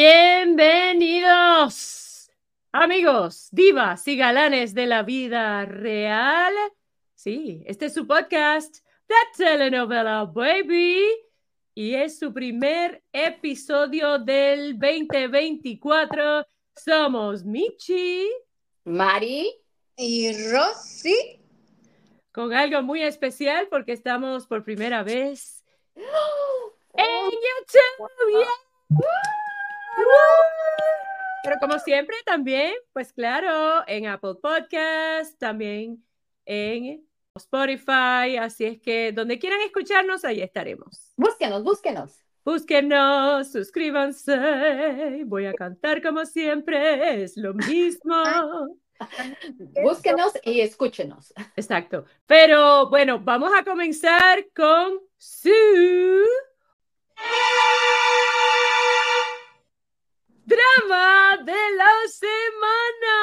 Bienvenidos, 0.00 2.30
amigos, 2.70 3.48
divas 3.50 4.06
y 4.06 4.16
galanes 4.16 4.72
de 4.72 4.86
la 4.86 5.02
vida 5.02 5.64
real. 5.64 6.54
Sí, 7.16 7.64
este 7.66 7.86
es 7.86 7.94
su 7.94 8.06
podcast, 8.06 8.76
The 9.08 9.16
Telenovela 9.36 10.22
Baby, 10.22 11.04
y 11.74 11.96
es 11.96 12.16
su 12.16 12.32
primer 12.32 13.02
episodio 13.12 14.20
del 14.20 14.78
2024. 14.78 16.46
Somos 16.76 17.44
Michi, 17.44 18.30
Mari 18.84 19.52
y 19.96 20.32
Rosy. 20.52 21.40
Con 22.30 22.54
algo 22.54 22.84
muy 22.84 23.02
especial 23.02 23.66
porque 23.68 23.94
estamos 23.94 24.46
por 24.46 24.62
primera 24.62 25.02
vez 25.02 25.64
en 25.96 26.04
YouTube. 27.32 28.46
Pero 31.44 31.56
como 31.60 31.78
siempre, 31.78 32.16
también, 32.26 32.74
pues 32.92 33.12
claro, 33.12 33.84
en 33.86 34.06
Apple 34.06 34.34
Podcast, 34.42 35.38
también 35.38 36.04
en 36.44 37.06
Spotify, 37.36 38.36
así 38.40 38.64
es 38.64 38.80
que 38.80 39.12
donde 39.12 39.38
quieran 39.38 39.60
escucharnos, 39.62 40.24
ahí 40.24 40.40
estaremos. 40.40 41.12
Búsquenos, 41.16 41.62
búsquenos. 41.62 42.18
Búsquenos, 42.44 43.52
suscríbanse. 43.52 45.22
Voy 45.26 45.46
a 45.46 45.54
cantar 45.54 46.02
como 46.02 46.24
siempre, 46.24 47.22
es 47.22 47.36
lo 47.36 47.54
mismo. 47.54 48.14
Búsquenos 49.82 50.32
y 50.42 50.60
escúchenos. 50.60 51.32
Exacto. 51.56 52.04
Pero 52.26 52.88
bueno, 52.88 53.20
vamos 53.20 53.52
a 53.56 53.64
comenzar 53.64 54.46
con 54.54 55.00
su 55.16 55.50
drama 60.48 61.36
de 61.44 61.76
la 61.76 61.92
semana. 62.08 63.16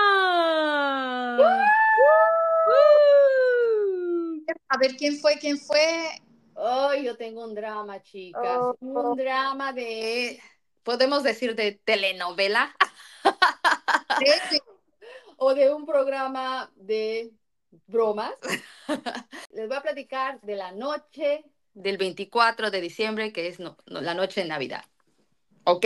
A 4.69 4.77
ver 4.77 4.95
quién 4.95 5.17
fue, 5.17 5.37
quién 5.39 5.57
fue. 5.57 6.21
Hoy 6.53 7.03
yo 7.03 7.17
tengo 7.17 7.43
un 7.43 7.55
drama, 7.55 8.01
chicas. 8.01 8.59
Un 8.79 9.17
drama 9.17 9.73
de, 9.73 10.39
podemos 10.83 11.23
decir, 11.23 11.55
de 11.55 11.79
telenovela. 11.83 12.75
o 15.37 15.53
de 15.55 15.73
un 15.73 15.85
programa 15.85 16.71
de 16.75 17.31
bromas. 17.87 18.33
Les 19.51 19.67
voy 19.67 19.77
a 19.77 19.81
platicar 19.81 20.39
de 20.41 20.55
la 20.55 20.71
noche 20.71 21.43
del 21.73 21.97
24 21.97 22.69
de 22.69 22.81
diciembre, 22.81 23.33
que 23.33 23.47
es 23.47 23.57
la 23.85 24.13
noche 24.13 24.41
de 24.41 24.47
Navidad. 24.47 24.85
¿Ok? 25.65 25.85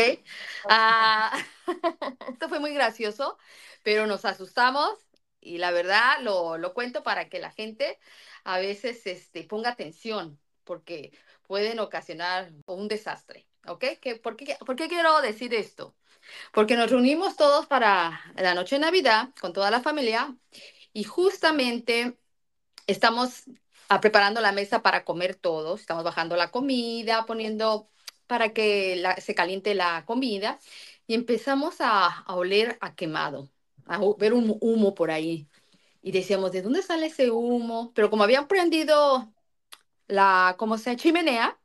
Ah, 0.69 1.37
esto 2.31 2.49
fue 2.49 2.59
muy 2.59 2.73
gracioso, 2.73 3.37
pero 3.83 4.07
nos 4.07 4.25
asustamos 4.25 4.97
y 5.41 5.57
la 5.57 5.71
verdad 5.71 6.19
lo, 6.21 6.57
lo, 6.57 6.73
cuento 6.73 7.01
para 7.03 7.29
que 7.29 7.39
la 7.39 7.51
gente 7.51 7.97
a 8.43 8.59
veces 8.59 9.05
este, 9.07 9.43
ponga 9.43 9.69
atención, 9.69 10.39
porque 10.65 11.11
pueden 11.47 11.79
ocasionar 11.79 12.51
un 12.65 12.87
desastre. 12.87 13.47
¿Ok? 13.67 13.85
¿Qué, 14.01 14.15
por, 14.15 14.35
qué, 14.35 14.57
¿Por 14.65 14.75
qué 14.75 14.87
quiero 14.87 15.21
decir 15.21 15.53
esto? 15.53 15.95
Porque 16.53 16.75
nos 16.75 16.89
reunimos 16.89 17.35
todos 17.35 17.67
para 17.67 18.21
la 18.35 18.53
noche 18.53 18.75
de 18.75 18.81
Navidad 18.81 19.29
con 19.39 19.53
toda 19.53 19.71
la 19.71 19.81
familia 19.81 20.35
y 20.93 21.03
justamente 21.03 22.17
estamos 22.87 23.43
ah, 23.89 24.01
preparando 24.01 24.41
la 24.41 24.51
mesa 24.51 24.81
para 24.81 25.03
comer 25.03 25.35
todos, 25.35 25.81
estamos 25.81 26.03
bajando 26.03 26.35
la 26.35 26.51
comida, 26.51 27.25
poniendo 27.25 27.89
para 28.29 28.53
que 28.53 29.03
se 29.17 29.33
caliente 29.33 29.73
la 29.73 30.05
comida 30.05 30.59
y 31.07 31.15
empezamos 31.15 31.77
a, 31.79 32.23
oler 32.27 32.77
a 32.79 32.93
quemado, 32.95 33.49
a 33.87 33.99
ver 34.19 34.33
un 34.33 34.55
humo 34.61 34.93
por 34.93 35.09
ahí. 35.09 35.49
Y 36.03 36.11
decíamos, 36.11 36.51
¿de 36.51 36.61
dónde 36.61 36.83
sale 36.83 37.07
ese 37.07 37.31
humo? 37.31 37.91
Pero 37.95 38.11
como 38.11 38.23
habían 38.23 38.47
prendido 38.47 39.33
la, 40.07 40.55
¿cómo 40.59 40.77
se 40.77 40.95
chimenea, 40.95 41.59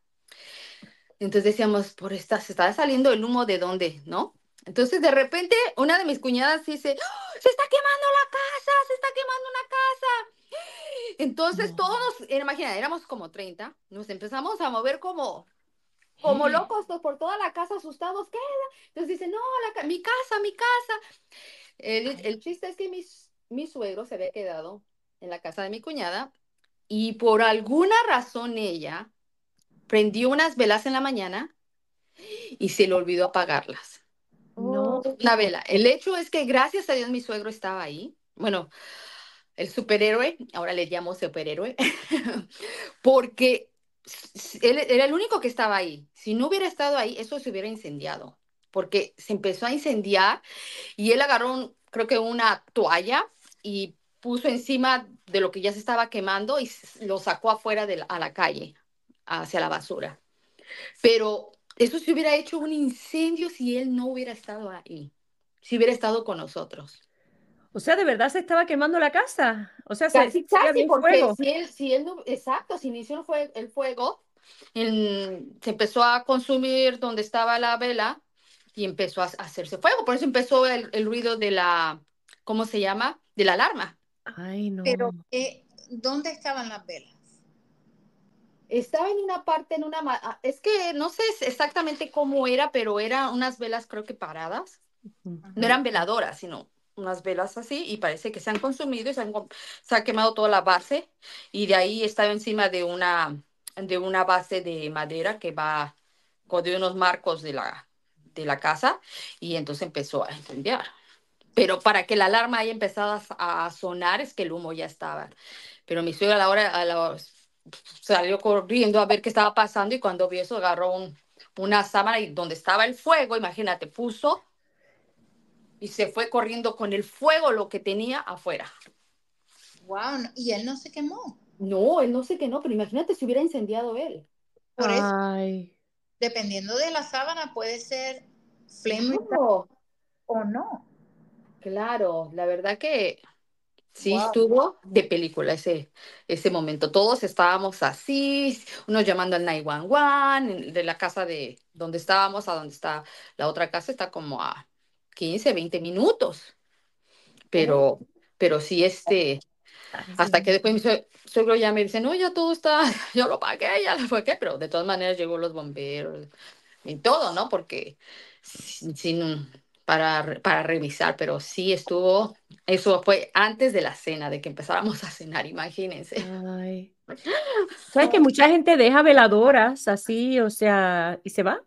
entonces 1.20 1.44
decíamos, 1.44 1.92
por 1.92 2.14
esta, 2.14 2.41
se 2.41 2.52
está 2.54 2.72
saliendo 2.72 3.12
el 3.12 3.22
humo 3.22 3.44
de 3.44 3.58
dónde, 3.58 4.00
¿no? 4.06 4.34
Entonces 4.64 5.02
de 5.02 5.10
repente 5.10 5.56
una 5.76 5.98
de 5.98 6.06
mis 6.06 6.19
cuñadas 6.19 6.64
dice, 6.64 6.96
¡Oh, 6.98 7.32
se 7.41 7.48
está 7.50 7.64
quemando 7.70 8.06
la 8.22 8.31
casa, 8.31 8.72
se 8.88 8.94
está 8.94 9.08
quemando 9.14 9.50
una 9.50 9.69
casa. 9.69 10.34
Entonces 11.19 11.76
todos 11.76 11.98
nos, 11.98 12.31
imagina, 12.31 12.75
éramos 12.75 13.06
como 13.06 13.31
30, 13.31 13.76
nos 13.91 14.08
empezamos 14.08 14.60
a 14.62 14.70
mover 14.70 14.98
como 14.98 15.46
como 16.25 16.49
locos 16.49 16.87
por 17.03 17.19
toda 17.19 17.37
la 17.39 17.53
casa 17.53 17.77
asustados, 17.77 18.29
¿qué? 18.31 18.39
Entonces 18.89 19.09
dicen, 19.09 19.31
no, 19.31 19.39
mi 19.87 20.01
casa, 20.01 20.41
mi 20.43 20.53
casa. 20.53 20.93
El, 21.79 22.41
chiste 22.41 22.69
es 22.69 22.77
que 22.77 22.89
mi, 22.89 23.05
mi 23.51 23.67
suegro 23.67 24.07
se 24.07 24.15
había 24.15 24.31
quedado 24.31 24.83
en 25.21 25.31
la 25.31 25.41
casa 25.41 25.62
de 25.62 25.71
mi 25.71 25.81
cuñada 25.81 26.33
y 26.89 27.15
por 27.15 27.43
alguna 27.43 27.97
razón 28.09 28.57
ella 28.59 29.11
prendió 29.87 30.31
unas 30.31 30.57
velas 30.57 30.87
en 30.87 30.95
la 30.95 31.01
mañana 31.01 31.55
y 32.17 32.71
se 32.71 32.87
le 32.87 32.95
olvidó 32.95 33.27
apagarlas. 33.27 34.03
No, 34.56 35.03
una 35.21 35.37
vela. 35.37 35.62
El 35.67 35.87
hecho 35.87 36.17
es 36.17 36.31
que 36.31 36.45
gracias 36.45 36.89
a 36.89 36.95
Dios 36.95 37.11
mi 37.11 37.21
suegro 37.21 37.51
estaba 37.51 37.83
ahí. 37.83 38.17
Bueno, 38.37 38.71
el 39.56 39.69
superhéroe, 39.69 40.39
ahora 40.53 40.73
le 40.73 40.87
llamo 40.87 41.15
superhéroe, 41.15 41.77
porque 43.03 43.74
él 44.62 44.78
era 44.78 45.04
el 45.04 45.12
único 45.12 45.41
que 45.41 45.48
estaba 45.48 45.76
ahí. 45.76 46.06
Si 46.12 46.34
no 46.34 46.48
hubiera 46.48 46.66
estado 46.66 46.97
ahí, 46.97 47.16
eso 47.19 47.38
se 47.38 47.50
hubiera 47.50 47.69
incendiado, 47.69 48.38
porque 48.70 49.15
se 49.16 49.32
empezó 49.32 49.66
a 49.66 49.72
incendiar 49.72 50.42
y 50.97 51.12
él 51.12 51.20
agarró, 51.22 51.75
creo 51.91 52.06
que 52.06 52.19
una 52.19 52.64
toalla 52.72 53.26
y 53.62 53.97
puso 54.20 54.48
encima 54.48 55.09
de 55.26 55.41
lo 55.41 55.50
que 55.50 55.60
ya 55.60 55.72
se 55.72 55.78
estaba 55.78 56.10
quemando 56.10 56.59
y 56.59 56.70
lo 57.00 57.19
sacó 57.19 57.50
afuera 57.50 57.87
a 58.09 58.19
la 58.19 58.32
calle, 58.32 58.75
hacia 59.26 59.60
la 59.60 59.69
basura. 59.69 60.20
Pero 61.03 61.53
eso 61.76 61.98
se 61.98 62.12
hubiera 62.12 62.34
hecho 62.34 62.59
un 62.59 62.72
incendio 62.72 63.50
si 63.50 63.76
él 63.76 63.94
no 63.94 64.06
hubiera 64.06 64.32
estado 64.32 64.70
ahí, 64.70 65.12
si 65.60 65.76
hubiera 65.76 65.93
estado 65.93 66.25
con 66.25 66.38
nosotros. 66.38 67.03
O 67.75 67.81
sea, 67.81 67.97
de 67.97 68.05
verdad 68.05 68.29
se 68.29 68.39
estaba 68.39 68.67
quemando 68.67 69.01
la 69.01 69.11
casa. 69.11 69.73
O 69.85 69.97
sea, 69.97 70.09
casi, 70.09 70.43
se, 70.43 70.47
casi, 70.47 70.85
porque 70.85 71.19
fuego. 71.19 71.35
si 71.35 71.49
él, 71.51 71.67
si 71.67 71.93
él 71.93 72.05
no, 72.05 72.23
exacto, 72.25 72.79
si 72.79 72.87
inició 72.89 73.19
el 73.19 73.25
fuego, 73.25 73.53
el 73.57 73.69
fuego 73.69 74.23
se 74.73 75.71
empezó 75.71 76.05
a 76.05 76.23
consumir 76.25 77.01
donde 77.01 77.23
estaba 77.23 77.59
la 77.59 77.77
vela 77.77 78.23
y 78.77 78.85
empezó 78.85 79.23
a 79.23 79.25
hacerse 79.25 79.79
fuego. 79.79 80.05
Por 80.05 80.15
eso 80.15 80.25
empezó 80.25 80.67
el, 80.67 80.89
el 80.93 81.05
ruido 81.05 81.37
de 81.37 81.51
la, 81.51 82.01
¿cómo 82.45 82.65
se 82.65 82.79
llama? 82.79 83.21
De 83.35 83.45
la 83.45 83.55
alarma. 83.55 83.99
Ay, 84.25 84.71
no. 84.71 84.85
Pero, 84.85 85.11
eh, 85.33 85.65
¿dónde 85.89 86.31
estaban 86.31 86.69
las 86.69 86.87
velas? 86.87 87.12
Estaba 88.69 89.11
en 89.11 89.19
una 89.19 89.45
parte, 89.45 89.75
en 89.75 89.83
una... 89.83 89.99
Ah, 90.05 90.39
es 90.45 90.61
que 90.61 90.93
no 90.95 91.09
sé 91.09 91.25
exactamente 91.41 92.12
cómo 92.12 92.47
era, 92.47 92.71
pero 92.71 93.01
eran 93.01 93.35
unas 93.35 93.59
velas 93.59 93.89
creo 93.89 94.05
que 94.05 94.15
paradas. 94.15 94.81
No 95.23 95.67
eran 95.67 95.83
veladoras, 95.83 96.39
sino 96.39 96.69
unas 96.97 97.22
velas 97.22 97.56
así 97.59 97.84
y 97.87 97.99
parece 97.99 98.32
que 98.32 98.41
se 98.41 98.50
han 98.50 98.59
consumido 98.59 99.10
y 99.10 99.15
se, 99.15 99.21
han, 99.22 99.32
se 99.82 99.94
ha 99.94 100.05
quemado 100.05 100.34
toda 100.34 100.49
la 100.49 100.60
base 100.62 101.09
y 101.53 101.66
de 101.66 101.75
ahí 101.75 102.05
estaba 102.05 102.32
encima 102.32 102.69
de 102.69 102.84
una, 102.84 103.37
de 103.77 103.99
una 103.99 104.25
base 104.25 104.60
de 104.60 104.91
madera 104.91 105.38
que 105.38 105.53
va 105.53 105.97
con 106.46 106.62
de 106.62 106.76
unos 106.76 106.94
marcos 106.94 107.43
de 107.43 107.52
la, 107.55 107.88
de 108.35 108.44
la 108.44 108.58
casa 108.61 109.00
y 109.41 109.56
entonces 109.56 109.82
empezó 109.87 110.25
a 110.25 110.32
incendiar. 110.32 110.85
Pero 111.55 111.81
para 111.81 112.05
que 112.06 112.17
la 112.17 112.26
alarma 112.26 112.58
haya 112.58 112.73
empezado 112.73 113.20
a, 113.38 113.70
sonar 113.70 114.20
es 114.20 114.35
que 114.35 114.43
el 114.43 114.52
humo 114.52 114.73
ya 114.73 114.87
estaba. 114.87 115.31
Pero 115.87 116.02
mi 116.02 116.12
suegra 116.12 116.37
a 116.37 116.38
la 116.38 116.49
hora 116.49 117.17
salió 118.00 118.38
corriendo 118.41 119.00
a 119.00 119.06
ver 119.06 119.23
qué 119.23 119.29
estaba 119.29 119.55
pasando 119.55 119.94
y 119.94 120.00
cuando 120.00 120.29
vio 120.29 120.43
eso 120.43 120.56
agarró 120.56 120.93
un, 120.93 121.17
una 121.56 121.85
sábana 121.85 122.20
y 122.20 122.31
donde 122.31 122.55
estaba 122.55 122.85
el 122.85 122.94
fuego, 122.94 123.37
imagínate, 123.37 123.87
puso 123.87 124.43
y 125.84 125.88
se 125.88 126.06
fue 126.06 126.31
corriendo 126.31 126.76
con 126.76 126.94
el 126.94 127.04
fuego 127.04 127.52
lo 127.52 127.69
que 127.69 127.78
tenía 127.78 128.19
afuera. 128.20 128.72
Wow, 129.82 130.31
y 130.34 130.52
él 130.52 130.64
no 130.64 130.78
se 130.78 130.90
quemó. 130.90 131.38
No, 131.58 132.00
él 132.00 132.10
no 132.10 132.22
se 132.22 132.38
quemó, 132.38 132.62
pero 132.62 132.72
imagínate 132.72 133.14
si 133.14 133.26
hubiera 133.26 133.42
incendiado 133.42 133.94
él. 133.98 134.26
Por 134.76 134.90
eso, 134.90 135.12
dependiendo 136.19 136.75
de 136.78 136.90
la 136.90 137.02
sábana, 137.02 137.52
puede 137.52 137.81
ser 137.81 138.25
flame 138.66 139.19
o 140.25 140.44
no. 140.44 140.88
Claro, 141.60 142.31
la 142.32 142.46
verdad 142.46 142.78
que 142.78 143.20
sí 143.92 144.14
estuvo 144.14 144.78
de 144.84 145.04
película 145.04 145.52
ese, 145.52 145.92
ese 146.26 146.50
momento. 146.50 146.92
Todos 146.92 147.22
estábamos 147.25 147.82
así, 147.82 148.58
unos 148.88 149.04
llamando 149.04 149.36
al 149.36 149.44
911, 149.44 150.72
de 150.72 150.82
la 150.82 150.96
casa 150.96 151.26
de 151.26 151.58
donde 151.75 151.98
estábamos 151.98 152.48
a 152.48 152.54
donde 152.54 152.72
está 152.72 153.04
la 153.36 153.48
otra 153.48 153.70
casa, 153.70 153.92
está 153.92 154.10
como 154.10 154.40
a 154.40 154.66
15, 155.14 155.52
20 155.52 155.81
minutos. 155.81 156.55
Pero, 157.50 158.00
pero 158.37 158.61
sí, 158.61 158.84
este, 158.84 159.40
hasta 160.19 160.43
que 160.43 160.52
después 160.52 160.75
mi 160.75 160.81
suegro 161.25 161.55
ya 161.55 161.72
me 161.72 161.84
dice, 161.84 162.00
no, 162.00 162.14
ya 162.14 162.32
todo 162.32 162.52
está, 162.52 162.82
yo 163.14 163.28
lo 163.28 163.38
pagué, 163.38 163.82
ya 163.84 163.96
lo 163.96 164.08
pagué, 164.08 164.37
pero 164.38 164.58
de 164.58 164.69
todas 164.69 164.87
maneras 164.87 165.16
llegó 165.16 165.38
los 165.38 165.52
bomberos, 165.52 166.28
y 166.84 166.96
todo, 166.96 167.32
¿no? 167.32 167.49
Porque 167.49 167.96
sin, 168.43 169.49
para, 169.84 170.40
para 170.43 170.62
revisar, 170.62 171.17
pero 171.17 171.40
sí 171.40 171.72
estuvo, 171.72 172.37
eso 172.67 173.02
fue 173.02 173.31
antes 173.34 173.72
de 173.72 173.81
la 173.81 173.94
cena, 173.94 174.31
de 174.31 174.40
que 174.40 174.49
empezáramos 174.49 175.02
a 175.05 175.10
cenar, 175.10 175.46
imagínense. 175.46 176.17
Ay. 176.58 176.94
¿Sabes 177.93 178.10
que 178.10 178.20
mucha 178.20 178.49
gente 178.49 178.76
deja 178.76 179.02
veladoras 179.02 179.88
así, 179.88 180.40
o 180.40 180.50
sea, 180.50 181.20
y 181.22 181.31
se 181.31 181.43
va? 181.43 181.62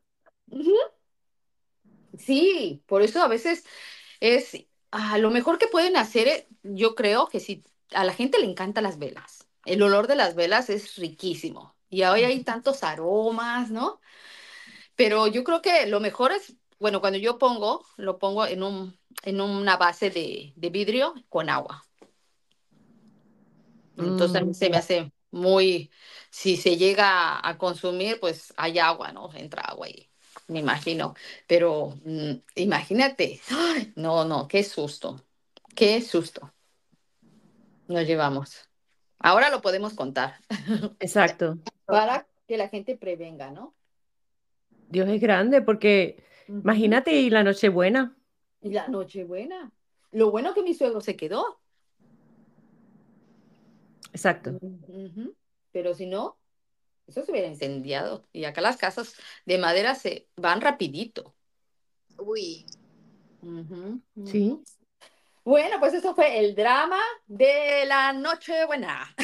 Sí, 2.18 2.84
por 2.86 3.02
eso 3.02 3.22
a 3.22 3.28
veces 3.28 3.66
es, 4.20 4.66
a 4.92 5.18
lo 5.18 5.30
mejor 5.30 5.58
que 5.58 5.68
pueden 5.68 5.98
hacer, 5.98 6.28
eh, 6.28 6.48
yo 6.64 6.96
creo 6.96 7.28
que 7.28 7.40
si 7.40 7.64
a 7.92 8.04
la 8.04 8.14
gente 8.14 8.40
le 8.40 8.46
encantan 8.46 8.84
las 8.84 9.00
velas, 9.00 9.48
el 9.66 9.82
olor 9.82 10.08
de 10.08 10.16
las 10.16 10.36
velas 10.36 10.70
es 10.70 10.96
riquísimo 10.96 11.76
y 11.90 12.04
hoy 12.04 12.24
hay 12.24 12.44
tantos 12.44 12.84
aromas, 12.84 13.72
¿no? 13.72 14.00
Pero 14.96 15.28
yo 15.28 15.44
creo 15.44 15.62
que 15.62 15.86
lo 15.88 16.00
mejor 16.00 16.32
es, 16.32 16.56
bueno, 16.80 17.02
cuando 17.02 17.20
yo 17.20 17.38
pongo, 17.38 17.86
lo 17.98 18.18
pongo 18.18 18.46
en, 18.46 18.64
un, 18.64 18.98
en 19.24 19.42
una 19.42 19.78
base 19.78 20.10
de, 20.10 20.54
vidrio 20.56 21.14
con 21.30 21.50
agua. 21.50 21.84
Entonces 23.98 24.46
mm, 24.46 24.54
se 24.54 24.70
me 24.70 24.78
hace 24.78 25.12
muy, 25.32 25.92
si 26.30 26.58
se 26.58 26.78
llega 26.78 27.48
a 27.48 27.58
consumir, 27.58 28.20
pues 28.20 28.54
hay 28.58 28.80
agua, 28.80 29.12
¿no? 29.12 29.30
Entra 29.34 29.64
agua 29.64 29.90
y 29.90 30.07
me 30.48 30.60
imagino. 30.60 31.14
Pero 31.48 31.94
mm, 32.04 32.34
imagínate, 32.56 33.40
no, 33.96 34.26
no, 34.26 34.48
qué 34.48 34.64
susto, 34.64 35.24
qué 35.76 36.02
susto. 36.02 36.54
Nos 37.88 38.06
llevamos. 38.06 38.68
Ahora 39.20 39.50
lo 39.50 39.62
podemos 39.62 39.94
contar. 39.94 40.36
Exacto. 41.00 41.58
Para 41.86 42.28
que 42.48 42.58
la 42.58 42.70
gente 42.70 42.98
prevenga, 42.98 43.52
¿no? 43.52 43.74
Dios 44.90 45.10
es 45.10 45.20
grande 45.20 45.62
porque 45.62 46.24
imagínate 46.48 47.14
y 47.14 47.30
la 47.30 47.44
Nochebuena. 47.44 48.16
Y 48.62 48.72
la 48.72 48.88
Nochebuena. 48.88 49.72
Lo 50.12 50.32
bueno 50.32 50.54
que 50.54 50.64
mi 50.64 50.74
suegro 50.74 51.02
se 51.02 51.16
quedó. 51.16 51.60
Exacto. 54.14 54.60
Pero 55.72 55.94
si 55.94 56.06
no, 56.06 56.37
eso 57.08 57.24
se 57.24 57.32
hubiera 57.32 57.48
incendiado. 57.48 58.28
Y 58.34 58.46
acá 58.46 58.62
las 58.62 58.78
casas 58.78 59.16
de 59.46 59.58
madera 59.58 59.96
se 59.96 60.28
van 60.36 60.62
rapidito. 60.62 61.34
Uy. 62.18 62.66
Sí. 64.26 64.60
Bueno, 65.44 65.80
pues 65.80 65.94
eso 65.94 66.14
fue 66.14 66.40
el 66.40 66.56
drama 66.56 67.00
de 67.26 67.86
la 67.86 68.12
Nochebuena. 68.12 69.16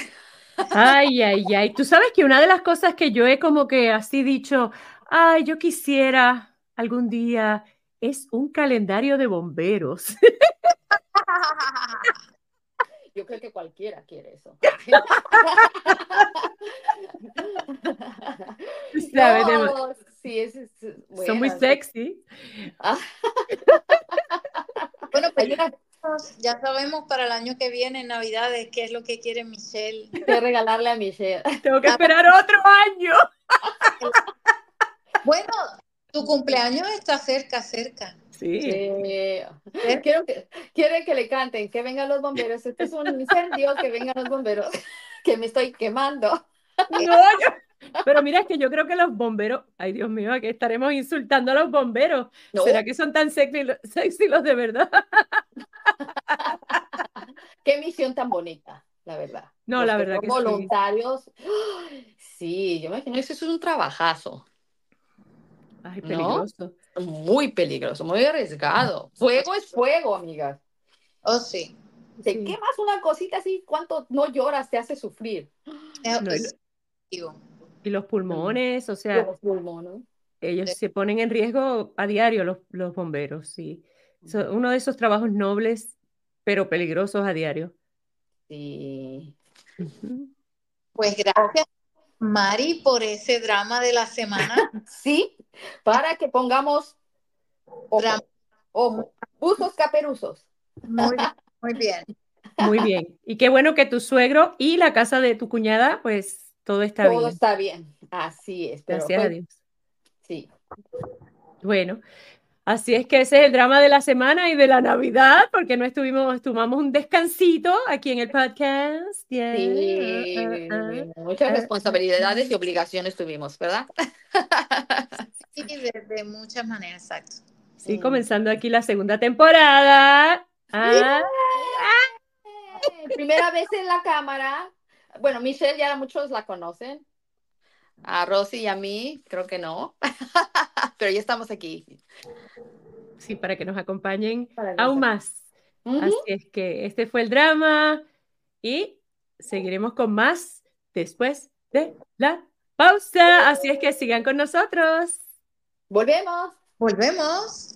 Ay, 0.71 1.21
ay, 1.21 1.43
ay. 1.55 1.73
Tú 1.73 1.83
sabes 1.83 2.11
que 2.13 2.23
una 2.23 2.39
de 2.39 2.47
las 2.47 2.61
cosas 2.61 2.95
que 2.95 3.11
yo 3.11 3.27
he 3.27 3.39
como 3.39 3.67
que 3.67 3.91
así 3.91 4.23
dicho, 4.23 4.71
ay, 5.09 5.43
yo 5.43 5.57
quisiera 5.57 6.55
algún 6.75 7.09
día, 7.09 7.65
es 7.99 8.27
un 8.31 8.51
calendario 8.51 9.17
de 9.17 9.27
bomberos. 9.27 10.15
Yo 13.15 13.25
creo 13.25 13.39
que 13.39 13.51
cualquiera 13.51 14.03
quiere 14.03 14.33
eso. 14.33 14.57
sí, 20.21 20.39
es, 20.39 20.53
Son 21.25 21.37
muy 21.37 21.49
sexy. 21.51 22.23
bueno, 25.11 25.29
pues 25.35 25.49
ya 26.39 26.59
sabemos 26.59 27.05
para 27.07 27.27
el 27.27 27.31
año 27.31 27.55
que 27.57 27.69
viene, 27.69 28.01
en 28.01 28.07
Navidades, 28.07 28.69
qué 28.71 28.83
es 28.83 28.91
lo 28.91 29.03
que 29.03 29.19
quiere 29.19 29.43
Michelle. 29.43 30.09
¿Qué 30.25 30.39
regalarle 30.39 30.89
a 30.89 30.95
Michelle? 30.95 31.43
Tengo 31.61 31.81
que 31.81 31.89
esperar 31.89 32.25
otro 32.27 32.57
año. 32.87 33.13
bueno, 35.23 35.53
tu 36.11 36.25
cumpleaños 36.25 36.89
está 36.89 37.19
cerca, 37.19 37.61
cerca. 37.61 38.17
Sí. 38.43 39.41
Quiero 40.01 40.25
que, 40.25 40.47
quiere 40.73 41.05
que 41.05 41.15
le 41.15 41.29
canten, 41.29 41.69
que 41.69 41.81
vengan 41.81 42.09
los 42.09 42.21
bomberos. 42.21 42.65
Este 42.65 42.83
es 42.83 42.91
un 42.91 43.07
incendio, 43.07 43.73
que 43.75 43.89
vengan 43.89 44.15
los 44.15 44.27
bomberos, 44.27 44.67
que 45.23 45.37
me 45.37 45.45
estoy 45.45 45.71
quemando. 45.71 46.45
No, 46.89 47.15
pero 48.05 48.21
mira, 48.21 48.41
es 48.41 48.47
que 48.47 48.57
yo 48.57 48.69
creo 48.69 48.85
que 48.85 48.95
los 48.95 49.15
bomberos, 49.15 49.63
ay 49.77 49.93
Dios 49.93 50.09
mío, 50.09 50.31
que 50.41 50.49
estaremos 50.49 50.91
insultando 50.91 51.51
a 51.51 51.55
los 51.55 51.71
bomberos. 51.71 52.27
¿Será 52.51 52.83
que 52.83 52.93
son 52.93 53.13
tan 53.13 53.31
sexy, 53.31 53.65
sexy 53.83 54.27
los 54.27 54.43
de 54.43 54.55
verdad? 54.55 54.89
Qué 57.63 57.79
misión 57.79 58.13
tan 58.13 58.29
bonita, 58.29 58.85
la 59.05 59.17
verdad. 59.17 59.45
No, 59.65 59.85
la 59.85 59.95
verdad 59.95 60.19
que, 60.19 60.27
voluntarios. 60.27 61.31
Sí. 62.17 62.81
yo 62.81 62.89
me 62.89 62.97
imagino 62.97 63.17
eso 63.17 63.31
es 63.31 63.41
un 63.41 63.57
trabajazo. 63.57 64.45
Ay, 65.81 66.01
peligroso. 66.01 66.73
Muy 66.99 67.51
peligroso, 67.51 68.03
muy 68.03 68.23
arriesgado. 68.23 69.11
Fuego 69.15 69.55
es 69.55 69.69
fuego, 69.69 70.15
amigas. 70.15 70.59
Oh, 71.21 71.39
sí. 71.39 71.75
Te 72.21 72.43
quemas 72.43 72.77
una 72.77 73.01
cosita 73.01 73.37
así, 73.37 73.63
¿cuánto 73.65 74.05
no 74.09 74.31
lloras? 74.31 74.69
Te 74.69 74.77
hace 74.77 74.95
sufrir. 74.95 75.49
y 77.09 77.89
los 77.89 78.05
pulmones, 78.05 78.89
o 78.89 78.95
sea. 78.95 79.23
Los 79.23 79.39
pulmones. 79.39 80.01
Ellos 80.41 80.71
se 80.71 80.89
ponen 80.89 81.19
en 81.19 81.29
riesgo 81.29 81.93
a 81.95 82.05
diario, 82.05 82.43
los, 82.43 82.57
los 82.69 82.93
bomberos, 82.93 83.47
sí. 83.47 83.81
uno 84.51 84.71
de 84.71 84.77
esos 84.77 84.97
trabajos 84.97 85.31
nobles, 85.31 85.97
pero 86.43 86.67
peligrosos 86.67 87.25
a 87.25 87.33
diario. 87.33 87.73
Sí. 88.49 89.35
Pues 90.91 91.15
gracias, 91.17 91.65
Mari, 92.19 92.81
por 92.83 93.03
ese 93.03 93.39
drama 93.39 93.79
de 93.79 93.93
la 93.93 94.05
semana. 94.05 94.55
sí, 94.87 95.37
para 95.83 96.15
que 96.15 96.27
pongamos 96.27 96.95
ojo, 98.71 99.11
usos 99.39 99.73
caperuzos. 99.75 100.45
Muy, 100.81 101.15
muy 101.61 101.73
bien. 101.73 102.03
Muy 102.57 102.79
bien. 102.79 103.19
Y 103.25 103.37
qué 103.37 103.49
bueno 103.49 103.73
que 103.73 103.85
tu 103.85 103.99
suegro 103.99 104.55
y 104.57 104.77
la 104.77 104.93
casa 104.93 105.21
de 105.21 105.35
tu 105.35 105.49
cuñada, 105.49 106.01
pues 106.01 106.53
todo 106.63 106.83
está 106.83 107.07
bien. 107.07 107.19
Todo 107.19 107.29
está 107.29 107.55
bien. 107.55 107.95
Así 108.11 108.69
es. 108.69 108.85
Gracias 108.85 109.19
a 109.19 109.23
pues, 109.23 109.31
Dios. 109.31 109.47
Sí. 110.27 110.49
Bueno, 111.61 111.99
Así 112.65 112.95
es 112.95 113.05
que 113.07 113.19
ese 113.19 113.39
es 113.39 113.45
el 113.47 113.51
drama 113.51 113.81
de 113.81 113.89
la 113.89 113.99
semana 113.99 114.49
y 114.49 114.55
de 114.55 114.67
la 114.67 114.79
Navidad, 114.79 115.49
porque 115.51 115.75
no 115.75 115.83
estuvimos, 115.83 116.41
tomamos 116.41 116.79
un 116.79 116.93
descansito 116.93 117.75
aquí 117.89 118.11
en 118.11 118.19
el 118.19 118.31
podcast. 118.31 119.03
Sí, 119.29 120.37
muchas 121.17 121.51
responsabilidades 121.51 122.49
y 122.49 122.53
obligaciones 122.53 123.17
tuvimos, 123.17 123.59
¿verdad? 123.59 123.85
Sí, 125.55 125.63
de, 125.63 126.23
muchas 126.23 126.65
maneras, 126.65 127.03
exacto. 127.03 127.35
Sí, 127.77 127.99
comenzando 127.99 128.49
aquí 128.49 128.69
la 128.69 128.81
segunda 128.81 129.19
temporada. 129.19 130.47
Ah. 130.71 131.21
Primera 133.13 133.51
vez 133.51 133.67
en 133.71 133.85
la 133.85 134.01
cámara. 134.03 134.71
Bueno, 135.19 135.39
Michelle 135.41 135.77
ya 135.77 135.95
muchos 135.95 136.31
la 136.31 136.45
conocen. 136.45 137.05
A 138.03 138.25
Rosy 138.25 138.61
y 138.61 138.67
a 138.67 138.75
mí, 138.75 139.23
creo 139.29 139.45
que 139.45 139.59
no. 139.59 139.95
Pero 140.97 141.11
ya 141.11 141.19
estamos 141.19 141.51
aquí. 141.51 141.85
Sí, 143.19 143.35
para 143.35 143.55
que 143.55 143.65
nos 143.65 143.77
acompañen 143.77 144.49
aún 144.77 144.99
más. 144.99 145.43
Así 145.85 146.15
es 146.25 146.47
que 146.47 146.85
este 146.85 147.07
fue 147.07 147.21
el 147.21 147.29
drama 147.29 148.01
y 148.61 148.99
seguiremos 149.37 149.93
con 149.93 150.13
más 150.13 150.63
después 150.93 151.51
de 151.71 151.95
la 152.17 152.43
pausa. 152.75 153.49
Así 153.49 153.69
es 153.69 153.77
que 153.77 153.93
sigan 153.93 154.23
con 154.23 154.37
nosotros. 154.37 155.22
Volvemos. 155.93 156.53
Volvemos. 156.79 157.75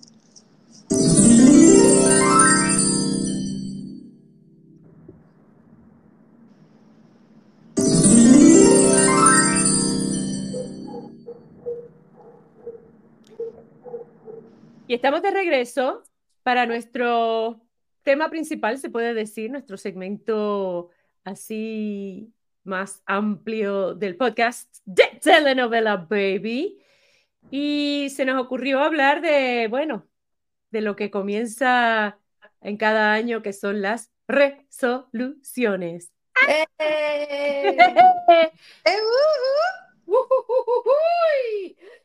Y 14.88 14.94
estamos 14.94 15.22
de 15.22 15.30
regreso 15.30 16.02
para 16.42 16.66
nuestro 16.66 17.60
tema 18.02 18.30
principal, 18.30 18.78
se 18.78 18.90
puede 18.90 19.14
decir, 19.14 19.48
nuestro 19.52 19.76
segmento 19.76 20.90
así 21.22 22.32
más 22.64 23.00
amplio 23.06 23.94
del 23.94 24.16
podcast 24.16 24.78
de 24.84 25.04
Telenovela 25.22 25.96
Baby. 25.98 26.82
Y 27.50 28.10
se 28.10 28.24
nos 28.24 28.40
ocurrió 28.42 28.80
hablar 28.80 29.20
de, 29.20 29.68
bueno, 29.68 30.06
de 30.70 30.80
lo 30.80 30.96
que 30.96 31.10
comienza 31.10 32.18
en 32.60 32.76
cada 32.76 33.12
año, 33.12 33.42
que 33.42 33.52
son 33.52 33.80
las 33.80 34.10
resoluciones. 34.26 36.12
¡Eh! 36.48 36.66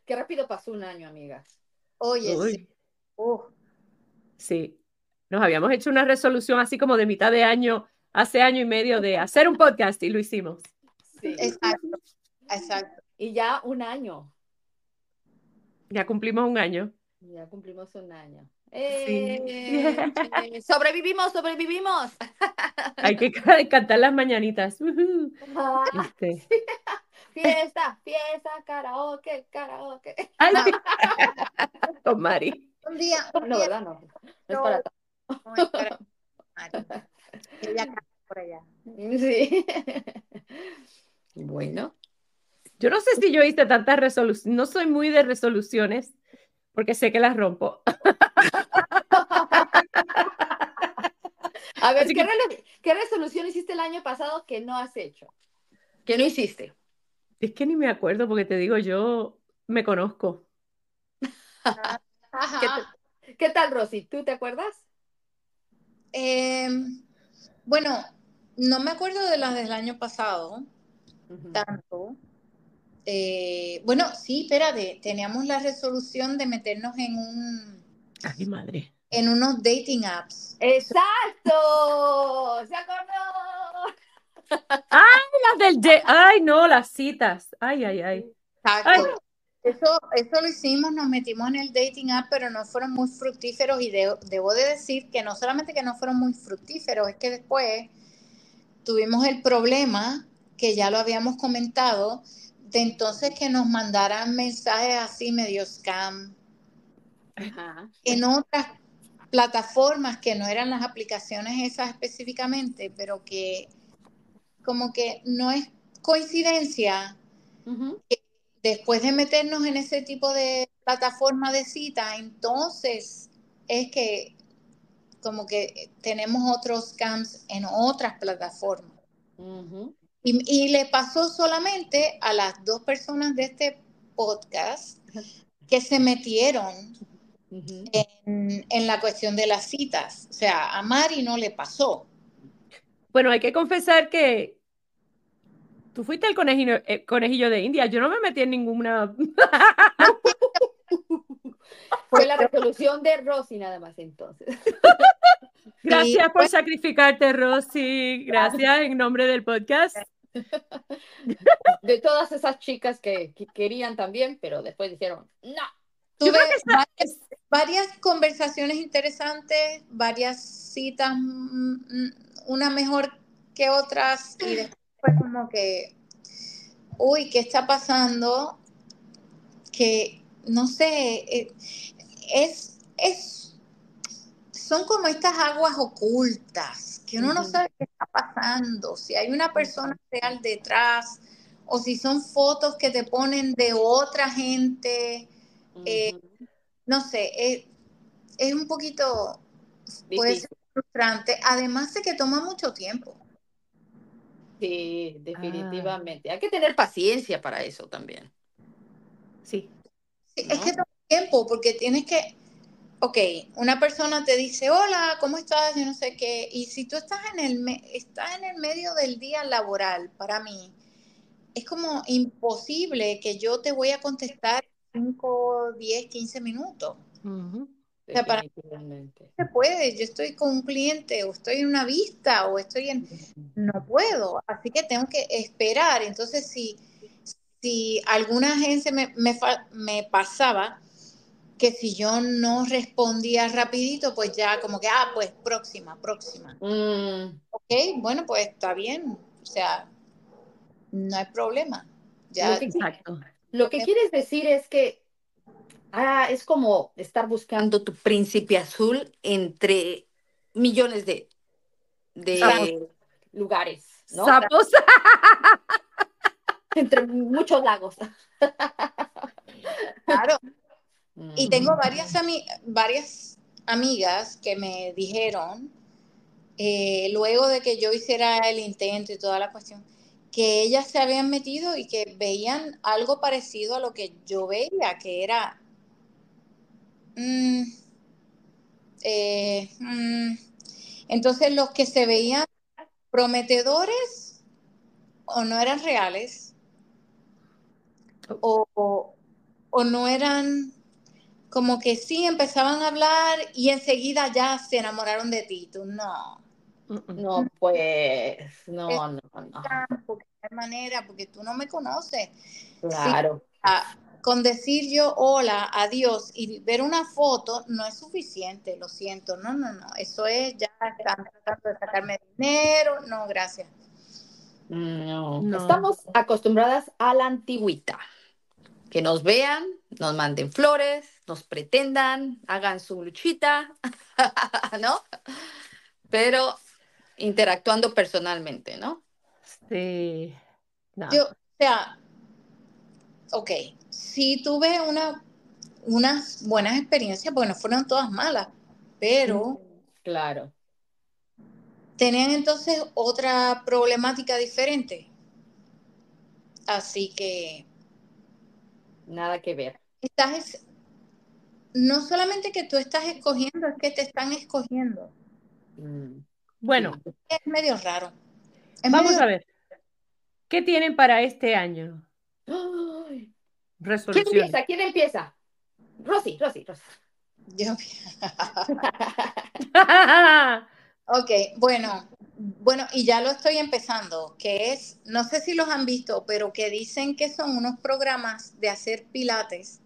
¡Qué 0.06 0.16
rápido 0.16 0.48
pasó 0.48 0.72
un 0.72 0.84
año, 0.84 1.08
amigas! 1.08 1.60
Oye, 1.98 2.68
Sí, 4.38 4.78
nos 5.30 5.42
habíamos 5.42 5.72
hecho 5.72 5.90
una 5.90 6.04
resolución 6.04 6.60
así 6.60 6.78
como 6.78 6.98
de 6.98 7.06
mitad 7.06 7.32
de 7.32 7.44
año, 7.44 7.88
hace 8.12 8.42
año 8.42 8.60
y 8.62 8.66
medio, 8.66 9.00
de 9.00 9.18
hacer 9.18 9.48
un 9.48 9.56
podcast 9.56 10.04
y 10.04 10.10
lo 10.10 10.20
hicimos. 10.20 10.62
Sí. 11.22 11.36
Exacto, 11.40 11.88
exacto. 12.50 13.02
Y 13.18 13.34
ya 13.34 13.62
un 13.64 13.82
año. 13.82 14.34
Ya 15.94 16.08
cumplimos 16.08 16.50
un 16.50 16.58
año. 16.58 16.92
Ya 17.20 17.46
cumplimos 17.46 17.94
un 17.94 18.12
año. 18.12 18.50
Eh, 18.72 20.60
sobrevivimos, 20.66 21.32
sobrevivimos. 21.32 22.12
Hay 22.98 23.16
que 23.16 23.32
cantar 23.70 24.00
las 24.00 24.12
mañanitas. 24.12 24.80
Este. 24.82 26.48
Fiesta, 27.34 28.00
fiesta, 28.04 28.52
karaoke, 28.66 29.48
karaoke. 29.52 30.16
Con 32.04 32.22
Mari. 32.22 32.72
Un 32.88 32.98
día. 32.98 33.18
no, 33.34 33.60
¿verdad? 33.60 33.82
No. 33.82 34.02
No 34.48 34.74
es 35.56 35.70
para 35.70 36.00
Ella 37.62 37.88
por 38.28 38.40
allá. 38.40 38.62
Sí. 38.86 39.66
Bueno. 41.36 41.96
Yo 42.84 42.90
no 42.90 43.00
sé 43.00 43.12
si 43.16 43.32
yo 43.32 43.42
hice 43.44 43.66
tantas 43.66 43.98
resoluciones. 43.98 44.58
No 44.58 44.66
soy 44.66 44.88
muy 44.88 45.08
de 45.08 45.24
resoluciones 45.24 46.14
porque 46.74 46.96
sé 46.96 47.14
que 47.14 47.22
las 47.22 47.38
rompo. 47.38 47.82
A 51.82 51.94
ver, 51.94 52.08
¿qué, 52.08 52.28
¿qué, 52.82 52.94
resolución 52.94 53.48
hiciste 53.48 53.72
el 53.72 53.80
año 53.80 54.04
pasado 54.04 54.46
que 54.46 54.60
no 54.60 54.78
has 54.78 54.98
hecho? 54.98 55.34
Que 56.04 56.18
no 56.18 56.26
hiciste. 56.26 56.74
Es 57.40 57.54
que 57.54 57.66
ni 57.66 57.78
me 57.78 57.88
acuerdo 57.88 58.28
porque 58.28 58.44
te 58.44 58.58
digo, 58.58 58.78
yo 58.78 59.40
me 59.68 59.86
conozco. 59.86 60.46
¿Qué, 63.38 63.50
tal, 63.50 63.72
Rosy? 63.72 64.04
¿Tú 64.04 64.26
te 64.26 64.32
acuerdas? 64.32 64.76
Em, 66.12 67.02
bueno, 67.64 68.04
no 68.58 68.82
me 68.82 68.92
acuerdo 68.92 69.26
de 69.30 69.38
las 69.38 69.56
del 69.56 69.72
año 69.72 69.98
pasado, 69.98 70.64
tanto. 71.54 72.18
Eh, 73.06 73.82
bueno, 73.86 74.06
sí, 74.16 74.44
espérate, 74.44 75.00
teníamos 75.02 75.46
la 75.46 75.60
resolución 75.60 76.38
de 76.38 76.46
meternos 76.46 76.98
en 76.98 77.18
un... 77.18 77.84
Ay, 78.24 78.46
madre. 78.46 78.94
En 79.10 79.30
unos 79.30 79.62
dating 79.62 80.06
apps. 80.06 80.56
¡Exacto! 80.60 81.52
¡Se 82.68 82.76
acordó! 82.76 83.94
¡Ay, 84.90 85.22
las 85.44 85.60
del... 85.60 85.82
De... 85.82 86.02
¡Ay, 86.06 86.42
no! 86.42 86.68
Las 86.68 86.90
citas. 86.90 87.50
¡Ay, 87.60 87.84
ay, 87.84 88.02
ay! 88.02 88.26
Exacto. 88.64 89.22
Eso, 89.64 89.98
eso 90.14 90.42
lo 90.42 90.48
hicimos, 90.50 90.92
nos 90.92 91.08
metimos 91.08 91.48
en 91.48 91.56
el 91.56 91.72
dating 91.72 92.12
app, 92.12 92.28
pero 92.30 92.50
no 92.50 92.66
fueron 92.66 92.92
muy 92.92 93.08
fructíferos 93.08 93.82
y 93.82 93.92
debo 93.92 94.54
de 94.54 94.66
decir 94.66 95.10
que 95.10 95.24
no 95.24 95.36
solamente 95.38 95.74
que 95.74 95.84
no 95.84 95.96
fueron 95.96 96.20
muy 96.20 96.34
fructíferos, 96.34 97.08
es 97.08 97.16
que 97.16 97.30
después 97.30 97.90
tuvimos 98.84 99.26
el 99.26 99.42
problema, 99.42 100.28
que 100.58 100.76
ya 100.76 100.90
lo 100.92 100.98
habíamos 100.98 101.38
comentado, 101.38 102.24
de 102.74 102.82
entonces 102.82 103.32
que 103.38 103.50
nos 103.50 103.68
mandaran 103.68 104.36
mensajes 104.36 104.96
así 104.98 105.32
medio 105.32 105.66
scam. 105.66 106.36
En 108.04 108.24
otras 108.24 108.68
plataformas 109.30 110.18
que 110.18 110.36
no 110.36 110.48
eran 110.48 110.70
las 110.70 110.84
aplicaciones 110.84 111.72
esas 111.72 111.90
específicamente, 111.90 112.92
pero 112.96 113.24
que 113.24 113.70
como 114.66 114.92
que 114.92 115.22
no 115.26 115.52
es 115.52 115.70
coincidencia 116.02 117.18
que 118.10 118.24
después 118.62 119.02
de 119.02 119.12
meternos 119.12 119.66
en 119.66 119.78
ese 119.78 120.02
tipo 120.02 120.34
de 120.34 120.70
plataforma 120.84 121.52
de 121.52 121.66
cita, 121.66 122.16
entonces 122.18 123.30
es 123.68 123.92
que 123.92 124.36
como 125.22 125.46
que 125.46 125.92
tenemos 126.02 126.58
otros 126.58 126.90
scams 126.90 127.46
en 127.50 127.66
otras 127.66 128.20
plataformas. 128.20 129.00
Y, 130.24 130.70
le 130.70 130.86
pasó 130.86 131.28
solamente 131.28 132.18
a 132.22 132.34
las 132.34 132.64
dos 132.64 132.82
personas 132.84 133.36
de 133.36 133.44
este 133.44 133.78
podcast 134.16 135.00
que 135.68 135.82
se 135.82 136.00
metieron 136.00 136.74
en, 137.52 138.66
en, 138.70 138.88
la 138.88 139.00
cuestión 139.00 139.36
de 139.36 139.48
las 139.48 139.66
citas. 139.66 140.28
O 140.30 140.34
sea, 140.34 140.78
a 140.78 140.82
Mari 140.82 141.24
no 141.24 141.38
le 141.38 141.52
pasó. 141.52 142.08
Bueno, 143.12 143.32
hay 143.32 143.40
que 143.40 143.54
confesar 143.54 144.10
que 144.10 144.58
Tú 145.94 146.04
fuiste 146.04 146.28
el 146.28 146.36
conejillo, 146.36 146.82
eh, 146.88 147.06
conejillo 147.06 147.52
de 147.52 147.62
India. 147.62 147.86
Yo 147.86 148.02
no 148.02 148.10
me 148.10 148.20
metí 148.20 148.42
en 148.42 148.50
ninguna. 148.50 149.16
Fue 152.10 152.26
la 152.26 152.36
resolución 152.36 153.04
de 153.04 153.18
Rosy 153.18 153.60
nada 153.60 153.80
más 153.80 154.00
entonces. 154.00 154.58
Gracias 155.84 156.32
por 156.32 156.48
sacrificarte, 156.48 157.32
Rosy. 157.34 158.24
Gracias 158.26 158.82
en 158.82 158.98
nombre 158.98 159.28
del 159.28 159.44
podcast. 159.44 159.96
De 161.82 162.00
todas 162.00 162.32
esas 162.32 162.60
chicas 162.60 163.00
que, 163.00 163.34
querían 163.54 163.96
también, 163.96 164.38
pero 164.42 164.62
después 164.62 164.92
dijeron, 164.92 165.30
no. 165.42 165.64
Tuve 166.18 166.38
varias, 167.50 167.88
conversaciones 168.00 168.78
interesantes, 168.78 169.84
varias 169.90 170.44
citas, 170.44 171.14
mm, 171.18 172.10
una 172.48 172.70
mejor 172.70 173.12
que 173.54 173.70
otras, 173.70 174.38
y 174.40 174.56
después 174.56 174.78
fue 175.00 175.16
como 175.16 175.50
que, 175.50 175.96
uy, 176.98 177.30
¿qué 177.30 177.40
está 177.40 177.68
pasando? 177.68 178.58
Que, 179.72 180.24
no 180.48 180.68
sé, 180.68 181.26
eh, 181.28 181.52
es, 182.34 182.78
es, 182.98 183.53
son 184.64 184.86
como 184.86 185.08
estas 185.08 185.38
aguas 185.38 185.76
ocultas, 185.78 187.02
que 187.06 187.20
uno 187.20 187.34
no 187.34 187.44
sabe 187.44 187.70
qué 187.78 187.84
está 187.84 188.06
pasando, 188.06 188.96
si 188.96 189.14
hay 189.14 189.30
una 189.30 189.52
persona 189.52 189.98
real 190.10 190.40
detrás, 190.42 191.20
o 191.66 191.80
si 191.80 191.98
son 191.98 192.22
fotos 192.22 192.76
que 192.78 192.90
te 192.90 193.04
ponen 193.04 193.54
de 193.54 193.74
otra 193.74 194.30
gente. 194.30 195.28
Eh, 195.86 196.14
no 196.86 197.02
sé, 197.02 197.66
es, 198.38 198.54
un 198.54 198.68
poquito, 198.68 199.42
puede 200.16 200.40
ser 200.40 200.50
frustrante, 200.72 201.38
además 201.44 201.94
de 201.94 202.02
que 202.02 202.14
toma 202.14 202.42
mucho 202.42 202.74
tiempo. 202.74 203.18
Sí, 204.62 205.18
definitivamente. 205.20 206.32
Hay 206.32 206.40
que 206.40 206.50
tener 206.50 206.74
paciencia 206.74 207.42
para 207.42 207.64
eso 207.64 207.88
también. 207.88 208.32
Sí. 209.44 209.70
Es 210.38 210.60
que 210.60 210.72
toma 210.72 210.88
tiempo 211.08 211.46
porque 211.46 211.74
tienes 211.74 212.06
que, 212.06 212.38
ok, 213.00 213.18
una 213.56 213.80
persona 213.80 214.24
te 214.26 214.38
dice, 214.38 214.70
hola, 214.70 215.18
¿cómo 215.20 215.38
estás? 215.38 215.76
Yo 215.76 215.86
no 215.86 215.94
sé 215.94 216.16
qué. 216.16 216.50
Y 216.52 216.66
si 216.66 216.88
tú 216.88 216.96
estás 216.96 217.20
en 217.34 217.40
el, 217.40 217.82
estás 217.94 218.38
en 218.38 218.46
el 218.46 218.58
medio 218.58 218.94
del 218.96 219.20
día 219.20 219.44
laboral, 219.44 220.10
para 220.18 220.40
mí, 220.42 220.72
es 221.54 221.66
como 221.66 222.02
imposible 222.08 223.20
que 223.22 223.38
yo 223.38 223.62
te 223.62 223.72
voy 223.72 223.92
a 223.92 224.00
contestar 224.00 224.64
5, 224.94 225.74
10, 225.78 226.06
15 226.08 226.42
minutos. 226.42 226.98
O 228.06 228.12
sea, 228.12 228.26
para 228.26 228.42
se 228.42 229.46
puede, 229.46 229.96
yo 229.96 230.04
estoy 230.04 230.36
con 230.36 230.50
un 230.50 230.62
cliente 230.64 231.24
o 231.24 231.32
estoy 231.32 231.62
en 231.62 231.68
una 231.68 231.86
vista 231.86 232.48
o 232.48 232.60
estoy 232.60 232.90
en... 232.90 233.08
No 233.56 233.86
puedo, 233.86 234.44
así 234.46 234.72
que 234.72 234.84
tengo 234.84 235.08
que 235.08 235.26
esperar. 235.30 236.02
Entonces, 236.02 236.48
si, 236.48 236.78
si 237.62 238.02
alguna 238.06 238.54
agencia 238.54 238.92
me, 238.92 239.14
me, 239.16 240.04
pasaba 240.12 240.82
que 241.64 241.72
si 241.72 241.96
yo 241.96 242.20
no 242.20 242.66
respondía 242.66 243.48
rapidito, 243.48 244.14
pues 244.14 244.36
ya 244.36 244.60
como 244.60 244.82
que, 244.82 244.90
ah, 244.90 245.12
pues 245.14 245.32
próxima, 245.46 245.96
próxima. 245.96 246.58
Mm. 246.60 247.40
Ok, 247.52 247.72
bueno, 248.02 248.26
pues 248.26 248.48
está 248.48 248.74
bien. 248.74 249.18
O 249.42 249.46
sea, 249.46 249.90
no 250.92 251.16
hay 251.16 251.28
problema. 251.34 251.88
Ya, 252.32 252.58
Exacto. 252.58 253.18
Lo 253.52 253.70
que 253.70 253.78
quieres 253.78 254.12
decir 254.12 254.46
es 254.46 254.68
que 254.68 255.02
Ah, 255.96 256.26
es 256.32 256.44
como 256.44 256.92
estar 256.96 257.28
buscando 257.28 257.84
tu 257.84 257.94
príncipe 257.94 258.58
azul 258.58 259.16
entre 259.22 260.08
millones 260.56 261.06
de, 261.06 261.30
de 262.16 262.90
lugares, 263.32 263.86
¿no? 264.12 264.26
Sapos. 264.26 264.72
entre 266.76 267.06
muchos 267.06 267.64
lagos. 267.64 267.96
Claro. 270.06 270.40
Y 271.36 271.50
tengo 271.50 271.76
varias, 271.76 272.14
varias 272.66 273.38
amigas 273.66 274.38
que 274.38 274.56
me 274.56 274.94
dijeron, 274.96 275.72
eh, 276.58 277.10
luego 277.14 277.48
de 277.48 277.62
que 277.62 277.80
yo 277.80 277.94
hiciera 277.94 278.40
el 278.40 278.60
intento 278.60 279.14
y 279.14 279.18
toda 279.18 279.40
la 279.40 279.52
cuestión, 279.52 279.84
que 280.32 280.62
ellas 280.64 280.88
se 280.88 280.98
habían 280.98 281.30
metido 281.30 281.78
y 281.78 281.86
que 281.86 282.16
veían 282.18 282.80
algo 282.82 283.22
parecido 283.22 283.76
a 283.76 283.80
lo 283.80 283.94
que 283.94 284.14
yo 284.26 284.48
veía, 284.48 284.98
que 285.00 285.24
era 285.24 285.60
Mm, 287.16 287.64
eh, 289.04 289.70
mm. 289.80 290.38
entonces 291.10 291.54
los 291.54 291.70
que 291.72 291.86
se 291.86 292.06
veían 292.08 292.46
prometedores 293.12 294.44
o 295.26 295.44
no 295.44 295.60
eran 295.60 295.84
reales 295.84 296.56
o, 298.42 299.14
no 299.86 300.08
eran 300.08 300.74
como 301.54 301.80
que 301.80 301.96
sí 301.96 302.26
empezaban 302.26 302.82
a 302.82 302.88
hablar 302.88 303.38
y 303.54 303.70
enseguida 303.70 304.32
ya 304.34 304.58
se 304.58 304.80
enamoraron 304.80 305.30
de 305.30 305.44
ti. 305.44 305.70
Tú 305.72 305.86
no. 305.86 306.42
No, 306.88 307.48
pues, 307.60 308.68
no, 308.68 308.90
no, 308.90 309.22
no. 309.34 309.62
Porque 310.08 310.26
de 310.50 310.56
manera, 310.56 311.06
porque 311.06 311.28
tú 311.28 311.44
no 311.44 311.54
me 311.54 311.68
conoces. 311.68 312.30
Claro. 312.82 313.44
con 314.24 314.42
decir 314.42 314.92
yo 314.92 315.14
hola, 315.16 315.70
adiós 315.72 316.32
y 316.34 316.60
ver 316.62 316.82
una 316.82 317.06
foto 317.06 317.66
no 317.68 317.86
es 317.86 318.00
suficiente, 318.00 318.76
lo 318.78 318.90
siento. 318.90 319.38
No, 319.38 319.54
no, 319.54 319.74
no. 319.74 319.88
Eso 319.96 320.26
es 320.26 320.58
ya 320.58 320.72
están 320.98 321.24
tratando 321.24 321.70
de 321.70 321.78
sacarme 321.78 322.20
dinero. 322.36 323.02
No, 323.08 323.28
gracias. 323.28 323.68
No. 324.70 325.40
no. 325.40 325.58
Estamos 325.58 325.98
acostumbradas 326.16 326.92
a 326.98 327.14
la 327.14 327.28
antigüita. 327.28 328.00
Que 328.94 329.02
nos 329.02 329.24
vean, 329.24 329.66
nos 330.00 330.14
manden 330.14 330.52
flores, 330.52 331.04
nos 331.26 331.42
pretendan, 331.42 332.40
hagan 332.46 332.80
su 332.80 333.04
luchita, 333.04 333.74
¿no? 334.80 335.02
Pero 336.12 336.56
interactuando 337.18 337.96
personalmente, 337.96 338.78
¿no? 338.78 339.02
Sí. 339.68 340.32
Yo, 341.12 341.24
o 341.26 341.36
sea, 341.58 341.98
ok, 343.32 343.50
sí 343.90 344.44
tuve 344.44 344.80
una, 344.82 345.24
unas 345.88 346.48
buenas 346.48 346.78
experiencias, 346.78 347.34
porque 347.34 347.50
no 347.50 347.56
fueron 347.56 347.88
todas 347.88 348.12
malas, 348.12 348.50
pero... 349.00 349.60
Claro. 350.04 350.54
Tenían 351.98 352.30
entonces 352.30 352.84
otra 352.94 353.64
problemática 353.66 354.38
diferente. 354.38 355.10
Así 356.68 357.10
que... 357.16 357.66
Nada 359.08 359.42
que 359.42 359.56
ver. 359.56 359.80
Estás, 360.02 360.66
no 361.74 362.02
solamente 362.02 362.52
que 362.52 362.66
tú 362.66 362.78
estás 362.78 363.06
escogiendo, 363.06 363.68
es 363.68 363.76
que 363.80 363.92
te 363.92 364.02
están 364.02 364.34
escogiendo. 364.34 365.12
Mm. 365.78 366.20
Bueno. 366.60 366.92
Es 367.30 367.40
medio 367.46 367.78
raro. 367.78 368.12
Vamos 368.90 369.20
a 369.20 369.26
ver. 369.26 369.46
¿Qué 370.48 370.62
tienen 370.62 370.96
para 370.96 371.22
este 371.22 371.56
año? 371.56 372.06
¿Quién 372.46 374.28
empieza? 374.28 374.66
¿Quién 374.66 374.82
empieza? 374.82 375.36
Rosy, 376.00 376.38
Rosy, 376.38 376.64
Rosy. 376.64 376.82
Yo. 377.56 377.74
ok, 381.06 381.32
bueno, 381.58 382.08
bueno, 382.38 382.86
y 382.94 383.06
ya 383.06 383.22
lo 383.22 383.32
estoy 383.32 383.58
empezando, 383.58 384.36
que 384.38 384.74
es, 384.74 385.00
no 385.06 385.24
sé 385.24 385.40
si 385.42 385.54
los 385.54 385.70
han 385.70 385.86
visto, 385.86 386.26
pero 386.26 386.52
que 386.52 386.70
dicen 386.70 387.16
que 387.16 387.30
son 387.30 387.56
unos 387.58 387.80
programas 387.80 388.60
de 388.60 388.70
hacer 388.70 389.06
pilates 389.12 389.80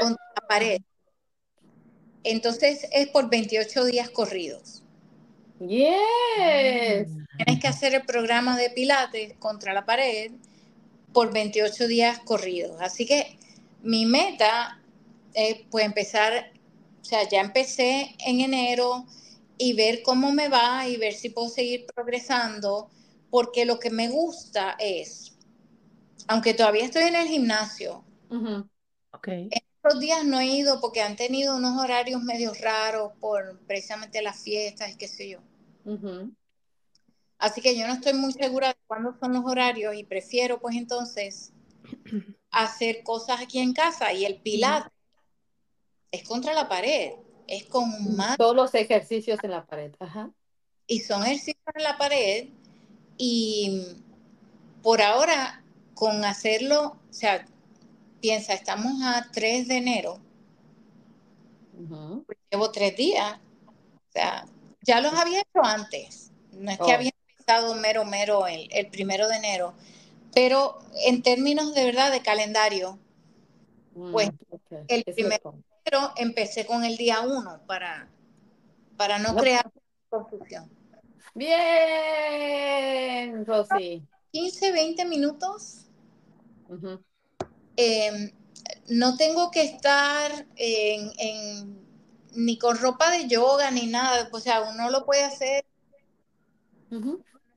con 0.00 0.12
la 0.12 0.48
pared. 0.48 0.80
Entonces 2.22 2.86
es 2.92 3.08
por 3.08 3.28
28 3.28 3.84
días 3.84 4.10
corridos. 4.10 4.82
Yes. 5.60 7.08
Tienes 7.36 7.60
que 7.60 7.68
hacer 7.68 7.94
el 7.94 8.04
programa 8.04 8.56
de 8.56 8.70
pilates 8.70 9.34
contra 9.38 9.72
la 9.72 9.84
pared 9.84 10.32
por 11.12 11.32
28 11.32 11.86
días 11.86 12.18
corridos. 12.20 12.80
Así 12.80 13.06
que 13.06 13.38
mi 13.82 14.06
meta 14.06 14.80
es 15.34 15.58
pues 15.70 15.84
empezar, 15.84 16.52
o 17.02 17.04
sea, 17.04 17.28
ya 17.28 17.40
empecé 17.40 18.14
en 18.26 18.40
enero 18.40 19.06
y 19.58 19.74
ver 19.74 20.02
cómo 20.02 20.32
me 20.32 20.48
va 20.48 20.86
y 20.88 20.96
ver 20.96 21.14
si 21.14 21.30
puedo 21.30 21.48
seguir 21.48 21.86
progresando, 21.94 22.90
porque 23.30 23.64
lo 23.64 23.78
que 23.78 23.90
me 23.90 24.08
gusta 24.08 24.76
es, 24.78 25.36
aunque 26.26 26.54
todavía 26.54 26.84
estoy 26.84 27.04
en 27.04 27.16
el 27.16 27.28
gimnasio, 27.28 28.04
okay. 29.12 29.48
estos 29.50 30.00
días 30.00 30.24
no 30.24 30.40
he 30.40 30.46
ido 30.46 30.80
porque 30.80 31.02
han 31.02 31.16
tenido 31.16 31.56
unos 31.56 31.80
horarios 31.80 32.22
medio 32.22 32.52
raros 32.54 33.12
por 33.20 33.58
precisamente 33.66 34.22
las 34.22 34.42
fiestas 34.42 34.92
y 34.92 34.96
qué 34.96 35.08
sé 35.08 35.28
yo. 35.28 35.40
Así 37.38 37.60
que 37.60 37.76
yo 37.76 37.86
no 37.86 37.92
estoy 37.92 38.14
muy 38.14 38.32
segura 38.32 38.68
de 38.68 38.76
cuándo 38.86 39.14
son 39.20 39.34
los 39.34 39.44
horarios 39.44 39.94
y 39.94 40.04
prefiero 40.04 40.60
pues 40.60 40.76
entonces 40.76 41.52
hacer 42.50 43.02
cosas 43.02 43.42
aquí 43.42 43.58
en 43.58 43.72
casa 43.72 44.12
y 44.12 44.24
el 44.24 44.40
pilates 44.40 44.90
es 46.10 46.22
contra 46.22 46.54
la 46.54 46.68
pared, 46.68 47.12
es 47.46 47.64
con 47.66 48.16
más... 48.16 48.36
Todos 48.36 48.56
los 48.56 48.74
ejercicios 48.74 49.38
en 49.42 49.50
la 49.50 49.64
pared, 49.64 49.92
Y 50.86 51.00
son 51.00 51.22
ejercicios 51.24 51.56
en 51.74 51.82
la 51.82 51.98
pared 51.98 52.48
y 53.16 53.82
por 54.82 55.00
ahora 55.00 55.62
con 55.94 56.24
hacerlo, 56.24 56.96
o 57.10 57.12
sea, 57.12 57.46
piensa, 58.20 58.54
estamos 58.54 58.92
a 59.02 59.28
3 59.32 59.68
de 59.68 59.76
enero, 59.76 60.20
pues 62.26 62.38
llevo 62.50 62.70
tres 62.70 62.96
días, 62.96 63.38
o 63.66 64.12
sea, 64.12 64.46
ya 64.82 65.00
los 65.00 65.14
había 65.14 65.40
hecho 65.40 65.64
antes, 65.64 66.32
no 66.52 66.70
es 66.70 66.78
que 66.78 66.84
oh. 66.84 66.94
había 66.94 67.12
estado 67.38 67.74
mero, 67.74 68.04
mero 68.04 68.46
el, 68.46 68.68
el, 68.72 68.88
primero 68.88 69.28
de 69.28 69.36
enero, 69.36 69.74
pero 70.32 70.78
en 71.04 71.22
términos 71.22 71.74
de 71.74 71.84
verdad 71.84 72.10
de 72.10 72.22
calendario, 72.22 72.98
mm, 73.94 74.12
pues 74.12 74.30
el 74.88 75.04
primero 75.04 75.54
enero 75.84 76.12
empecé 76.16 76.66
con 76.66 76.84
el 76.84 76.96
día 76.96 77.20
uno 77.20 77.60
para, 77.66 78.08
para 78.96 79.18
no, 79.18 79.36
crear 79.36 79.70
confusión. 80.08 80.70
Bien, 81.34 82.64
Rosy. 83.44 84.06
15, 84.30 84.72
20 84.72 85.04
minutos. 85.04 85.86
Em, 87.76 88.32
no 88.88 89.16
tengo 89.16 89.50
que 89.50 89.62
estar 89.62 90.46
en, 90.56 91.78
ni 92.34 92.58
con 92.58 92.78
ropa 92.78 93.10
de 93.10 93.28
yoga 93.28 93.70
ni 93.70 93.86
nada, 93.86 94.28
o 94.32 94.40
sea, 94.40 94.62
uno 94.62 94.90
lo 94.90 95.04
puede 95.04 95.24
hacer 95.24 95.64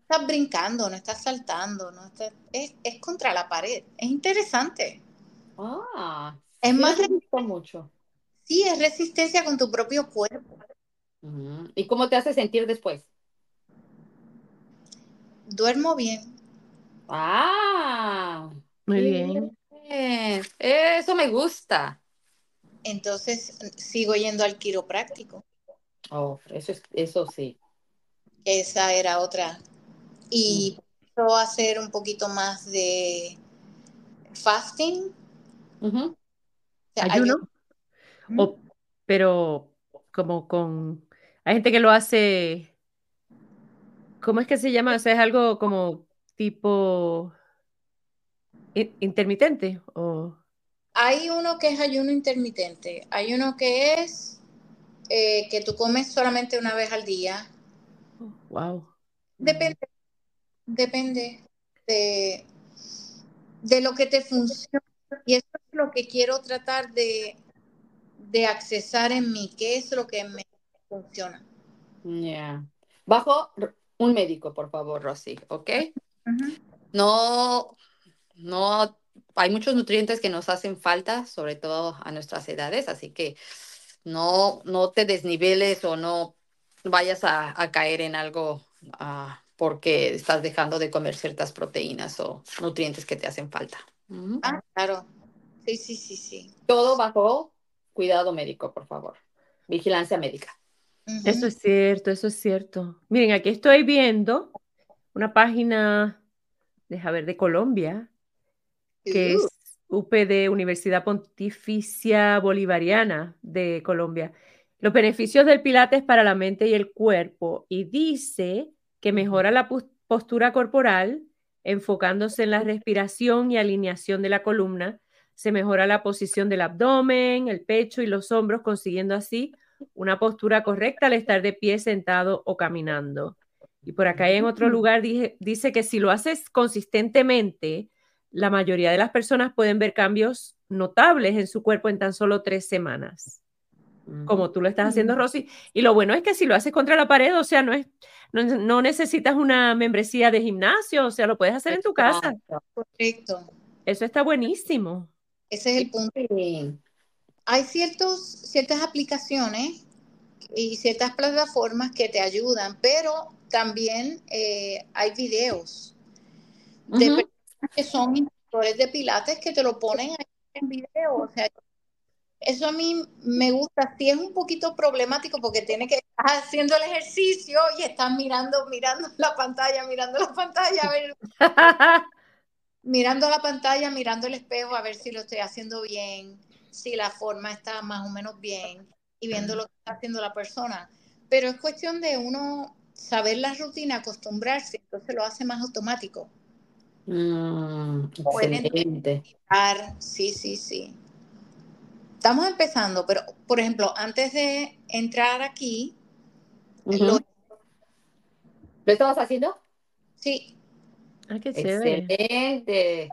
estás 0.10 0.26
brincando, 0.26 0.90
no 0.90 0.96
estás 0.96 1.22
saltando, 1.24 1.92
no 1.92 2.10
es, 2.54 3.00
contra 3.02 3.34
la 3.34 3.50
pared. 3.50 3.84
Es 3.98 4.10
interesante. 4.10 5.02
Ah, 5.58 6.36
es 6.62 6.74
más 6.74 6.98
mucho. 7.32 7.90
Sí, 8.48 8.64
es 8.64 8.80
resistencia 8.80 9.44
con 9.44 9.58
tu 9.58 9.70
propio 9.70 10.10
cuerpo. 10.10 10.58
¿Y 11.76 11.86
cómo 11.86 12.08
te 12.08 12.16
hace 12.16 12.34
sentir 12.34 12.66
después? 12.66 13.06
Duermo 15.48 15.96
bien. 15.96 16.34
Ah, 17.10 18.50
muy 18.86 19.02
bien. 19.02 19.58
Eso 20.60 21.14
me 21.14 21.28
gusta. 21.28 22.02
Entonces 22.84 23.58
sigo 23.76 24.16
yendo 24.16 24.46
al 24.46 24.58
quiropráctico. 24.58 25.44
Oh, 26.10 26.40
eso 26.50 26.72
es, 26.72 26.82
eso 26.94 27.28
sí. 27.28 27.60
Esa 28.46 28.94
era 28.94 29.20
otra 29.20 29.60
y 30.30 30.80
puedo 31.14 31.36
hacer 31.36 31.80
un 31.80 31.92
poquito 31.92 32.30
más 32.30 32.66
de 32.72 33.38
fasting. 34.34 35.12
¿Ayuno? 36.96 37.50
Pero 39.06 39.72
como 40.12 40.48
con... 40.48 41.06
Hay 41.44 41.56
gente 41.56 41.72
que 41.72 41.80
lo 41.80 41.92
hace... 41.92 42.74
¿Cómo 44.22 44.42
es 44.42 44.48
que 44.48 44.58
se 44.58 44.72
llama? 44.72 44.96
O 44.96 45.00
sea, 45.00 45.14
es 45.14 45.20
algo 45.20 45.60
como 45.60 46.06
tipo 46.36 47.34
intermitente 48.74 49.82
o... 49.94 50.36
Hay 50.94 51.30
uno 51.30 51.60
que 51.60 51.70
es 51.70 51.80
ayuno 51.80 52.12
intermitente. 52.12 53.08
Hay 53.12 53.34
uno 53.34 53.56
que 53.56 54.02
es 54.02 54.42
eh, 55.10 55.48
que 55.50 55.62
tú 55.62 55.76
comes 55.76 56.12
solamente 56.12 56.58
una 56.58 56.74
vez 56.74 56.92
al 56.92 57.06
día. 57.06 57.48
wow. 58.50 58.88
Depende 59.38 59.78
depende 60.68 61.42
de, 61.88 62.46
de 63.64 63.82
lo 63.82 63.96
que 63.96 64.06
te 64.06 64.22
funciona. 64.22 64.84
Y 65.26 65.36
eso 65.36 65.48
es 65.54 65.78
lo 65.78 65.90
que 65.90 66.08
quiero 66.08 66.42
tratar 66.42 66.94
de, 66.94 67.38
de 68.30 68.46
accesar 68.46 69.12
en 69.12 69.32
mí, 69.32 69.54
qué 69.58 69.78
es 69.78 69.92
lo 69.92 70.08
que 70.08 70.24
me 70.24 70.44
funciona. 70.90 71.46
Ya. 72.04 72.66
Bajo 73.06 73.52
un 73.98 74.14
médico, 74.14 74.54
por 74.54 74.70
favor, 74.70 75.02
Rosy, 75.02 75.40
¿ok? 75.48 75.70
No, 76.92 77.76
no, 78.36 78.98
hay 79.36 79.50
muchos 79.50 79.76
nutrientes 79.76 80.20
que 80.20 80.30
nos 80.30 80.50
hacen 80.50 80.78
falta, 80.78 81.26
sobre 81.26 81.56
todo 81.56 81.98
a 82.02 82.12
nuestras 82.12 82.48
edades, 82.50 82.90
así 82.90 83.12
que 83.12 83.38
no, 84.04 84.62
no 84.66 84.92
te 84.92 85.06
desniveles 85.06 85.84
o 85.86 85.96
no 85.96 86.36
vayas 86.84 87.24
a, 87.24 87.60
a 87.62 87.72
caer 87.72 88.02
en 88.02 88.16
algo 88.16 88.62
uh, 89.00 89.32
porque 89.56 90.14
estás 90.14 90.42
dejando 90.42 90.80
de 90.80 90.92
comer 90.92 91.16
ciertas 91.16 91.52
proteínas 91.52 92.20
o 92.20 92.44
nutrientes 92.62 93.06
que 93.06 93.16
te 93.16 93.28
hacen 93.28 93.52
falta. 93.52 93.78
Ah, 94.44 94.62
claro. 94.74 95.06
Sí, 95.66 95.76
sí, 95.76 95.96
sí, 95.96 96.16
sí. 96.16 96.56
Todo 96.66 96.96
bajo 96.96 97.54
cuidado 97.98 98.32
médico, 98.32 98.76
por 98.76 98.86
favor. 98.86 99.16
Vigilancia 99.68 100.20
médica. 100.20 100.56
Eso 101.26 101.48
es 101.48 101.58
cierto, 101.58 102.12
eso 102.12 102.28
es 102.28 102.40
cierto. 102.40 103.02
Miren, 103.10 103.32
aquí 103.32 103.50
estoy 103.50 103.82
viendo 103.82 104.52
una 105.16 105.34
página, 105.34 106.22
deja 106.90 107.10
ver, 107.10 107.26
de 107.26 107.36
Colombia, 107.36 108.12
que 109.04 109.34
es 109.34 109.48
UPD, 109.88 110.48
Universidad 110.52 111.04
Pontificia 111.04 112.38
Bolivariana 112.38 113.36
de 113.42 113.82
Colombia. 113.84 114.32
Los 114.78 114.94
beneficios 114.94 115.48
del 115.48 115.64
Pilates 115.64 116.04
para 116.04 116.24
la 116.24 116.36
mente 116.36 116.68
y 116.68 116.76
el 116.76 116.92
cuerpo. 116.92 117.66
Y 117.68 117.86
dice 117.86 118.70
que 119.00 119.12
mejora 119.12 119.50
la 119.50 119.70
postura 120.08 120.54
corporal, 120.54 121.24
enfocándose 121.64 122.44
en 122.44 122.52
la 122.52 122.60
respiración 122.60 123.50
y 123.50 123.58
alineación 123.58 124.22
de 124.22 124.30
la 124.30 124.44
columna, 124.44 125.00
se 125.38 125.52
mejora 125.52 125.86
la 125.86 126.02
posición 126.02 126.50
del 126.50 126.62
abdomen, 126.62 127.48
el 127.48 127.62
pecho 127.62 128.02
y 128.02 128.08
los 128.08 128.32
hombros, 128.32 128.64
consiguiendo 128.64 129.14
así 129.14 129.54
una 129.94 130.18
postura 130.18 130.64
correcta 130.64 131.06
al 131.06 131.14
estar 131.14 131.44
de 131.44 131.54
pie, 131.54 131.78
sentado 131.78 132.42
o 132.48 132.58
caminando. 132.58 133.38
Y 133.84 133.92
por 133.92 134.08
acá 134.08 134.32
en 134.32 134.46
otro 134.46 134.68
lugar 134.68 135.04
dice 135.04 135.72
que 135.72 135.84
si 135.84 136.00
lo 136.00 136.10
haces 136.10 136.50
consistentemente, 136.50 137.88
la 138.32 138.50
mayoría 138.50 138.90
de 138.90 138.98
las 138.98 139.12
personas 139.12 139.54
pueden 139.54 139.78
ver 139.78 139.94
cambios 139.94 140.58
notables 140.70 141.38
en 141.38 141.46
su 141.46 141.62
cuerpo 141.62 141.88
en 141.88 142.00
tan 142.00 142.14
solo 142.14 142.42
tres 142.42 142.68
semanas, 142.68 143.44
como 144.26 144.50
tú 144.50 144.60
lo 144.60 144.70
estás 144.70 144.90
haciendo, 144.90 145.16
Rosy. 145.16 145.48
Y 145.72 145.84
lo 145.84 145.94
bueno 145.94 146.16
es 146.16 146.24
que 146.24 146.34
si 146.34 146.48
lo 146.48 146.56
haces 146.56 146.74
contra 146.74 146.96
la 146.96 147.08
pared, 147.08 147.38
o 147.38 147.44
sea, 147.44 147.62
no, 147.62 147.74
es, 147.74 147.86
no, 148.34 148.82
necesitas 148.82 149.36
una 149.36 149.76
membresía 149.76 150.32
de 150.32 150.42
gimnasio, 150.42 151.06
o 151.06 151.12
sea, 151.12 151.28
lo 151.28 151.38
puedes 151.38 151.54
hacer 151.54 151.74
en 151.74 151.84
tu 151.84 151.94
casa. 151.94 152.34
Correcto. 152.74 153.52
Eso 153.86 154.04
está 154.04 154.24
buenísimo. 154.24 155.08
Ese 155.50 155.72
es 155.72 155.78
el 155.78 155.90
punto. 155.90 156.12
Hay 157.46 157.64
ciertos, 157.64 158.28
ciertas 158.28 158.82
aplicaciones 158.82 159.86
y 160.56 160.76
ciertas 160.78 161.16
plataformas 161.16 161.92
que 161.92 162.10
te 162.10 162.20
ayudan, 162.20 162.78
pero 162.82 163.34
también 163.50 164.22
eh, 164.30 164.86
hay 164.94 165.14
videos 165.14 165.96
de 166.88 167.08
personas 167.08 167.76
que 167.76 167.84
son 167.84 168.18
instructores 168.18 168.78
de 168.78 168.88
pilates 168.90 169.40
que 169.40 169.54
te 169.54 169.64
lo 169.64 169.80
ponen 169.80 170.16
en 170.54 170.70
video. 170.70 171.16
O 171.16 171.28
sea, 171.28 171.48
eso 172.40 172.68
a 172.68 172.72
mí 172.72 173.02
me 173.22 173.52
gusta. 173.52 173.96
Sí 173.98 174.10
es 174.10 174.18
un 174.18 174.34
poquito 174.34 174.76
problemático 174.76 175.40
porque 175.40 175.62
tiene 175.62 175.88
que 175.88 175.96
estar 175.96 176.38
haciendo 176.38 176.76
el 176.76 176.84
ejercicio 176.84 177.60
y 177.78 177.84
estás 177.84 178.12
mirando, 178.16 178.66
mirando 178.68 179.08
la 179.18 179.36
pantalla, 179.36 179.86
mirando 179.88 180.20
la 180.20 180.34
pantalla, 180.34 180.82
a 180.84 180.92
ver, 180.92 181.18
mirando 182.88 183.30
la 183.30 183.40
pantalla, 183.40 183.92
mirando 183.92 184.28
el 184.28 184.34
espejo 184.34 184.76
a 184.76 184.82
ver 184.82 184.96
si 184.96 185.12
lo 185.12 185.20
estoy 185.20 185.40
haciendo 185.40 185.82
bien, 185.82 186.40
si 186.72 186.96
la 186.96 187.10
forma 187.10 187.52
está 187.52 187.82
más 187.82 188.08
o 188.08 188.10
menos 188.10 188.40
bien 188.40 188.88
y 189.20 189.28
viendo 189.28 189.56
lo 189.56 189.66
que 189.66 189.74
está 189.80 189.94
haciendo 189.94 190.22
la 190.22 190.34
persona. 190.34 190.90
Pero 191.30 191.50
es 191.50 191.58
cuestión 191.58 192.00
de 192.00 192.18
uno 192.18 192.76
saber 192.94 193.38
la 193.38 193.54
rutina, 193.54 193.98
acostumbrarse, 193.98 194.80
entonces 194.84 195.14
lo 195.14 195.24
hace 195.24 195.44
más 195.44 195.62
automático. 195.62 196.30
Mm, 197.06 198.06
excelente. 198.06 199.24
Sí, 200.00 200.32
sí, 200.32 200.56
sí. 200.56 200.94
Estamos 202.16 202.48
empezando, 202.48 203.06
pero 203.06 203.22
por 203.48 203.60
ejemplo, 203.60 203.94
antes 203.98 204.34
de 204.34 204.80
entrar 204.88 205.42
aquí, 205.42 205.94
lo... 206.86 207.20
estamos 208.86 209.18
haciendo? 209.18 209.58
Sí. 210.16 210.57
Ah, 211.30 211.40
qué 211.40 211.50
Excelente. 211.50 213.10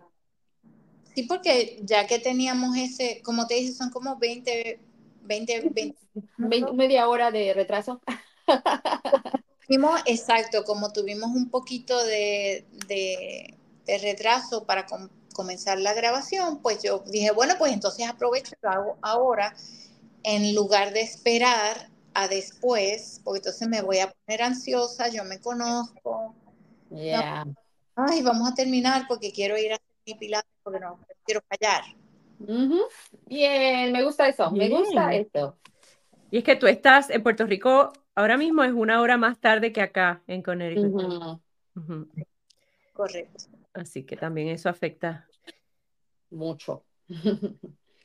Sí, 1.14 1.22
porque 1.24 1.78
ya 1.82 2.06
que 2.06 2.18
teníamos 2.18 2.76
ese, 2.76 3.22
como 3.22 3.46
te 3.46 3.54
dije, 3.54 3.72
son 3.72 3.90
como 3.90 4.16
20, 4.16 4.80
20, 5.22 5.72
20 6.38 6.72
media 6.72 7.08
hora 7.08 7.30
de 7.30 7.54
retraso. 7.54 8.00
exacto, 10.06 10.64
como 10.64 10.92
tuvimos 10.92 11.30
un 11.30 11.50
poquito 11.50 12.04
de, 12.04 12.64
retraso 13.86 14.64
para 14.64 14.86
comenzar 15.34 15.78
la 15.78 15.94
grabación, 15.94 16.60
pues 16.62 16.82
yo 16.82 17.04
dije, 17.06 17.30
bueno, 17.32 17.54
pues 17.58 17.72
entonces 17.72 18.08
aprovecho 18.08 18.54
y 18.54 18.64
lo 18.64 18.70
hago 18.70 18.98
ahora 19.02 19.54
en 20.22 20.54
lugar 20.54 20.92
de 20.92 21.02
esperar 21.02 21.90
a 22.14 22.28
después, 22.28 23.20
porque 23.24 23.38
entonces 23.38 23.68
me 23.68 23.82
voy 23.82 23.98
a 23.98 24.12
poner 24.12 24.42
ansiosa, 24.42 25.08
yo 25.08 25.24
me 25.24 25.40
conozco. 25.40 26.34
Yeah. 26.90 27.44
Ay, 27.96 28.22
vamos 28.22 28.50
a 28.50 28.54
terminar 28.54 29.06
porque 29.08 29.32
quiero 29.32 29.56
ir 29.58 29.72
a 29.72 29.76
hacer 29.76 29.86
mi 30.06 30.14
pilates 30.14 30.50
porque 30.62 30.80
no 30.80 31.00
quiero 31.24 31.40
callar. 31.48 31.82
Bien, 33.26 33.92
me 33.92 34.02
gusta 34.02 34.28
eso, 34.28 34.50
me 34.50 34.68
gusta 34.68 35.14
esto. 35.14 35.58
Y 36.30 36.38
es 36.38 36.44
que 36.44 36.56
tú 36.56 36.66
estás 36.66 37.10
en 37.10 37.22
Puerto 37.22 37.46
Rico 37.46 37.92
Ahora 38.16 38.36
mismo 38.36 38.62
es 38.62 38.72
una 38.72 39.00
hora 39.00 39.16
más 39.16 39.40
tarde 39.40 39.72
que 39.72 39.80
acá 39.80 40.22
en 40.28 40.40
Connecticut. 40.42 41.40
Correcto. 42.92 43.44
Así 43.72 44.04
que 44.04 44.16
también 44.16 44.48
eso 44.48 44.68
afecta. 44.68 45.26
Mucho. 46.30 46.84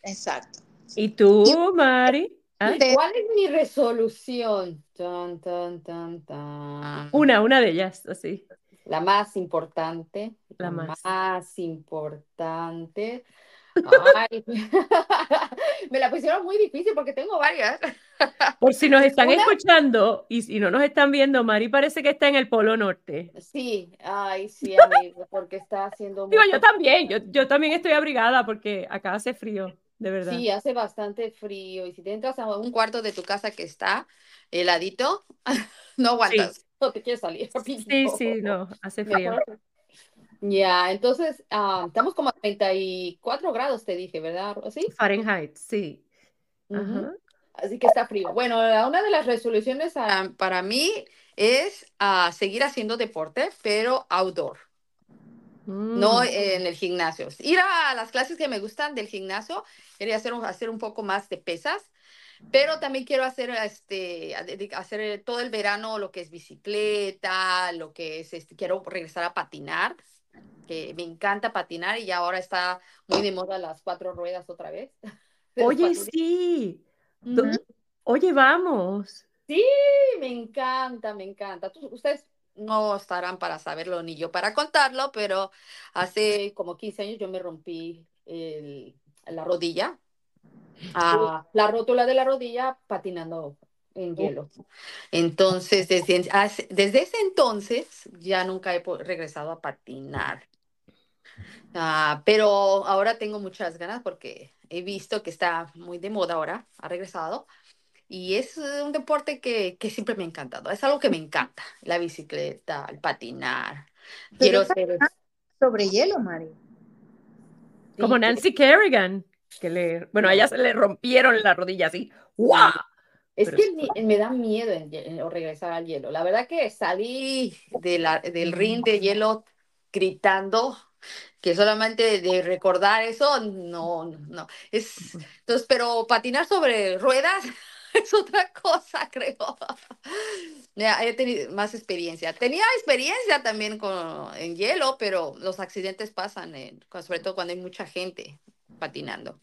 Exacto. 0.02 0.62
¿Y 0.96 1.10
tú, 1.10 1.74
Mari? 1.76 2.36
¿Ah? 2.60 2.74
¿Cuál 2.94 3.12
es 3.16 3.26
mi 3.36 3.48
resolución? 3.48 4.84
Una, 7.12 7.42
una 7.42 7.62
de 7.62 7.70
ellas, 7.70 8.06
así. 8.08 8.48
La 8.90 9.02
más 9.02 9.38
importante. 9.38 10.34
La, 10.58 10.72
más. 10.72 11.00
más 11.04 11.60
importante. 11.60 13.24
Ay, 14.16 14.44
me 15.92 16.00
la 16.00 16.10
pusieron 16.10 16.44
muy 16.44 16.58
difícil 16.58 16.94
porque 16.96 17.14
tengo 17.14 17.38
varias. 17.38 17.80
Por 18.60 18.74
si 18.74 18.90
nos 18.90 19.04
están 19.04 19.30
escuchando 19.30 20.26
y 20.28 20.42
si 20.42 20.60
no 20.60 20.72
nos 20.72 20.82
están 20.82 21.12
viendo, 21.12 21.44
Mari 21.44 21.70
parece 21.70 22.02
que 22.02 22.10
está 22.10 22.30
en 22.30 22.36
el 22.36 22.50
Polo 22.50 22.78
Norte. 22.78 23.32
Sí, 23.38 23.92
ay, 24.00 24.50
sí, 24.50 24.76
amigo, 24.76 25.28
porque 25.30 25.58
está 25.58 25.86
haciendo 25.86 26.26
Digo, 26.26 26.42
yo 26.52 26.60
también, 26.60 27.08
yo, 27.08 27.18
yo 27.28 27.48
también 27.48 27.74
estoy 27.74 27.92
abrigada 27.92 28.44
porque 28.44 28.88
acá 28.90 29.14
hace 29.14 29.36
frío, 29.36 29.78
de 30.00 30.10
verdad. 30.10 30.36
Sí, 30.36 30.50
hace 30.50 30.74
bastante 30.74 31.30
frío 31.30 31.86
y 31.86 31.94
si 31.94 32.02
te 32.02 32.12
entras 32.12 32.40
a 32.40 32.58
un 32.58 32.72
cuarto 32.72 33.04
de 33.04 33.12
tu 33.12 33.22
casa 33.22 33.52
que 33.52 33.62
está 33.62 34.08
heladito, 34.50 35.26
no 35.98 36.10
aguantas, 36.10 36.66
no 36.80 36.92
te 36.92 37.02
quieres 37.02 37.20
salir. 37.20 37.50
Sí, 37.66 38.08
sí, 38.18 38.42
no, 38.42 38.68
hace 38.82 39.06
frío. 39.06 39.38
Ya, 40.42 40.92
entonces 40.92 41.44
ah, 41.50 41.86
estamos 41.88 42.14
como 42.14 42.30
a 42.30 42.34
34 42.34 43.52
grados, 43.52 43.84
te 43.84 43.96
dije, 43.96 44.20
¿verdad? 44.20 44.58
¿Sí? 44.72 44.88
Fahrenheit, 44.96 45.58
sí. 45.58 46.06
Así 47.54 47.78
que 47.78 47.88
está 47.88 48.08
frío. 48.08 48.32
Bueno, 48.34 48.58
una 48.58 49.02
de 49.02 49.10
las 49.10 49.26
resoluciones 49.26 49.94
ah, 49.98 50.32
para 50.38 50.62
mí 50.62 50.92
es 51.36 51.86
uh, 52.02 52.32
seguir 52.32 52.64
haciendo 52.64 52.98
deporte, 52.98 53.50
pero 53.62 54.06
outdoor. 54.10 54.58
No 55.66 56.22
mm. 56.22 56.28
en 56.28 56.66
el 56.66 56.74
gimnasio. 56.74 57.28
Ir 57.40 57.60
a 57.60 57.94
las 57.96 58.12
clases 58.12 58.38
que 58.38 58.48
me 58.48 58.60
gustan 58.60 58.96
del 58.96 59.08
gimnasio, 59.08 59.64
quería 59.98 60.16
hacer, 60.16 60.34
hacer 60.44 60.70
un 60.70 60.80
poco 60.80 61.04
más 61.04 61.30
de 61.30 61.38
pesas, 61.38 61.92
pero 62.52 62.80
también 62.80 63.06
quiero 63.06 63.24
hacer, 63.24 63.50
este, 63.50 64.36
hacer 64.76 65.24
todo 65.24 65.40
el 65.40 65.50
verano 65.50 66.00
lo 66.00 66.12
que 66.12 66.22
es 66.22 66.30
bicicleta, 66.30 67.72
lo 67.74 67.94
que 67.94 68.22
es, 68.22 68.34
este, 68.34 68.56
quiero 68.56 68.84
regresar 68.86 69.24
a 69.24 69.34
patinar 69.34 69.96
que 70.70 70.94
me 70.94 71.02
encanta 71.02 71.52
patinar 71.52 71.98
y 71.98 72.12
ahora 72.12 72.38
está 72.38 72.80
muy 73.08 73.24
de 73.24 73.32
moda 73.32 73.58
las 73.58 73.82
cuatro 73.82 74.14
ruedas 74.14 74.48
otra 74.52 74.70
vez. 74.70 74.92
Oye, 75.56 75.96
sí. 75.96 76.86
Oye, 78.04 78.32
vamos. 78.34 79.26
Sí, 79.48 79.66
me 80.20 80.28
encanta, 80.28 81.16
me 81.16 81.24
encanta. 81.24 81.72
ustedes 81.90 82.24
no 82.54 82.96
estarán 82.96 83.40
para 83.40 83.58
saberlo 83.58 84.04
ni 84.04 84.16
yo 84.16 84.32
para 84.32 84.54
contarlo, 84.54 85.12
pero 85.12 85.50
hace 85.96 86.54
como 86.54 86.78
15 86.78 87.02
años 87.02 87.18
yo 87.18 87.28
me 87.30 87.40
rompí 87.40 88.06
la 88.26 89.44
rodilla, 89.44 89.98
ah, 90.94 91.46
la 91.54 91.68
rótula 91.68 92.06
de 92.06 92.14
la 92.14 92.24
rodilla 92.24 92.78
patinando 92.88 93.58
en 93.96 94.16
hielo. 94.16 94.50
Entonces, 95.12 95.88
desde, 95.88 96.30
desde 96.70 97.02
ese 97.02 97.18
entonces 97.22 98.10
ya 98.20 98.44
nunca 98.44 98.74
he 98.74 98.84
regresado 99.00 99.52
a 99.52 99.62
patinar. 99.62 100.44
Ah, 101.74 102.22
pero 102.26 102.50
ahora 102.86 103.18
tengo 103.18 103.40
muchas 103.40 103.78
ganas 103.78 104.02
porque 104.02 104.54
he 104.70 104.82
visto 104.82 105.24
que 105.24 105.30
está 105.30 105.72
muy 105.76 105.98
de 105.98 106.10
moda 106.10 106.36
ahora, 106.36 106.66
ha 106.78 106.88
regresado. 106.88 107.48
Y 108.08 108.36
es 108.36 108.58
un 108.58 108.92
deporte 108.92 109.40
que, 109.40 109.78
que 109.78 109.92
siempre 109.92 110.16
me 110.16 110.24
ha 110.24 110.28
encantado. 110.28 110.72
Es 110.72 110.84
algo 110.84 111.00
que 111.00 111.12
me 111.12 111.18
encanta. 111.18 111.62
La 111.82 112.00
bicicleta, 112.00 112.88
el 112.90 113.00
patinar. 113.00 113.86
Quiero 114.38 114.66
ser... 114.66 114.98
Sobre 115.60 115.90
hielo, 115.90 116.20
Mari. 116.20 116.48
Como 118.00 118.18
Nancy 118.18 118.54
Kerrigan, 118.54 119.26
que 119.60 119.70
le, 119.70 120.06
bueno, 120.12 120.30
a 120.30 120.34
ella 120.34 120.48
se 120.48 120.58
le 120.58 120.74
rompieron 120.74 121.42
la 121.42 121.54
rodilla 121.54 121.88
así. 121.88 122.12
¡Wow! 122.38 122.72
Es 123.36 123.52
que 123.52 124.02
me 124.04 124.18
da 124.18 124.32
miedo 124.32 124.74
regresar 125.30 125.72
al 125.72 125.86
hielo. 125.86 126.12
La 126.12 126.24
verdad 126.24 126.46
que 126.48 126.70
salí 126.70 127.56
de 127.80 127.98
la, 127.98 128.20
del 128.20 128.52
ring 128.52 128.84
de 128.84 129.00
hielo 129.00 129.46
gritando 129.94 130.78
que 131.40 131.56
solamente 131.56 132.20
de 132.20 132.42
recordar 132.42 133.04
eso, 133.04 133.40
no, 133.40 134.06
no, 134.28 134.48
es, 134.72 135.16
entonces, 135.40 135.66
pero 135.70 136.06
patinar 136.06 136.46
sobre 136.46 136.98
ruedas 136.98 137.46
es 137.94 138.14
otra 138.14 138.52
cosa, 138.52 139.10
creo. 139.12 139.58
Ya, 140.76 141.04
he 141.06 141.14
tenido 141.14 141.50
más 141.52 141.74
experiencia. 141.74 142.34
Tenía 142.34 142.66
experiencia 142.76 143.42
también 143.42 143.78
con, 143.78 144.36
en 144.36 144.56
hielo, 144.58 144.98
pero 145.00 145.36
los 145.40 145.62
accidentes 145.62 146.12
pasan, 146.12 146.54
sobre 147.02 147.20
todo 147.20 147.36
cuando 147.36 147.54
hay 147.54 147.60
mucha 147.60 147.86
gente 147.86 148.38
patinando. 148.80 149.40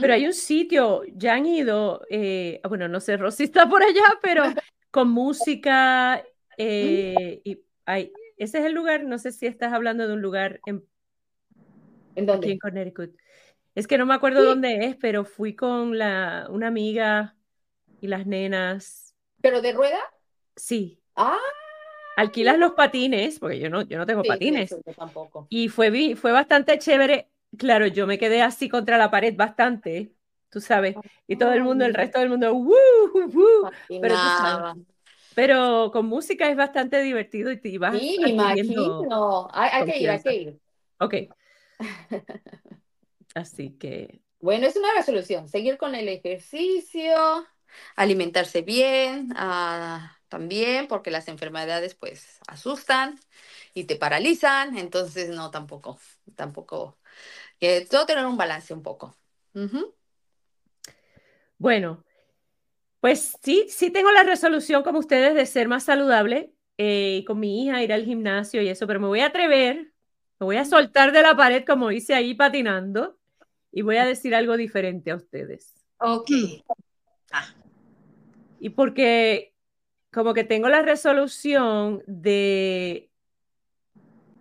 Pero 0.00 0.12
hay 0.12 0.26
un 0.26 0.34
sitio, 0.34 1.02
ya 1.14 1.34
han 1.34 1.46
ido, 1.46 2.02
eh, 2.10 2.60
bueno, 2.68 2.88
no 2.88 3.00
sé, 3.00 3.16
Rosy 3.16 3.44
está 3.44 3.66
por 3.66 3.82
allá, 3.82 4.04
pero 4.20 4.44
con 4.90 5.10
música 5.10 6.22
eh, 6.58 7.40
y 7.42 7.58
hay, 7.86 8.12
ese 8.36 8.58
es 8.58 8.66
el 8.66 8.74
lugar, 8.74 9.04
no 9.04 9.18
sé 9.18 9.32
si 9.32 9.46
estás 9.46 9.72
hablando 9.72 10.06
de 10.06 10.12
un 10.12 10.20
lugar 10.20 10.60
en, 10.66 10.84
¿En 12.14 12.26
dónde? 12.26 12.46
Aquí 12.46 12.52
en 12.52 12.58
Connecticut. 12.58 13.16
Es 13.74 13.86
que 13.86 13.96
no 13.96 14.04
me 14.04 14.14
acuerdo 14.14 14.44
dónde 14.44 14.84
es, 14.86 14.96
pero 14.96 15.24
fui 15.24 15.54
con 15.56 15.96
la, 15.96 16.46
una 16.50 16.68
amiga 16.68 17.36
y 18.00 18.08
las 18.08 18.26
nenas. 18.26 19.14
¿Pero 19.40 19.62
de 19.62 19.72
rueda? 19.72 20.00
Sí. 20.54 21.00
Ah. 21.16 21.38
Alquilas 22.16 22.58
los 22.58 22.72
patines, 22.72 23.38
porque 23.38 23.58
yo 23.58 23.70
no, 23.70 23.82
yo 23.82 23.96
no 23.96 24.04
tengo 24.04 24.22
sí, 24.22 24.28
patines. 24.28 24.72
eso 24.72 24.82
yo 24.84 24.92
tampoco. 24.92 25.46
Y 25.48 25.70
fue, 25.70 26.14
fue 26.16 26.32
bastante 26.32 26.78
chévere. 26.78 27.30
Claro, 27.58 27.86
yo 27.86 28.06
me 28.06 28.18
quedé 28.18 28.42
así 28.42 28.68
contra 28.68 28.98
la 28.98 29.10
pared 29.10 29.34
bastante, 29.36 30.14
tú 30.50 30.60
sabes. 30.60 30.96
Y 31.26 31.36
todo 31.36 31.52
el 31.52 31.62
mundo, 31.62 31.84
el 31.84 31.94
resto 31.94 32.18
del 32.18 32.30
mundo, 32.30 32.54
¡woo! 32.54 32.74
¡woo! 33.14 33.70
Pero, 34.00 34.14
tú 34.20 34.28
sabes, 34.30 34.58
Nada. 34.58 34.74
pero 35.34 35.90
con 35.92 36.06
música 36.06 36.48
es 36.50 36.56
bastante 36.56 37.02
divertido 37.02 37.50
y 37.50 37.60
te 37.60 37.78
vas 37.78 38.00
Sí, 38.00 38.16
imagino. 38.26 39.48
Hay, 39.52 39.84
que 39.84 39.98
ir, 39.98 40.10
hay 40.10 40.22
que 40.22 40.34
ir. 40.34 40.60
Ok. 40.98 41.14
Así 43.34 43.70
que 43.78 44.20
Bueno, 44.40 44.66
es 44.66 44.76
una 44.76 44.92
resolución, 44.94 45.48
seguir 45.48 45.78
con 45.78 45.94
el 45.94 46.08
ejercicio, 46.08 47.46
alimentarse 47.96 48.62
bien, 48.62 49.32
ah, 49.36 50.16
también, 50.28 50.88
porque 50.88 51.10
las 51.10 51.28
enfermedades 51.28 51.94
pues 51.94 52.38
asustan 52.46 53.18
y 53.74 53.84
te 53.84 53.96
paralizan, 53.96 54.76
entonces 54.76 55.30
no, 55.30 55.50
tampoco, 55.50 55.98
tampoco. 56.36 56.98
Eh, 57.62 57.86
todo 57.88 58.04
tener 58.04 58.26
un 58.26 58.36
balance 58.36 58.74
un 58.74 58.82
poco. 58.82 59.16
Bueno, 61.58 62.04
pues 62.98 63.36
sí, 63.40 63.66
sí 63.68 63.90
tengo 63.90 64.10
la 64.10 64.24
resolución 64.24 64.82
como 64.82 64.98
ustedes 64.98 65.36
de 65.36 65.46
ser 65.46 65.68
más 65.68 65.84
saludable 65.84 66.52
eh, 66.76 67.18
y 67.20 67.24
con 67.24 67.38
mi 67.38 67.62
hija 67.62 67.80
ir 67.80 67.92
al 67.92 68.04
gimnasio 68.04 68.62
y 68.62 68.68
eso, 68.68 68.88
pero 68.88 68.98
me 68.98 69.06
voy 69.06 69.20
a 69.20 69.26
atrever, 69.26 69.92
me 70.40 70.44
voy 70.44 70.56
a 70.56 70.64
soltar 70.64 71.12
de 71.12 71.22
la 71.22 71.36
pared 71.36 71.64
como 71.64 71.92
hice 71.92 72.14
ahí 72.14 72.34
patinando 72.34 73.20
y 73.70 73.82
voy 73.82 73.98
a 73.98 74.06
decir 74.06 74.34
algo 74.34 74.56
diferente 74.56 75.12
a 75.12 75.16
ustedes. 75.16 75.72
Ok. 75.98 76.30
Y 78.58 78.70
porque 78.70 79.54
como 80.10 80.34
que 80.34 80.42
tengo 80.42 80.68
la 80.68 80.82
resolución 80.82 82.02
de, 82.08 83.08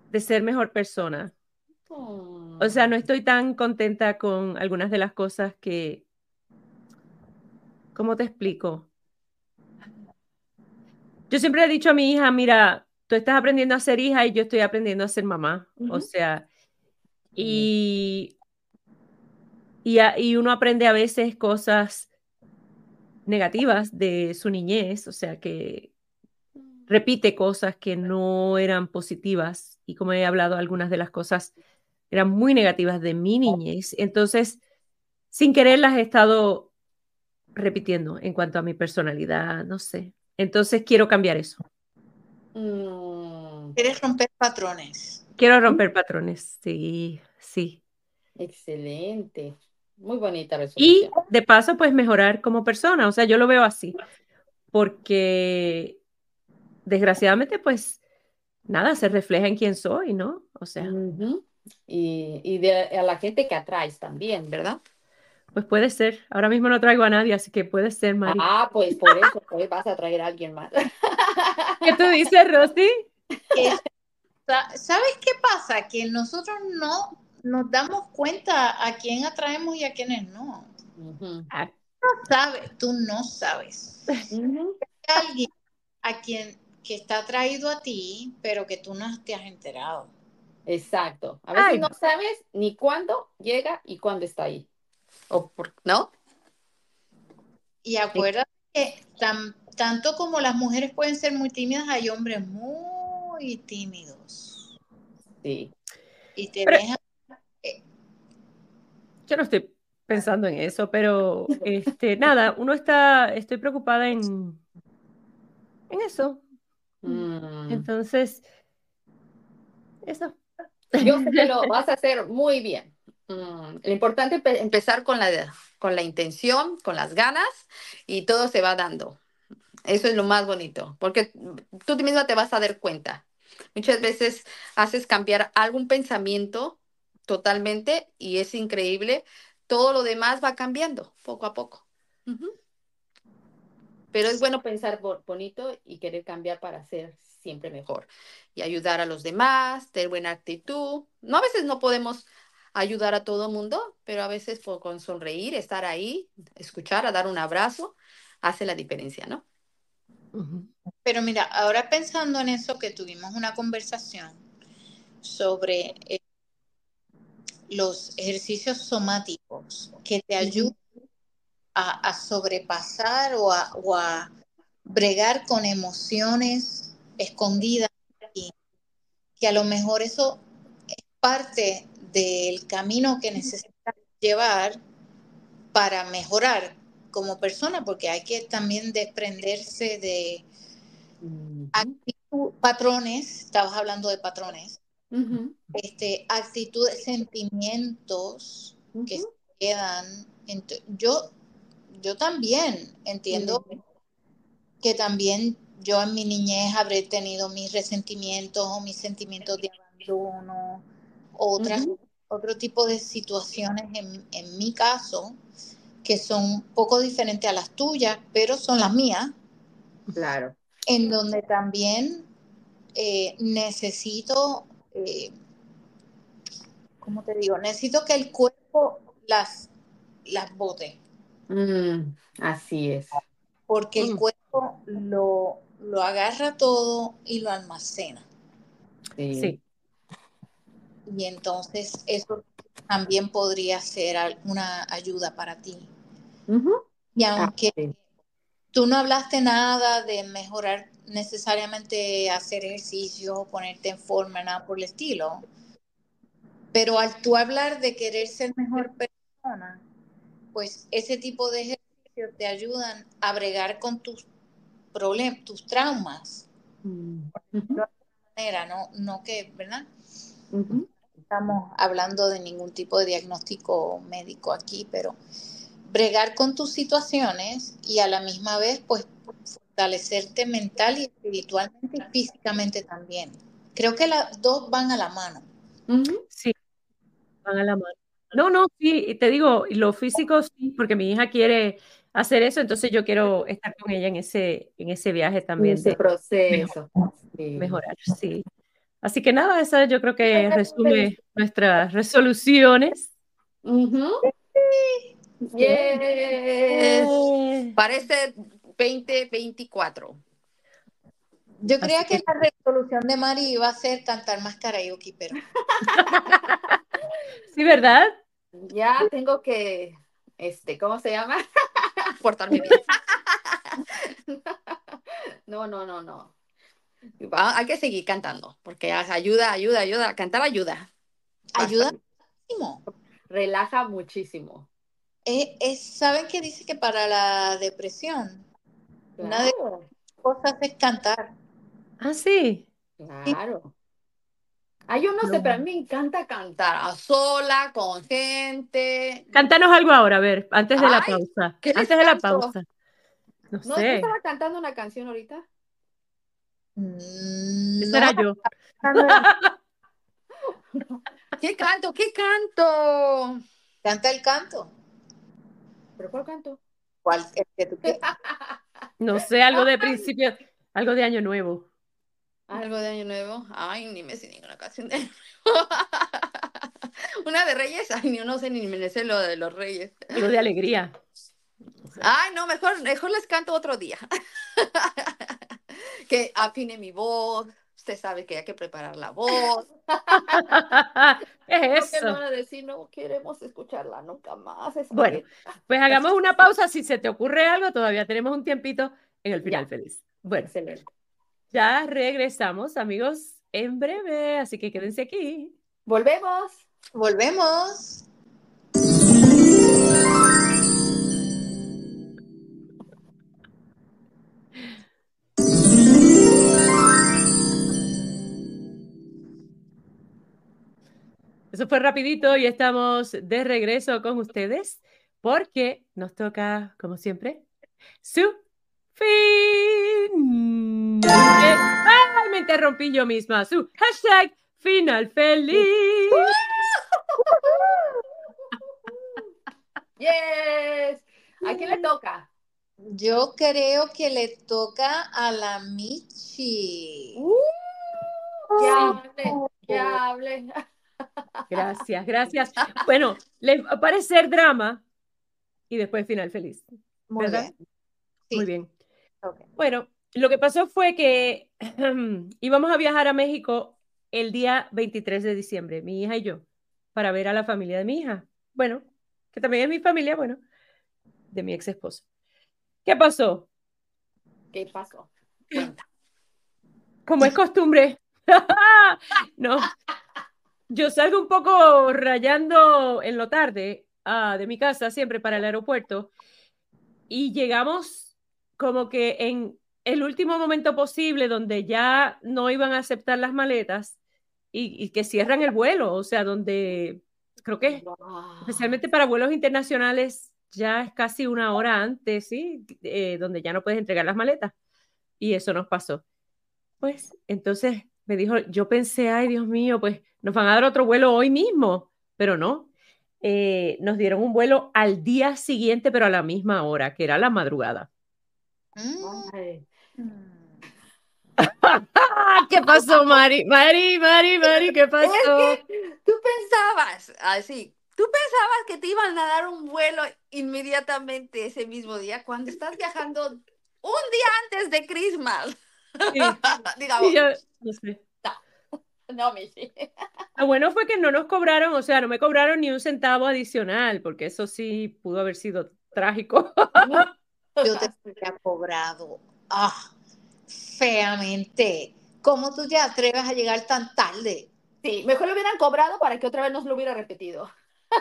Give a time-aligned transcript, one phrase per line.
[0.09, 1.35] de ser mejor persona.
[1.93, 6.05] O sea, no estoy tan contenta con algunas de las cosas que...
[7.93, 8.87] ¿Cómo te explico?
[11.29, 14.31] Yo siempre he dicho a mi hija, mira, tú estás aprendiendo a ser hija y
[14.31, 15.67] yo estoy aprendiendo a ser mamá.
[15.89, 16.47] O sea,
[17.33, 18.37] y,
[19.83, 22.09] y, a- y uno aprende a veces cosas
[23.25, 25.93] negativas de su niñez, o sea, que
[26.85, 31.53] repite cosas que no eran positivas y como he hablado, algunas de las cosas
[32.11, 33.95] eran muy negativas de mi niñez.
[33.97, 34.59] Entonces,
[35.29, 36.71] sin querer las he estado
[37.55, 40.13] repitiendo en cuanto a mi personalidad, no sé.
[40.37, 41.63] Entonces, quiero cambiar eso.
[42.53, 45.25] Mm, ¿Quieres romper patrones?
[45.37, 47.81] Quiero romper patrones, sí, sí.
[48.37, 49.55] excelente.
[49.97, 51.11] Muy bonita Y resolución.
[51.29, 53.95] de paso, pues mejorar como persona, o sea, yo lo veo así,
[54.71, 55.99] porque
[56.85, 58.01] desgraciadamente, pues
[58.63, 60.43] nada, se refleja en quién soy, ¿no?
[60.59, 60.89] O sea.
[61.87, 64.81] Y, y de a la gente que atraes también, ¿verdad?
[65.53, 66.19] pues puede ser.
[66.29, 68.39] Ahora mismo no traigo a nadie, así que puede ser, Mari.
[68.39, 70.71] Ah, pues por eso pues, vas a traer a alguien más.
[71.81, 72.89] ¿Qué tú dices, Rosy?
[73.53, 73.71] Que-
[74.47, 75.87] sa- ¿Sabes qué pasa?
[75.87, 80.65] Que nosotros no nos damos cuenta a quién atraemos y a quiénes no.
[81.51, 81.65] Ah,
[82.01, 84.05] No sabes, tú no sabes.
[85.07, 85.49] Hay alguien
[86.03, 90.09] a quien que está atraído a ti, pero que tú no te has enterado.
[90.65, 91.39] Exacto.
[91.43, 91.79] A veces Ay.
[91.79, 94.67] no sabes ni cuándo llega y cuándo está ahí.
[95.29, 96.11] O por, ¿no?
[97.83, 103.57] Y acuérdate que tan- tanto como las mujeres pueden ser muy tímidas, hay hombres muy
[103.57, 104.77] tímidos.
[105.43, 105.73] Sí.
[106.35, 106.97] Y te Pero- dejan
[109.27, 109.73] yo no estoy
[110.05, 114.59] pensando en eso, pero este, nada, uno está, estoy preocupada en,
[115.89, 116.41] en eso.
[117.01, 117.71] Mm.
[117.71, 118.43] Entonces,
[120.05, 120.35] eso.
[120.99, 122.95] Yo sé que lo vas a hacer muy bien.
[123.27, 127.47] Mm, Lo importante es pe- empezar con la, con la intención, con las ganas
[128.05, 129.17] y todo se va dando.
[129.85, 131.31] Eso es lo más bonito, porque
[131.85, 133.25] tú misma te vas a dar cuenta.
[133.75, 136.79] Muchas veces haces cambiar algún pensamiento
[137.25, 139.23] totalmente y es increíble.
[139.67, 141.87] Todo lo demás va cambiando poco a poco.
[144.11, 148.07] Pero es bueno pensar bo- bonito y querer cambiar para ser siempre mejor
[148.55, 151.05] y ayudar a los demás, tener buena actitud.
[151.21, 152.25] No a veces no podemos
[152.73, 157.11] ayudar a todo el mundo, pero a veces por- con sonreír, estar ahí, escuchar, a
[157.11, 157.95] dar un abrazo,
[158.41, 159.45] hace la diferencia, ¿no?
[161.03, 164.31] Pero mira, ahora pensando en eso que tuvimos una conversación
[165.21, 166.19] sobre eh,
[167.69, 170.75] los ejercicios somáticos que te ayudan
[171.73, 174.31] a, a sobrepasar o a, o a
[174.83, 176.90] bregar con emociones
[177.21, 177.89] escondidas
[178.33, 178.51] y
[179.39, 180.39] que a lo mejor eso
[180.87, 184.79] es parte del camino que necesitas llevar
[185.71, 186.75] para mejorar
[187.11, 190.45] como persona, porque hay que también desprenderse de
[191.73, 194.81] actitud, patrones, estabas hablando de patrones,
[195.73, 199.27] este, actitudes, sentimientos que se
[199.59, 200.25] quedan.
[200.97, 201.31] Yo,
[202.01, 203.65] yo también entiendo
[204.81, 210.81] que también yo en mi niñez habré tenido mis resentimientos o mis sentimientos de abandono,
[211.33, 211.97] otras, Ujú.
[212.29, 215.35] otro tipo de situaciones en, en mi caso
[216.03, 219.29] que son un poco diferentes a las tuyas, pero son las mías,
[220.13, 220.55] Claro.
[220.87, 222.25] en donde también
[222.95, 225.31] eh, necesito, eh,
[226.99, 227.57] ¿cómo te digo?
[227.57, 229.69] Necesito que el cuerpo las,
[230.25, 230.97] las bote.
[231.47, 233.23] Mm, así es.
[233.65, 234.15] Porque el Mm.
[234.15, 238.25] cuerpo lo, lo agarra todo y lo almacena.
[239.17, 239.59] Sí.
[241.17, 242.43] Y entonces eso
[242.87, 245.77] también podría ser una ayuda para ti.
[247.15, 247.93] Y Ah, aunque sí.
[248.71, 254.77] tú no hablaste nada de mejorar necesariamente hacer ejercicio o ponerte en forma, nada por
[254.77, 255.41] el estilo,
[256.71, 259.81] pero al tú hablar de querer ser mejor persona,
[260.53, 264.25] pues ese tipo de ejercicios te ayudan a bregar con tus
[264.93, 266.47] problemas, tus traumas,
[266.83, 267.29] Mm.
[267.53, 267.75] Ujú.
[268.35, 269.85] manera, no, no que, ¿verdad?
[270.51, 270.87] Ujú.
[271.15, 275.15] estamos hablando de ningún tipo de diagnóstico médico aquí, pero
[275.91, 279.07] bregar con tus situaciones y a la misma vez, pues,
[279.45, 283.31] fortalecerte mental y espiritualmente y físicamente también.
[283.75, 285.41] Creo que las dos van a la mano.
[286.29, 286.51] Sí,
[287.43, 287.95] van a la mano.
[288.33, 291.79] No, no, sí, te digo, lo físico sí, porque mi hija quiere
[292.13, 295.91] hacer eso, entonces yo quiero estar con ella en ese, en ese viaje también Ese
[295.91, 296.89] de proceso.
[297.37, 297.51] Sí.
[297.57, 298.43] mejorar, sí.
[299.01, 303.11] Así que nada, esa yo creo que resume nuestras resoluciones.
[303.63, 304.09] Ujú.
[305.55, 305.57] Yes.
[305.57, 308.33] Eh, Parece
[308.77, 310.15] 2024.
[311.63, 315.35] Yo creía Así que la resolución de Mari iba a ser cantar más karaoke, pero
[317.55, 318.07] Sí, ¿verdad?
[318.51, 319.93] Ya tengo que,
[320.37, 321.37] este, ¿cómo se llama?
[322.21, 322.81] Portarme bien.
[325.47, 326.33] No, no, no, no.
[327.33, 330.15] Va- Hay que seguir cantando, porque ayuda, ayuda, ayuda.
[330.15, 330.91] Cantar ayuda.
[331.53, 332.83] ayuda muchísimo.
[333.27, 334.69] Relaja muchísimo.
[335.25, 338.45] Eh, es- ¿Saben qué dice que para la depresión
[339.17, 339.89] Una de- Claro,
[340.21, 341.33] cosas es cantar?
[341.99, 342.65] Ah, sí.
[342.97, 343.73] claro.
[344.87, 345.43] Ay, yo no sé, No.
[345.43, 349.25] pero a mí me encanta cantar a sola, con gente.
[349.31, 351.57] Cántanos algo ahora, a ver, antes de la pausa.
[351.61, 352.63] ¿qué les Antes de la pausa.
[353.51, 355.43] No ¿No, ¿no sé, estaba cantando una canción ahorita?
[356.75, 358.35] Mm, esa no, era yo.
[361.41, 361.93] ¿Qué canto?
[361.93, 363.39] ¿Qué canto?
[363.83, 364.71] Canta el canto.
[365.97, 366.59] ¿Pero cuál canto?
[367.01, 368.17] ¿Cuál el que tú quieras?
[368.99, 370.37] No sé, algo de principio,
[370.73, 371.70] algo de año nuevo.
[372.51, 373.45] Algo de Año Nuevo.
[373.51, 375.09] Ay, ni me sé ninguna canción de Año
[375.45, 375.67] Nuevo.
[377.25, 377.89] Una de Reyes.
[377.91, 379.93] Ay, ni- no sé ni me sé lo de los Reyes.
[380.09, 380.91] Algo de alegría.
[382.01, 383.97] Ay, no, mejor, mejor les canto otro día.
[386.09, 387.47] Que afine mi voz.
[387.77, 389.65] Usted sabe que hay que preparar la voz.
[391.47, 392.05] ¿Qué es eso?
[392.13, 394.73] van a decir, no queremos escucharla nunca más.
[394.89, 395.53] Bueno, letra".
[395.67, 396.67] Pues hagamos una pausa.
[396.67, 398.91] Si se te ocurre algo, todavía tenemos un tiempito
[399.23, 399.69] en el final Ya.
[399.69, 400.03] feliz.
[400.21, 400.83] Bueno, Excelente.
[401.51, 405.55] Ya regresamos, amigos, en breve, así que quédense aquí.
[405.85, 406.51] Volvemos.
[406.93, 408.05] Volvemos.
[421.51, 424.81] Eso fue rapidito y estamos de regreso con ustedes
[425.19, 427.43] porque nos toca, como siempre,
[428.01, 428.21] su
[428.93, 430.11] fin.
[431.07, 433.45] ¡Ay, me interrumpí yo misma!
[433.45, 436.11] Su hashtag final feliz.
[440.01, 441.03] Yes.
[441.45, 442.31] ¿A quién le toca?
[442.77, 447.15] Yo creo que le toca a la Michi.
[448.59, 450.47] Que hable, que hable.
[451.49, 452.51] Gracias, gracias.
[452.85, 454.83] Bueno, les va a parecer drama
[455.69, 456.63] y después final feliz.
[457.07, 457.41] Muy ¿verdad?
[457.41, 457.67] bien.
[458.29, 458.35] Sí.
[458.35, 458.71] Muy bien.
[459.55, 461.49] Bueno, lo que pasó fue que
[462.41, 463.77] íbamos a viajar a México
[464.11, 466.41] el día 23 de diciembre, mi hija y yo,
[466.93, 468.25] para ver a la familia de mi hija.
[468.53, 468.83] Bueno,
[469.31, 470.37] que también es mi familia, bueno,
[471.29, 472.03] de mi ex esposo.
[472.83, 473.47] ¿Qué pasó?
[474.51, 475.09] ¿Qué pasó?
[477.05, 477.99] Como es costumbre,
[479.37, 479.57] no,
[480.67, 485.45] yo salgo un poco rayando en lo tarde ah, de mi casa, siempre para el
[485.45, 486.11] aeropuerto,
[487.07, 488.10] y llegamos
[488.61, 493.97] como que en el último momento posible donde ya no iban a aceptar las maletas
[494.51, 497.01] y, y que cierran el vuelo, o sea, donde
[497.43, 498.41] creo que Wow.
[498.41, 502.63] especialmente para vuelos internacionales ya es casi una hora antes, ¿sí?
[502.83, 504.53] Eh, donde ya no puedes entregar las maletas.
[505.17, 506.05] Y eso nos pasó.
[506.79, 510.85] Pues entonces me dijo, yo pensé, ay Dios mío, pues nos van a dar otro
[510.85, 512.69] vuelo hoy mismo, pero no.
[513.21, 517.17] Eh, nos dieron un vuelo al día siguiente, pero a la misma hora, que era
[517.17, 517.89] la madrugada.
[518.75, 519.29] Mm.
[519.33, 519.67] Ay,
[522.49, 523.45] ¿Qué pasó, Mari?
[523.45, 525.51] Mari, Mari, Mari, ¿qué pasó?
[525.51, 530.01] Es que tú pensabas, así, tú ¿Tú pensabas que te iban a dar un vuelo
[530.31, 533.39] inmediatamente ese mismo día cuando estás viajando un
[534.11, 535.55] día antes de Christmas?
[536.13, 536.19] Sí.
[536.79, 537.09] Digamos.
[537.09, 538.01] Sí, yo no sé.
[539.09, 539.71] No, Michi.
[540.37, 543.27] Lo bueno fue que no nos cobraron, o sea, no me cobraron ni un centavo
[543.27, 546.53] adicional, porque eso sí pudo haber sido trágico.
[547.63, 549.91] Yo te habría cobrado ah,
[550.47, 551.93] feamente.
[552.21, 554.49] ¿Cómo tú te atreves a llegar tan tarde?
[554.83, 557.49] Sí, mejor lo hubieran cobrado para que otra vez nos lo hubiera repetido.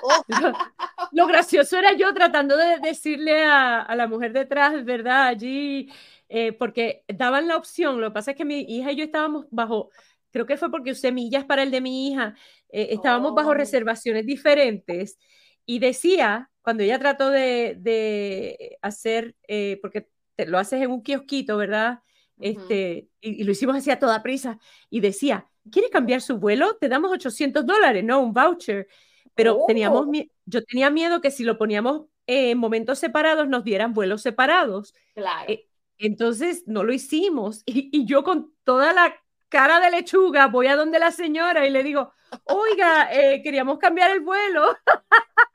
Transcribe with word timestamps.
Oh, 0.00 0.22
Lo 1.12 1.26
gracioso 1.26 1.76
era 1.78 1.92
yo 1.94 2.14
tratando 2.14 2.56
de 2.56 2.78
decirle 2.78 3.44
a, 3.44 3.82
a 3.82 3.96
la 3.96 4.06
mujer 4.06 4.32
detrás, 4.32 4.84
¿verdad? 4.84 5.26
Allí, 5.26 5.90
eh, 6.28 6.52
porque 6.52 7.04
daban 7.08 7.48
la 7.48 7.56
opción, 7.56 8.00
lo 8.00 8.08
que 8.08 8.14
pasa 8.14 8.30
es 8.32 8.36
que 8.36 8.44
mi 8.44 8.60
hija 8.60 8.92
y 8.92 8.96
yo 8.96 9.04
estábamos 9.04 9.46
bajo, 9.50 9.90
creo 10.30 10.46
que 10.46 10.56
fue 10.56 10.70
porque 10.70 10.92
usé 10.92 11.10
millas 11.12 11.44
para 11.44 11.62
el 11.64 11.70
de 11.70 11.80
mi 11.80 12.08
hija, 12.08 12.34
eh, 12.68 12.88
estábamos 12.92 13.34
bajo 13.34 13.50
Oh. 13.50 13.54
reservaciones 13.54 14.24
diferentes 14.26 15.18
y 15.66 15.80
decía, 15.80 16.49
cuando 16.62 16.82
ella 16.82 16.98
trató 16.98 17.30
de, 17.30 17.76
de 17.78 18.78
hacer, 18.82 19.34
eh, 19.48 19.78
porque 19.82 20.08
te- 20.36 20.46
lo 20.46 20.58
haces 20.58 20.82
en 20.82 20.90
un 20.90 21.02
kiosquito, 21.02 21.56
¿verdad? 21.56 22.00
Este, 22.38 23.08
y, 23.20 23.40
y 23.40 23.44
lo 23.44 23.52
hicimos 23.52 23.76
así 23.76 23.90
a 23.90 23.98
toda 23.98 24.22
prisa, 24.22 24.58
y 24.88 25.00
decía, 25.00 25.46
¿quiere 25.70 25.90
cambiar 25.90 26.20
su 26.22 26.38
vuelo? 26.38 26.76
Te 26.76 26.88
damos 26.88 27.12
800 27.12 27.66
dólares, 27.66 28.02
no 28.04 28.20
un 28.20 28.32
voucher. 28.32 28.88
Pero 29.34 29.60
teníamos, 29.66 30.02
Oh. 30.06 30.10
mie- 30.10 30.30
yo 30.46 30.62
tenía 30.64 30.90
miedo 30.90 31.20
que 31.20 31.30
si 31.30 31.44
lo 31.44 31.56
poníamos 31.58 32.06
eh, 32.26 32.50
en 32.50 32.58
momentos 32.58 32.98
separados 32.98 33.48
nos 33.48 33.64
dieran 33.64 33.92
vuelos 33.94 34.22
separados. 34.22 34.94
Claro. 35.14 35.50
Eh, 35.52 35.66
Entonces 35.98 36.64
no 36.66 36.82
lo 36.84 36.92
hicimos. 36.92 37.62
Y, 37.66 37.90
y 37.92 38.04
yo 38.06 38.22
con 38.24 38.54
toda 38.64 38.92
la 38.92 39.14
cara 39.48 39.80
de 39.80 39.90
lechuga 39.90 40.46
voy 40.48 40.66
a 40.68 40.76
donde 40.76 40.98
la 40.98 41.10
señora 41.10 41.66
y 41.66 41.70
le 41.70 41.82
digo, 41.82 42.12
oiga, 42.44 43.12
eh, 43.12 43.42
queríamos 43.42 43.78
cambiar 43.78 44.10
el 44.12 44.20
vuelo. 44.20 44.76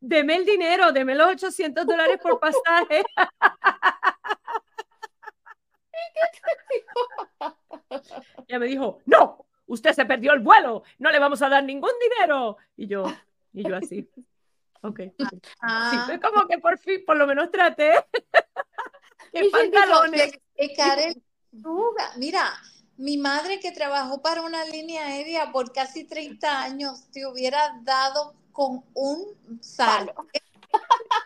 Deme 0.00 0.36
el 0.36 0.44
dinero, 0.44 0.92
deme 0.92 1.14
los 1.14 1.28
800 1.28 1.86
dólares 1.86 2.18
por 2.22 2.38
pasaje. 2.38 3.02
Ella 8.48 8.58
me 8.58 8.66
dijo, 8.66 9.00
no, 9.06 9.46
usted 9.66 9.92
se 9.92 10.04
perdió 10.04 10.32
el 10.32 10.40
vuelo, 10.40 10.82
no 10.98 11.10
le 11.10 11.18
vamos 11.18 11.42
a 11.42 11.48
dar 11.48 11.64
ningún 11.64 11.90
dinero. 12.00 12.56
Y 12.76 12.86
yo, 12.86 13.04
y 13.52 13.68
yo 13.68 13.76
así, 13.76 14.08
ok. 14.82 15.00
Ah, 15.60 16.18
como 16.22 16.46
que 16.46 16.58
por 16.58 16.78
fin, 16.78 17.04
por 17.04 17.16
lo 17.16 17.26
menos 17.26 17.50
traté. 17.50 17.92
¡Qué 19.32 19.42
dijo, 19.42 19.58
pantalones! 19.58 20.38
lechuga. 20.56 22.12
Mira, 22.16 22.52
mi 22.96 23.18
madre 23.18 23.60
que 23.60 23.72
trabajó 23.72 24.22
para 24.22 24.42
una 24.42 24.64
línea 24.64 25.06
aérea 25.06 25.52
por 25.52 25.72
casi 25.72 26.04
30 26.04 26.62
años 26.62 27.10
te 27.10 27.26
hubiera 27.26 27.80
dado 27.82 28.34
con 28.58 28.84
un 28.94 29.62
salto. 29.62 30.26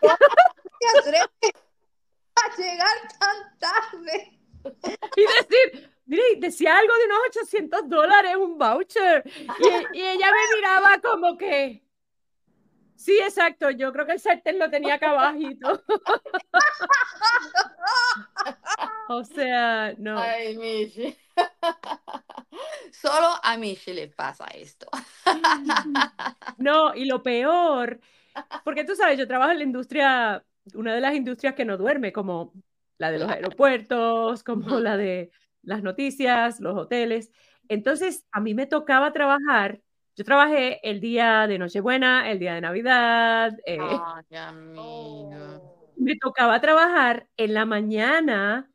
¿Te 0.02 0.98
atreves 0.98 1.30
a 2.36 2.56
llegar 2.58 2.96
tan 3.18 3.58
tarde? 3.58 4.38
Y 5.16 5.22
decir, 5.22 5.90
mire, 6.04 6.22
decía 6.36 6.76
algo 6.76 6.94
de 6.94 7.06
unos 7.06 7.18
800 7.28 7.88
dólares, 7.88 8.36
un 8.36 8.58
voucher. 8.58 9.22
Y, 9.24 9.98
y 9.98 10.02
ella 10.02 10.26
me 10.30 10.56
miraba 10.56 11.00
como 11.00 11.38
que, 11.38 11.82
sí, 12.96 13.18
exacto, 13.18 13.70
yo 13.70 13.94
creo 13.94 14.04
que 14.04 14.12
el 14.12 14.20
sartén 14.20 14.58
lo 14.58 14.68
tenía 14.68 14.96
acá 14.96 15.10
abajito. 15.10 15.82
O 19.08 19.24
sea, 19.24 19.94
no. 19.98 20.18
Ay, 20.18 20.56
Michi. 20.56 21.14
Solo 22.92 23.28
a 23.42 23.56
Michi 23.56 23.92
le 23.92 24.08
pasa 24.08 24.46
esto. 24.46 24.88
No, 26.58 26.94
y 26.94 27.06
lo 27.06 27.22
peor, 27.22 28.00
porque 28.64 28.84
tú 28.84 28.94
sabes, 28.94 29.18
yo 29.18 29.26
trabajo 29.26 29.50
en 29.50 29.58
la 29.58 29.64
industria, 29.64 30.44
una 30.74 30.94
de 30.94 31.00
las 31.00 31.14
industrias 31.14 31.54
que 31.54 31.64
no 31.64 31.76
duerme, 31.76 32.12
como 32.12 32.52
la 32.98 33.10
de 33.10 33.18
los 33.18 33.30
aeropuertos, 33.30 34.44
como 34.44 34.78
la 34.78 34.96
de 34.96 35.30
las 35.62 35.82
noticias, 35.82 36.60
los 36.60 36.76
hoteles. 36.76 37.32
Entonces, 37.68 38.24
a 38.30 38.40
mí 38.40 38.54
me 38.54 38.66
tocaba 38.66 39.12
trabajar, 39.12 39.80
yo 40.14 40.24
trabajé 40.24 40.78
el 40.88 41.00
día 41.00 41.46
de 41.46 41.58
Nochebuena, 41.58 42.30
el 42.30 42.38
día 42.38 42.54
de 42.54 42.60
Navidad, 42.60 43.56
eh, 43.66 43.78
me 45.96 46.16
tocaba 46.16 46.60
trabajar 46.60 47.28
en 47.36 47.54
la 47.54 47.64
mañana 47.64 48.70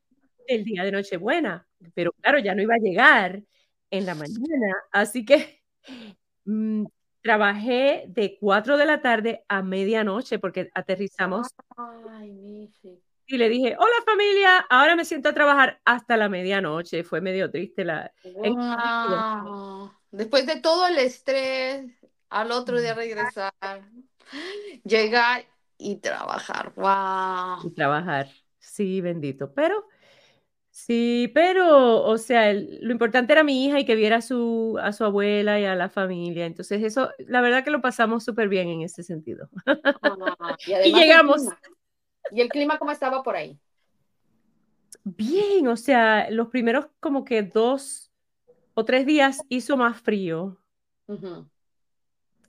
del 0.47 0.63
día 0.63 0.83
de 0.83 0.91
Nochebuena, 0.91 1.66
pero 1.93 2.11
claro, 2.13 2.39
ya 2.39 2.55
no 2.55 2.61
iba 2.61 2.75
a 2.75 2.79
llegar 2.79 3.41
en 3.89 4.05
la 4.05 4.15
mañana, 4.15 4.75
así 4.91 5.25
que 5.25 5.61
mm, 6.45 6.85
trabajé 7.21 8.05
de 8.07 8.37
4 8.39 8.77
de 8.77 8.85
la 8.85 9.01
tarde 9.01 9.45
a 9.47 9.61
medianoche 9.61 10.39
porque 10.39 10.69
aterrizamos 10.73 11.47
Ay, 12.07 12.69
y 13.29 13.37
le 13.37 13.49
dije, 13.49 13.75
hola 13.77 13.95
familia, 14.05 14.65
ahora 14.69 14.95
me 14.95 15.03
siento 15.03 15.27
a 15.27 15.33
trabajar 15.33 15.81
hasta 15.83 16.15
la 16.15 16.29
medianoche, 16.29 17.03
fue 17.03 17.19
medio 17.19 17.51
triste 17.51 17.83
la... 17.83 18.09
Wow. 18.23 19.91
Después 20.11 20.45
de 20.45 20.61
todo 20.61 20.87
el 20.87 20.97
estrés, 20.97 21.91
al 22.29 22.51
otro 22.53 22.79
día 22.79 22.93
regresar, 22.93 23.51
llegar 24.85 25.43
y 25.77 25.97
trabajar. 25.97 26.71
Wow. 26.75 27.67
y 27.69 27.73
trabajar, 27.73 28.29
sí, 28.59 29.01
bendito, 29.01 29.53
pero... 29.53 29.85
Sí, 30.77 31.31
pero, 31.33 32.03
o 32.03 32.17
sea, 32.19 32.51
el- 32.51 32.77
lo 32.83 32.91
importante 32.91 33.33
era 33.33 33.43
mi 33.43 33.65
hija 33.65 33.79
y 33.79 33.85
que 33.85 33.95
viera 33.95 34.17
a 34.17 34.21
su, 34.21 34.77
a 34.79 34.93
su 34.93 35.03
abuela 35.03 35.59
y 35.59 35.65
a 35.65 35.73
la 35.73 35.89
familia. 35.89 36.45
Entonces, 36.45 36.83
eso, 36.83 37.09
la 37.17 37.41
verdad 37.41 37.63
que 37.63 37.71
lo 37.71 37.81
pasamos 37.81 38.23
súper 38.23 38.47
bien 38.47 38.69
en 38.69 38.81
ese 38.83 39.01
sentido. 39.01 39.49
Ah, 40.03 40.55
y 40.85 40.93
llegamos. 40.93 41.41
¿Y 42.31 42.41
el 42.41 42.49
clima 42.49 42.77
cómo 42.77 42.91
estaba 42.91 43.23
por 43.23 43.35
ahí? 43.35 43.59
Bien, 45.03 45.67
o 45.67 45.75
sea, 45.75 46.29
los 46.29 46.49
primeros 46.49 46.85
como 46.99 47.25
que 47.25 47.41
dos 47.41 48.11
o 48.75 48.85
tres 48.85 49.07
días 49.07 49.39
hizo 49.49 49.77
más 49.77 49.99
frío. 49.99 50.59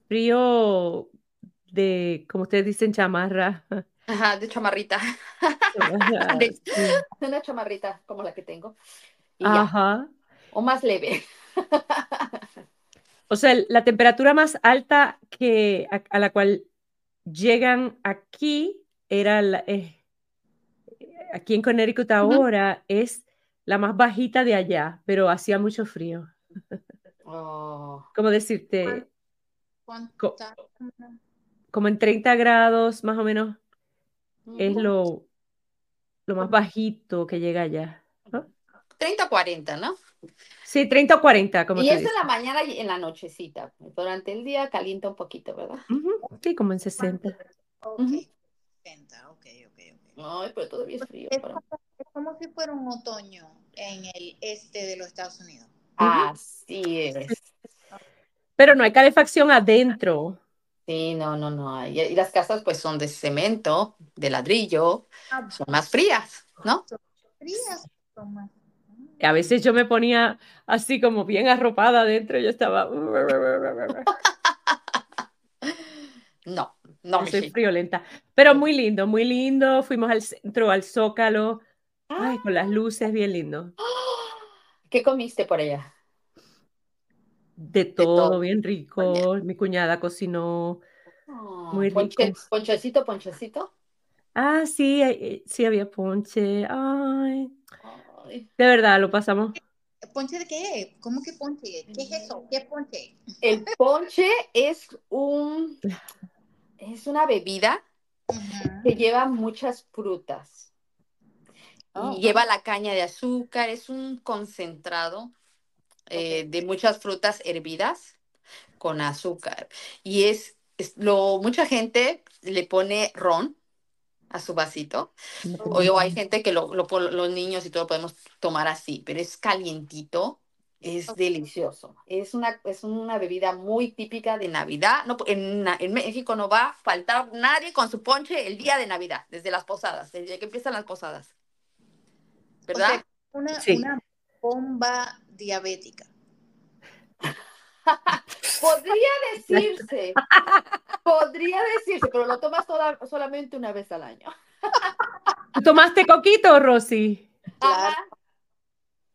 Frío 0.06 1.08
de, 1.72 2.26
como 2.30 2.42
ustedes 2.42 2.66
dicen, 2.66 2.92
chamarra. 2.92 3.64
Ajá, 4.08 4.38
de 4.38 4.48
chamarrita. 4.48 4.98
De- 6.38 6.52
sí. 6.64 6.82
Una 7.20 7.40
chamarrita 7.42 8.00
como 8.06 8.22
la 8.22 8.32
que 8.34 8.42
tengo. 8.42 8.74
Y 9.38 9.44
ya. 9.44 9.60
Ajá. 9.62 10.08
O 10.50 10.62
más 10.62 10.82
leve. 10.82 11.22
O 13.28 13.36
sea, 13.36 13.54
la 13.68 13.84
temperatura 13.84 14.32
más 14.32 14.58
alta 14.62 15.18
que 15.28 15.86
a, 15.90 16.02
a 16.10 16.18
la 16.18 16.30
cual 16.30 16.64
llegan 17.30 17.98
aquí 18.02 18.80
era 19.10 19.42
la- 19.42 19.64
eh, 19.66 20.02
aquí 21.34 21.54
en 21.54 21.60
Connecticut 21.62 22.10
ahora 22.10 22.84
es 22.88 23.24
la 23.66 23.76
más 23.76 23.94
bajita 23.94 24.44
de 24.44 24.54
allá, 24.54 25.02
pero 25.04 25.28
hacía 25.28 25.58
mucho 25.58 25.84
frío. 25.84 26.26
Oh. 27.24 28.06
Como 28.16 28.30
decirte, 28.30 29.06
¿Cuánto? 29.84 30.34
como 31.70 31.88
en 31.88 31.98
30 31.98 32.34
grados 32.36 33.04
más 33.04 33.18
o 33.18 33.24
menos 33.24 33.54
es 34.58 34.74
lo, 34.76 35.24
lo 36.26 36.36
más 36.36 36.50
bajito 36.50 37.26
que 37.26 37.40
llega 37.40 37.62
allá. 37.62 38.04
¿no? 38.32 38.46
30 38.98 39.28
40, 39.28 39.76
¿no? 39.76 39.96
Sí, 40.64 40.88
30 40.88 41.16
o 41.16 41.20
40, 41.20 41.66
como 41.66 41.82
Y 41.82 41.88
eso 41.90 42.08
en 42.08 42.14
la 42.14 42.24
mañana 42.24 42.64
y 42.64 42.78
en 42.80 42.86
la 42.86 42.98
nochecita. 42.98 43.72
Durante 43.78 44.32
el 44.32 44.44
día 44.44 44.68
calienta 44.70 45.08
un 45.08 45.16
poquito, 45.16 45.54
¿verdad? 45.54 45.78
Ujú, 45.88 46.10
Sí, 46.42 46.54
como 46.54 46.72
en 46.72 46.80
60. 46.80 47.28
Ok, 47.80 48.00
Ujú. 48.00 48.24
60, 48.82 49.30
ok, 49.30 49.46
ok, 49.66 49.80
ok. 49.94 50.24
Ay, 50.24 50.52
pero 50.54 50.68
todavía 50.68 50.96
es 50.96 51.06
frío. 51.06 51.28
Es 51.30 51.40
para- 51.40 51.54
es 51.98 52.06
como 52.12 52.36
si 52.38 52.48
fuera 52.48 52.72
un 52.72 52.88
otoño 52.88 53.48
en 53.74 54.04
el 54.14 54.36
este 54.40 54.86
de 54.86 54.96
los 54.96 55.06
Estados 55.06 55.38
Unidos. 55.40 55.68
Así 55.96 57.00
es. 57.00 57.42
Pero 58.56 58.74
no 58.74 58.82
hay 58.84 58.92
calefacción 58.92 59.50
adentro. 59.50 60.38
Sí, 60.88 61.14
no, 61.14 61.36
no, 61.36 61.50
no. 61.50 61.86
Y, 61.86 62.00
y 62.00 62.14
las 62.14 62.30
casas 62.30 62.62
pues 62.64 62.78
son 62.78 62.96
de 62.96 63.08
cemento, 63.08 63.94
de 64.16 64.30
ladrillo, 64.30 65.06
son 65.50 65.66
más 65.68 65.90
frías, 65.90 66.46
¿no? 66.64 66.86
Son 66.88 66.98
frías, 67.38 67.86
son 68.14 68.32
más- 68.32 68.50
A 69.22 69.32
veces 69.32 69.62
yo 69.62 69.74
me 69.74 69.84
ponía 69.84 70.38
así 70.66 70.98
como 70.98 71.26
bien 71.26 71.46
arropada 71.48 72.00
adentro, 72.00 72.38
yo 72.38 72.48
estaba... 72.48 72.88
No, 76.46 76.74
no, 77.02 77.26
Yo 77.26 77.30
soy 77.30 77.50
friolenta, 77.50 78.02
pero 78.34 78.54
muy 78.54 78.72
lindo, 78.72 79.06
muy 79.06 79.24
lindo. 79.24 79.82
Fuimos 79.82 80.10
al 80.10 80.22
centro, 80.22 80.70
al 80.70 80.82
Zócalo, 80.82 81.60
ay, 82.08 82.38
con 82.38 82.54
las 82.54 82.68
luces, 82.70 83.12
bien 83.12 83.34
lindo. 83.34 83.74
¿Qué 84.88 85.02
comiste 85.02 85.44
por 85.44 85.60
allá? 85.60 85.94
De 87.60 87.84
todo, 87.84 88.28
todo. 88.30 88.40
bien 88.40 88.62
rico. 88.62 89.34
Mi 89.42 89.56
cuñada 89.56 89.98
cocinó 89.98 90.80
Oh, 91.30 91.70
Muy 91.74 91.90
ponche- 91.90 92.26
ricos. 92.26 92.46
ponchecito, 92.48 93.04
ponchecito. 93.04 93.72
Ah, 94.34 94.64
sí, 94.64 95.02
eh, 95.02 95.42
sí 95.44 95.64
había 95.66 95.90
ponche. 95.90 96.64
Ay, 96.70 97.50
Ay. 98.24 98.48
de 98.56 98.66
verdad, 98.66 98.98
lo 99.00 99.10
pasamos. 99.10 99.52
¿Ponche 100.14 100.38
de 100.38 100.46
qué? 100.46 100.96
¿Cómo 101.00 101.20
que 101.22 101.32
ponche? 101.34 101.84
¿Qué 101.92 102.02
es 102.02 102.12
eso? 102.12 102.46
¿Qué 102.50 102.58
es 102.58 102.64
ponche? 102.64 103.18
El 103.42 103.64
ponche 103.76 104.26
es 104.54 104.88
un 105.10 105.78
es 106.78 107.06
una 107.08 107.26
bebida 107.26 107.82
que 108.84 108.94
lleva 108.94 109.26
muchas 109.26 109.82
frutas. 109.92 110.72
Oh. 111.92 112.12
Y 112.16 112.22
lleva 112.22 112.46
la 112.46 112.62
caña 112.62 112.92
de 112.94 113.02
azúcar, 113.02 113.68
es 113.68 113.88
un 113.90 114.16
concentrado 114.18 115.32
eh, 116.10 116.44
de 116.48 116.62
muchas 116.62 116.98
frutas 117.00 117.42
hervidas 117.44 118.16
con 118.78 119.00
azúcar. 119.00 119.68
Y 120.02 120.24
es, 120.24 120.56
es 120.78 120.96
lo, 120.96 121.40
mucha 121.42 121.66
gente 121.66 122.24
le 122.42 122.64
pone 122.66 123.12
ron 123.14 123.56
a 124.30 124.40
su 124.40 124.54
vasito. 124.54 125.14
O, 125.58 125.80
o 125.82 125.98
hay 125.98 126.12
gente 126.12 126.42
que 126.42 126.52
lo, 126.52 126.74
lo 126.74 126.86
los 127.10 127.30
niños 127.30 127.66
y 127.66 127.70
todo 127.70 127.86
podemos 127.86 128.14
tomar 128.40 128.68
así, 128.68 129.02
pero 129.06 129.20
es 129.20 129.36
calientito, 129.36 130.40
es 130.80 131.16
delicioso. 131.16 131.96
Es 132.06 132.34
una, 132.34 132.60
es 132.64 132.84
una 132.84 133.18
bebida 133.18 133.54
muy 133.54 133.92
típica 133.92 134.38
de 134.38 134.48
Navidad. 134.48 135.04
No, 135.06 135.16
en, 135.26 135.66
en 135.68 135.92
México 135.92 136.36
no 136.36 136.48
va 136.48 136.68
a 136.70 136.74
faltar 136.74 137.30
nadie 137.32 137.72
con 137.72 137.90
su 137.90 138.02
ponche 138.02 138.46
el 138.46 138.58
día 138.58 138.76
de 138.78 138.86
Navidad, 138.86 139.26
desde 139.30 139.50
las 139.50 139.64
posadas, 139.64 140.12
desde 140.12 140.38
que 140.38 140.46
empiezan 140.46 140.72
las 140.74 140.84
posadas. 140.84 141.34
O 142.72 142.78
¿Verdad? 142.78 142.80
sea, 142.80 143.04
una, 143.32 143.64
Sí. 143.64 143.76
una 143.76 143.98
bomba 144.40 145.20
diabética. 145.38 146.04
Podría 148.60 149.08
decirse, 149.34 150.12
podría 151.04 151.62
decirse, 151.78 152.08
pero 152.12 152.26
lo 152.26 152.38
tomas 152.38 152.66
toda, 152.66 152.98
solamente 153.08 153.56
una 153.56 153.72
vez 153.72 153.90
al 153.92 154.02
año. 154.02 154.28
¿Tú 155.54 155.62
tomaste 155.62 156.04
coquito, 156.04 156.58
Rosy? 156.58 157.30
Claro. 157.58 157.74
Ajá. 157.76 157.96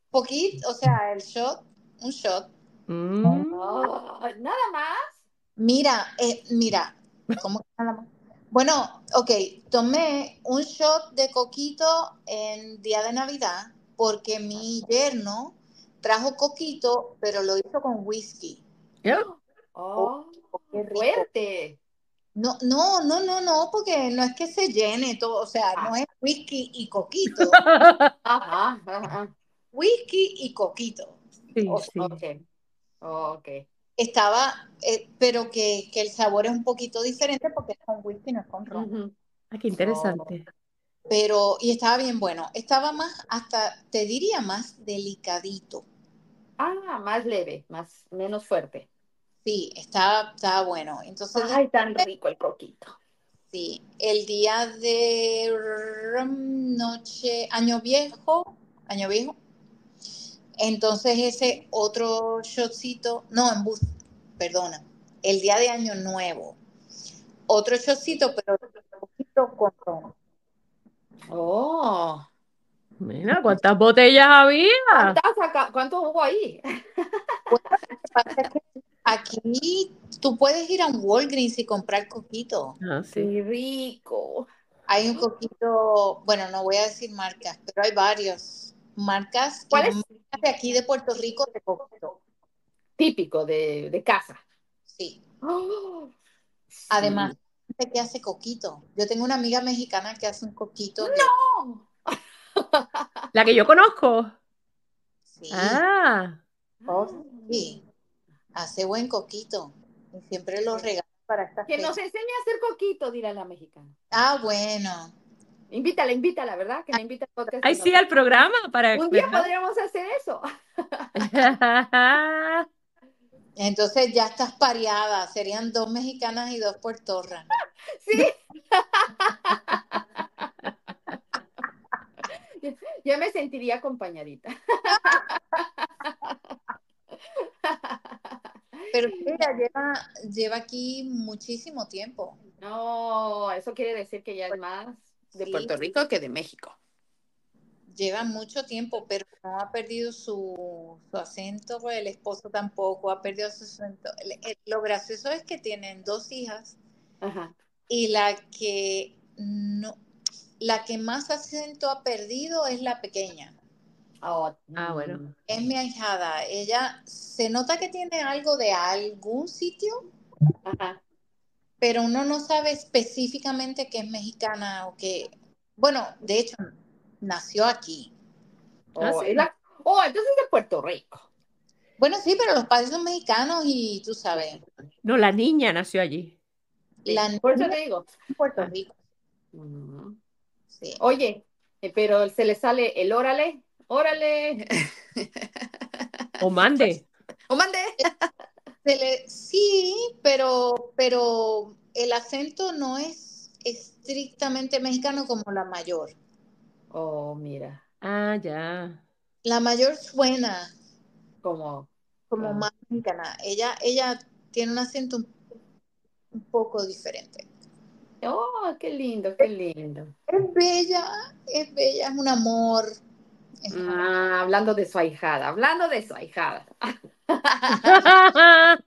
Poquito, 0.10 0.70
o 0.70 0.74
sea, 0.74 1.12
el 1.14 1.20
shot, 1.20 1.62
un 2.00 2.12
shot. 2.12 2.50
Mm. 2.88 3.54
Ay, 4.22 4.36
nada 4.40 4.72
más. 4.72 4.98
Mira, 5.56 6.08
eh, 6.18 6.44
mira, 6.52 6.96
¿cómo 7.42 7.60
que 7.60 7.66
nada 7.78 7.98
más? 7.98 8.08
Bueno, 8.50 9.04
ok, 9.16 9.32
tomé 9.70 10.40
un 10.44 10.62
shot 10.62 11.12
de 11.14 11.32
coquito 11.32 12.20
en 12.28 12.82
día 12.82 13.04
de 13.04 13.14
Navidad 13.14 13.74
porque 13.96 14.40
mi 14.40 14.84
yerno 14.88 15.56
trajo 16.04 16.36
coquito, 16.36 17.18
pero 17.20 17.42
lo 17.42 17.58
hizo 17.58 17.82
con 17.82 18.02
whisky. 18.06 18.62
Oh, 19.74 20.30
qué 20.72 20.84
rico. 20.84 20.96
fuerte. 20.96 21.80
No, 22.36 22.58
no, 22.62 23.02
no, 23.04 23.20
no, 23.22 23.42
no, 23.42 23.70
porque 23.72 24.10
no 24.12 24.24
es 24.24 24.34
que 24.36 24.48
se 24.48 24.68
llene 24.68 25.16
todo, 25.18 25.42
o 25.42 25.46
sea, 25.48 25.74
Ah. 25.78 25.90
no 25.90 25.96
es 25.96 26.06
whisky 26.22 26.72
y 26.74 26.90
coquito, 26.90 27.50
Ajá, 28.24 28.82
ajá. 28.86 29.36
whisky 29.72 30.36
y 30.40 30.54
coquito. 30.54 31.18
Sí, 31.56 31.68
O- 31.70 31.80
sí. 31.80 32.00
Ok. 32.00 32.24
Ok. 33.00 33.48
Estaba, 33.96 34.72
eh, 34.82 35.10
pero 35.20 35.52
que, 35.52 35.90
que 35.94 36.02
el 36.02 36.10
sabor 36.10 36.46
es 36.48 36.52
un 36.52 36.64
poquito 36.64 37.02
diferente 37.04 37.50
porque 37.52 37.74
es 37.74 37.80
con 37.86 38.00
whisky, 38.04 38.32
no 38.32 38.42
es 38.42 38.48
con 38.48 38.66
ron. 38.66 39.16
Ah, 39.52 39.58
qué 39.60 39.68
interesante. 39.68 40.46
Pero, 41.08 41.58
y 41.60 41.70
estaba 41.72 41.98
bien 41.98 42.20
bueno. 42.20 42.50
Estaba 42.56 42.92
más, 42.94 43.26
hasta, 43.30 43.84
te 43.92 44.06
diría 44.06 44.42
más 44.42 44.84
delicadito. 44.84 45.86
Ah, 46.66 46.98
más 47.00 47.26
leve, 47.26 47.66
más, 47.68 48.06
menos 48.10 48.46
fuerte. 48.46 48.88
Sí, 49.44 49.72
estaba, 49.76 50.32
estaba 50.34 50.66
bueno. 50.66 51.00
Entonces, 51.04 51.44
Ay, 51.52 51.68
tan 51.68 51.94
rico 51.94 52.30
el 52.30 52.38
coquito. 52.38 52.98
sí, 53.52 53.82
el 54.00 54.26
día 54.26 54.68
de 54.68 55.54
noche, 56.26 57.50
año 57.52 57.82
viejo, 57.82 58.56
año 58.88 59.10
viejo. 59.10 59.36
Entonces 60.58 61.18
ese 61.18 61.68
otro 61.70 62.42
shotcito, 62.42 63.26
no, 63.30 63.52
en 63.52 63.64
bus, 63.66 63.82
perdona, 64.38 64.84
el 65.22 65.42
día 65.42 65.58
de 65.58 65.70
año 65.70 65.96
nuevo. 65.96 66.56
Otro 67.48 67.76
shotcito, 67.76 68.34
pero 68.36 68.58
poquito 69.00 69.48
con 69.58 69.74
ron. 69.86 70.16
Oh. 71.30 72.26
Mira, 73.06 73.42
¿cuántas 73.42 73.78
botellas 73.78 74.28
había? 74.30 74.70
¿Cuántas 74.92 75.38
acá- 75.42 75.70
¿Cuánto 75.72 76.02
hubo 76.02 76.22
ahí? 76.22 76.62
Aquí 79.04 79.92
tú 80.22 80.38
puedes 80.38 80.70
ir 80.70 80.82
a 80.82 80.88
un 80.88 81.00
Walgreens 81.04 81.60
y 81.60 81.66
comprar 81.66 82.08
coquito. 82.08 82.78
Ah, 82.90 83.02
sí. 83.04 83.22
Qué 83.22 83.44
rico. 83.44 84.48
Hay 84.88 85.10
un 85.10 85.16
coquito, 85.18 86.22
bueno, 86.26 86.50
no 86.52 86.64
voy 86.64 86.78
a 86.78 86.84
decir 86.84 87.12
marcas, 87.12 87.60
pero 87.66 87.84
hay 87.86 87.94
varios 87.94 88.74
marcas 88.96 89.64
y 89.66 89.70
¿Cuál 89.70 89.88
es? 89.88 89.96
marcas 89.96 90.42
de 90.42 90.50
aquí 90.50 90.74
de 90.74 90.84
Puerto 90.84 91.14
Rico 91.16 91.46
de 91.54 91.62
coquito. 91.62 92.22
Típico 92.96 93.46
de, 93.46 93.90
de 93.90 94.04
casa. 94.04 94.40
Sí. 94.86 95.22
Oh, 95.42 96.10
sí. 96.68 96.86
Además, 96.90 97.36
gente 97.68 97.92
que 97.94 98.00
hace 98.00 98.22
coquito. 98.22 98.84
Yo 98.96 99.08
tengo 99.08 99.24
una 99.26 99.36
amiga 99.36 99.62
mexicana 99.62 100.16
que 100.16 100.28
hace 100.28 100.46
un 100.46 100.54
coquito. 100.54 101.06
que- 101.06 101.22
Oh. 101.60 101.88
La 103.34 103.46
que 103.46 103.56
yo 103.56 103.66
conozco. 103.66 104.32
sí, 105.24 105.50
Ah, 105.54 106.40
oh, 106.88 107.08
sí, 107.50 107.84
hace 108.54 108.86
buen 108.86 109.08
coquito. 109.08 109.74
Y 110.14 110.22
siempre 110.30 110.64
lo 110.64 110.78
regala 110.78 111.06
para 111.26 111.44
estas 111.44 111.66
Que 111.66 111.78
nos 111.78 111.98
enseñe 111.98 112.22
a 112.22 112.42
hacer 112.42 112.60
coquito, 112.70 113.10
dirá 113.12 113.34
la 113.34 113.46
mexicana. 113.46 113.90
Ah, 114.12 114.38
bueno. 114.42 115.12
Invítala, 115.72 116.12
invítala, 116.12 116.56
¿verdad? 116.56 116.84
Que 116.86 116.94
me 116.94 117.02
invita 117.02 117.26
al 117.26 117.32
podcast. 117.34 117.66
ay, 117.66 117.74
sí, 117.74 117.96
al 117.96 118.08
programa 118.08 118.54
para 118.72 118.94
Un 118.94 119.10
día 119.10 119.26
¿verdad? 119.26 119.40
podríamos 119.40 119.76
hacer 119.80 120.06
eso. 120.22 120.40
Entonces 123.56 124.14
ya 124.14 124.28
estás 124.28 124.54
pareada. 124.54 125.26
Serían 125.28 125.72
dos 125.74 125.90
mexicanas 125.90 126.52
y 126.52 126.60
dos 126.60 126.78
puertorras. 126.78 127.46
Sí. 128.06 128.26
Yo 133.06 133.18
me 133.18 133.32
sentiría 133.32 133.76
acompañadita. 133.76 134.50
Pero 138.92 139.10
ella 139.26 139.48
lleva, 139.58 139.94
lleva 140.30 140.56
aquí 140.58 141.10
muchísimo 141.12 141.88
tiempo. 141.88 142.38
No, 142.62 143.52
eso 143.52 143.74
quiere 143.74 143.94
decir 143.94 144.24
que 144.24 144.36
ya 144.36 144.48
es 144.48 144.58
más 144.58 144.96
de 145.34 145.46
Sí. 145.46 145.52
Puerto 145.52 145.76
Rico 145.78 146.08
que 146.08 146.20
de 146.20 146.30
México. 146.30 146.78
Lleva 147.96 148.24
mucho 148.24 148.66
tiempo, 148.66 149.06
pero 149.08 149.26
no 149.44 149.60
ha 149.60 149.72
perdido 149.72 150.12
su, 150.12 151.00
su 151.12 151.18
acento, 151.18 151.80
pues 151.80 151.98
el 152.00 152.08
esposo 152.08 152.50
tampoco 152.50 153.12
ha 153.12 153.22
perdido 153.22 153.52
su 153.52 153.64
acento. 153.66 154.10
Lo 154.66 154.82
gracioso 154.82 155.30
es 155.30 155.44
que 155.44 155.60
tienen 155.60 156.04
dos 156.04 156.32
hijas 156.32 156.78
Ajá. 157.20 157.56
y 157.88 158.08
la 158.08 158.36
que 158.58 159.16
no, 159.38 159.96
la 160.64 160.86
que 160.86 160.98
más 160.98 161.30
acento 161.30 161.90
ha 161.90 162.04
perdido 162.04 162.66
es 162.68 162.82
la 162.82 163.02
pequeña. 163.02 163.54
Oh, 164.22 164.56
Ah, 164.76 164.94
bueno. 164.94 165.18
mm. 165.18 165.36
Es 165.48 165.62
mi 165.62 165.76
ahijada. 165.76 166.46
Ella 166.46 167.02
se 167.06 167.50
nota 167.50 167.78
que 167.78 167.90
tiene 167.90 168.22
algo 168.22 168.56
de 168.56 168.72
algún 168.72 169.50
sitio, 169.50 169.92
Ajá. 170.64 171.02
pero 171.80 172.04
uno 172.04 172.24
no 172.24 172.40
sabe 172.40 172.72
específicamente 172.72 173.90
que 173.90 174.00
es 174.00 174.10
mexicana 174.10 174.88
o 174.88 174.96
que, 174.96 175.30
bueno, 175.76 176.08
de 176.22 176.40
hecho, 176.40 176.56
nació 177.20 177.66
aquí. 177.66 178.14
Oh, 178.94 179.04
Ah, 179.04 179.14
sí. 179.20 179.32
es 179.32 179.36
la- 179.36 179.58
oh, 179.84 180.02
entonces 180.02 180.32
es 180.38 180.44
de 180.46 180.50
Puerto 180.50 180.82
Rico. 180.82 181.20
Bueno, 181.98 182.18
sí, 182.24 182.36
pero 182.40 182.56
los 182.56 182.66
padres 182.68 182.90
son 182.90 183.04
mexicanos 183.04 183.64
y 183.66 184.02
tú 184.06 184.14
sabes, 184.14 184.60
No, 185.04 185.18
la 185.18 185.34
niña 185.34 185.74
nació 185.74 186.02
allí. 186.02 186.40
La 187.04 187.30
Por 187.42 187.52
eso 187.54 187.70
te 187.70 187.76
digo. 187.82 188.06
en 188.30 188.36
Puerto 188.36 188.66
Rico. 188.68 188.96
Mm. 189.52 190.13
Sí. 190.80 190.96
Oye, 191.00 191.46
eh, 191.82 191.92
pero 191.94 192.30
se 192.30 192.46
le 192.46 192.56
sale 192.56 193.02
el 193.02 193.12
órale, 193.14 193.62
órale. 193.88 194.66
O 196.42 196.50
mande. 196.50 197.08
O 197.48 197.56
mande. 197.56 197.78
Se 198.86 198.96
le- 198.98 199.28
sí, 199.30 199.96
pero, 200.22 200.94
pero 200.98 201.78
el 201.94 202.12
acento 202.12 202.74
no 202.74 202.98
es 202.98 203.52
estrictamente 203.64 204.80
mexicano 204.80 205.26
como 205.26 205.44
la 205.54 205.64
mayor. 205.66 206.10
Oh, 206.90 207.34
mira, 207.36 207.82
Ah, 208.02 208.36
ya. 208.42 209.02
La 209.44 209.60
mayor 209.62 209.96
suena 209.96 210.70
como. 211.42 211.88
como 212.28 212.54
más 212.54 212.72
mexicana. 212.90 213.38
Ella, 213.44 213.76
ella 213.82 214.20
tiene 214.52 214.74
un 214.74 214.78
acento 214.80 215.18
un, 215.18 215.34
un 216.32 216.42
poco 216.52 216.86
diferente. 216.86 217.48
Oh, 218.28 218.76
qué 218.80 218.90
lindo, 218.92 219.36
qué 219.38 219.48
lindo. 219.48 220.08
Es 220.28 220.54
bella, 220.54 221.06
es 221.48 221.74
bella, 221.74 222.08
es 222.08 222.18
un 222.18 222.28
amor. 222.28 222.86
Es- 223.64 223.74
Ah, 223.76 224.42
hablando 224.42 224.74
de 224.74 224.86
su 224.86 224.98
ahijada, 225.00 225.48
hablando 225.48 225.88
de 225.88 226.06
su 226.06 226.14
ahijada. 226.14 226.66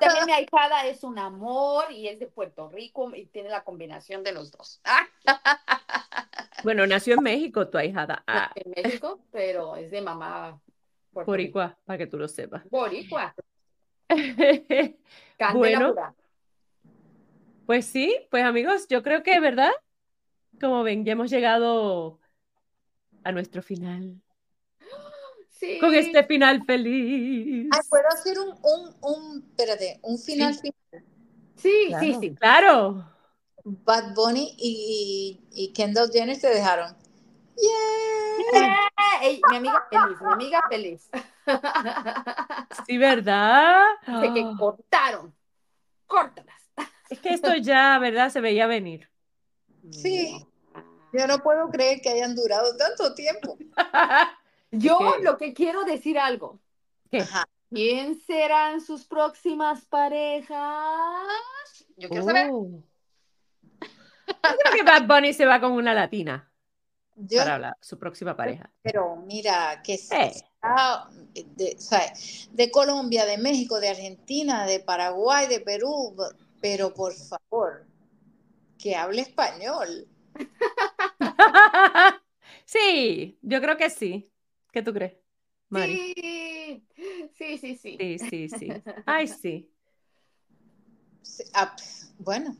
También 0.00 0.26
mi 0.26 0.32
ahijada 0.32 0.86
es 0.86 1.04
un 1.04 1.18
amor 1.18 1.92
y 1.92 2.08
es 2.08 2.18
de 2.18 2.26
Puerto 2.26 2.68
Rico 2.68 3.14
y 3.14 3.26
tiene 3.26 3.50
la 3.50 3.62
combinación 3.62 4.22
de 4.22 4.32
los 4.32 4.50
dos. 4.50 4.80
bueno, 6.64 6.86
nació 6.86 7.14
en 7.14 7.22
México 7.22 7.68
tu 7.68 7.78
ahijada. 7.78 8.22
Ah. 8.26 8.50
En 8.54 8.72
México, 8.76 9.20
pero 9.30 9.76
es 9.76 9.90
de 9.90 10.00
mamá. 10.00 10.60
Boricua, 11.12 11.76
para 11.84 11.98
que 11.98 12.06
tú 12.06 12.18
lo 12.18 12.28
sepas. 12.28 12.62
Boricua. 12.70 13.34
bueno, 15.52 15.94
pues 17.70 17.86
sí, 17.86 18.26
pues 18.32 18.42
amigos, 18.44 18.88
yo 18.88 19.00
creo 19.04 19.22
que, 19.22 19.38
¿verdad? 19.38 19.70
Como 20.60 20.82
ven, 20.82 21.04
ya 21.04 21.12
hemos 21.12 21.30
llegado 21.30 22.18
a 23.22 23.30
nuestro 23.30 23.62
final. 23.62 24.20
Sí. 25.50 25.78
Con 25.78 25.94
este 25.94 26.24
final 26.24 26.64
feliz. 26.64 27.68
¿Puedo 27.88 28.08
hacer 28.08 28.40
un, 28.40 28.48
un, 28.48 28.96
un, 29.02 29.44
espérate, 29.50 30.00
un 30.02 30.18
final 30.18 30.52
sí. 30.52 30.72
final? 30.90 31.06
Sí, 31.54 31.94
sí, 32.00 32.16
sí. 32.20 32.34
Claro. 32.34 33.08
Bad 33.62 34.14
Bunny 34.16 34.56
y, 34.58 35.40
y, 35.52 35.72
Kendall 35.72 36.10
Jenner 36.10 36.34
se 36.34 36.48
dejaron. 36.48 36.96
Yeah. 39.22 39.38
mi 39.48 39.56
amiga 39.58 39.86
feliz, 39.88 40.20
mi 40.20 40.32
amiga 40.32 40.62
feliz. 40.68 41.08
Sí, 42.84 42.98
¿verdad? 42.98 43.84
De 44.22 44.34
que 44.34 44.44
cortaron. 44.58 45.32
Córtalas. 46.08 46.60
Es 47.10 47.18
que 47.18 47.34
esto 47.34 47.54
ya, 47.56 47.98
¿verdad? 47.98 48.30
Se 48.30 48.40
veía 48.40 48.66
venir. 48.66 49.10
Sí. 49.90 50.46
Yo 51.12 51.26
no 51.26 51.42
puedo 51.42 51.68
creer 51.68 52.00
que 52.00 52.08
hayan 52.08 52.36
durado 52.36 52.76
tanto 52.76 53.14
tiempo. 53.14 53.58
Yo 54.70 55.16
lo 55.20 55.36
que 55.36 55.52
quiero 55.52 55.82
decir 55.84 56.18
algo. 56.18 56.60
¿Quién 57.70 58.20
serán 58.20 58.80
sus 58.80 59.04
próximas 59.04 59.84
parejas? 59.86 60.56
Yo 61.96 62.08
quiero 62.08 62.24
saber. 62.24 62.50
Uh. 62.50 62.82
Yo 63.80 64.56
creo 64.62 64.74
que 64.76 64.82
Bad 64.84 65.06
Bunny 65.08 65.32
se 65.32 65.44
va 65.44 65.60
con 65.60 65.72
una 65.72 65.92
latina 65.92 66.48
para 67.36 67.76
su 67.80 67.98
próxima 67.98 68.36
pareja. 68.36 68.70
Pero 68.82 69.16
mira, 69.16 69.82
que 69.82 69.94
eh. 69.94 70.32
de, 71.34 71.76
de 72.52 72.70
Colombia, 72.70 73.26
de 73.26 73.38
México, 73.38 73.80
de 73.80 73.88
Argentina, 73.88 74.66
de 74.66 74.78
Paraguay, 74.78 75.48
de 75.48 75.60
Perú, 75.60 76.14
pero 76.60 76.92
por 76.94 77.12
favor, 77.14 77.86
que 78.78 78.96
hable 78.96 79.22
español. 79.22 80.08
sí, 82.64 83.38
yo 83.42 83.60
creo 83.60 83.76
que 83.76 83.90
sí. 83.90 84.30
¿Qué 84.72 84.82
tú 84.82 84.92
crees? 84.92 85.14
Sí, 85.72 86.84
sí, 87.34 87.58
sí, 87.58 87.76
sí. 87.76 87.96
Sí, 87.98 88.18
sí, 88.18 88.48
sí. 88.48 88.72
Ay, 89.06 89.28
sí. 89.28 89.72
Ah, 91.54 91.76
bueno, 92.18 92.56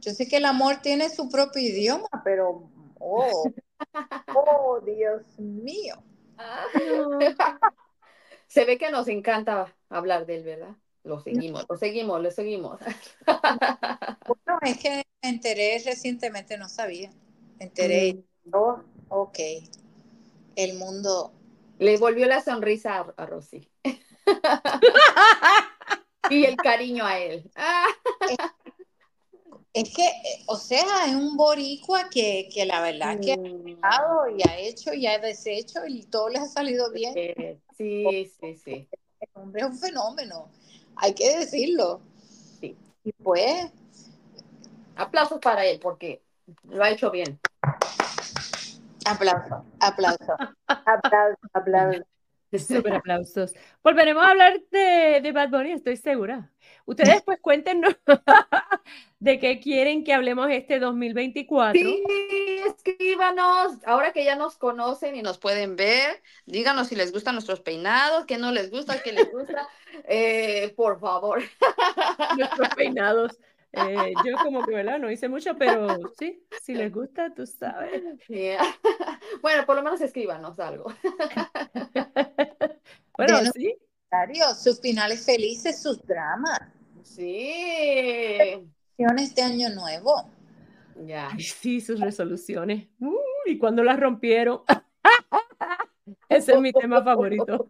yo 0.00 0.12
sé 0.12 0.26
que 0.26 0.38
el 0.38 0.44
amor 0.44 0.78
tiene 0.82 1.08
su 1.10 1.28
propio 1.28 1.62
idioma, 1.62 2.08
pero 2.24 2.68
oh, 2.98 3.44
oh, 4.34 4.80
Dios 4.80 5.38
mío. 5.38 6.02
Se 8.48 8.64
ve 8.64 8.78
que 8.78 8.90
nos 8.90 9.08
encanta 9.08 9.74
hablar 9.88 10.26
de 10.26 10.36
él, 10.36 10.44
¿verdad? 10.44 10.76
Lo 11.04 11.20
seguimos, 11.20 11.66
lo 11.68 11.76
seguimos, 11.76 12.22
lo 12.22 12.30
seguimos. 12.30 12.80
Bueno, 14.26 14.58
es 14.62 14.78
que 14.78 15.02
me 15.22 15.30
enteré 15.30 15.82
recientemente, 15.84 16.56
no 16.56 16.68
sabía. 16.68 17.10
Me 17.58 17.66
enteré, 17.66 18.24
oh, 18.52 18.80
ok, 19.08 19.38
el 20.56 20.74
mundo. 20.74 21.32
Le 21.78 21.96
volvió 21.98 22.26
la 22.26 22.40
sonrisa 22.40 22.98
a, 22.98 23.14
a 23.16 23.26
Rosy. 23.26 23.68
y 26.30 26.44
el 26.44 26.56
cariño 26.56 27.04
a 27.04 27.18
él. 27.18 27.50
es, 29.72 29.94
que, 29.94 30.08
o 30.46 30.56
sea, 30.56 31.06
es 31.06 31.14
un 31.14 31.36
boricua 31.36 32.08
que, 32.08 32.48
que 32.52 32.64
la 32.64 32.80
verdad 32.80 33.18
que 33.20 33.32
ha 33.32 33.36
mm. 33.36 34.38
y 34.38 34.48
ha 34.48 34.58
hecho 34.58 34.94
y 34.94 35.06
ha 35.06 35.18
deshecho 35.18 35.80
y 35.86 36.04
todo 36.04 36.28
le 36.28 36.38
ha 36.38 36.46
salido 36.46 36.90
bien. 36.92 37.14
Sí, 37.76 38.30
sí, 38.40 38.56
sí. 38.56 38.88
El 39.20 39.28
hombre 39.34 39.62
es 39.62 39.68
un 39.68 39.78
fenómeno, 39.78 40.50
hay 40.96 41.14
que 41.14 41.38
decirlo. 41.38 42.00
Sí. 42.60 42.76
Y 43.04 43.12
pues. 43.12 43.70
Aplausos 44.96 45.38
para 45.40 45.64
él 45.64 45.80
porque 45.80 46.22
lo 46.64 46.84
ha 46.84 46.90
hecho 46.90 47.10
bien. 47.10 47.40
Aplauso, 49.06 49.64
aplauso, 49.80 50.36
aplauso, 50.66 51.38
aplauso. 51.52 52.11
Super 52.58 52.94
aplausos. 52.96 53.54
Volveremos 53.82 54.24
a 54.24 54.30
hablar 54.30 54.60
de, 54.70 55.20
de, 55.22 55.32
Bad 55.32 55.50
Bunny, 55.50 55.72
estoy 55.72 55.96
segura. 55.96 56.50
Ustedes 56.84 57.22
pues 57.24 57.40
cuéntenos 57.40 57.94
de 59.18 59.38
qué 59.38 59.60
quieren 59.60 60.04
que 60.04 60.12
hablemos 60.12 60.50
este 60.50 60.78
2024. 60.78 61.80
Sí, 61.80 62.04
escríbanos, 62.66 63.78
ahora 63.86 64.12
que 64.12 64.24
ya 64.24 64.36
nos 64.36 64.56
conocen 64.56 65.16
y 65.16 65.22
nos 65.22 65.38
pueden 65.38 65.76
ver, 65.76 66.22
díganos 66.46 66.88
si 66.88 66.96
les 66.96 67.12
gustan 67.12 67.34
nuestros 67.34 67.60
peinados, 67.60 68.26
qué 68.26 68.38
no 68.38 68.52
les 68.52 68.70
gusta, 68.70 69.02
qué 69.02 69.12
les 69.12 69.30
gusta, 69.32 69.68
eh, 70.04 70.72
por 70.76 71.00
favor. 71.00 71.42
Nuestros 72.36 72.68
peinados. 72.74 73.38
Eh, 73.72 74.12
yo 74.24 74.36
como 74.42 74.64
que, 74.64 74.74
¿verdad? 74.74 74.98
No 74.98 75.10
hice 75.10 75.28
mucho, 75.28 75.56
pero 75.56 75.86
sí, 76.18 76.44
si 76.60 76.74
les 76.74 76.92
gusta, 76.92 77.32
tú 77.34 77.46
sabes. 77.46 78.02
Bueno, 79.40 79.64
por 79.64 79.76
lo 79.76 79.82
menos 79.82 80.00
escríbanos 80.00 80.60
algo. 80.60 80.92
bueno, 83.16 83.38
sí. 83.52 83.76
Sus 84.56 84.80
finales 84.80 85.24
felices, 85.24 85.80
sus 85.80 86.04
dramas. 86.06 86.60
Sí. 87.02 87.50
Resoluciones 88.38 89.34
de 89.34 89.42
Año 89.42 89.68
Nuevo. 89.70 90.30
Ya. 91.06 91.30
sí, 91.38 91.80
sus 91.80 91.98
resoluciones. 91.98 92.88
Uh, 93.00 93.16
¿Y 93.46 93.58
cuando 93.58 93.82
las 93.82 93.98
rompieron? 93.98 94.60
Ese 96.28 96.52
es 96.52 96.60
mi 96.60 96.72
tema 96.72 97.02
favorito. 97.02 97.66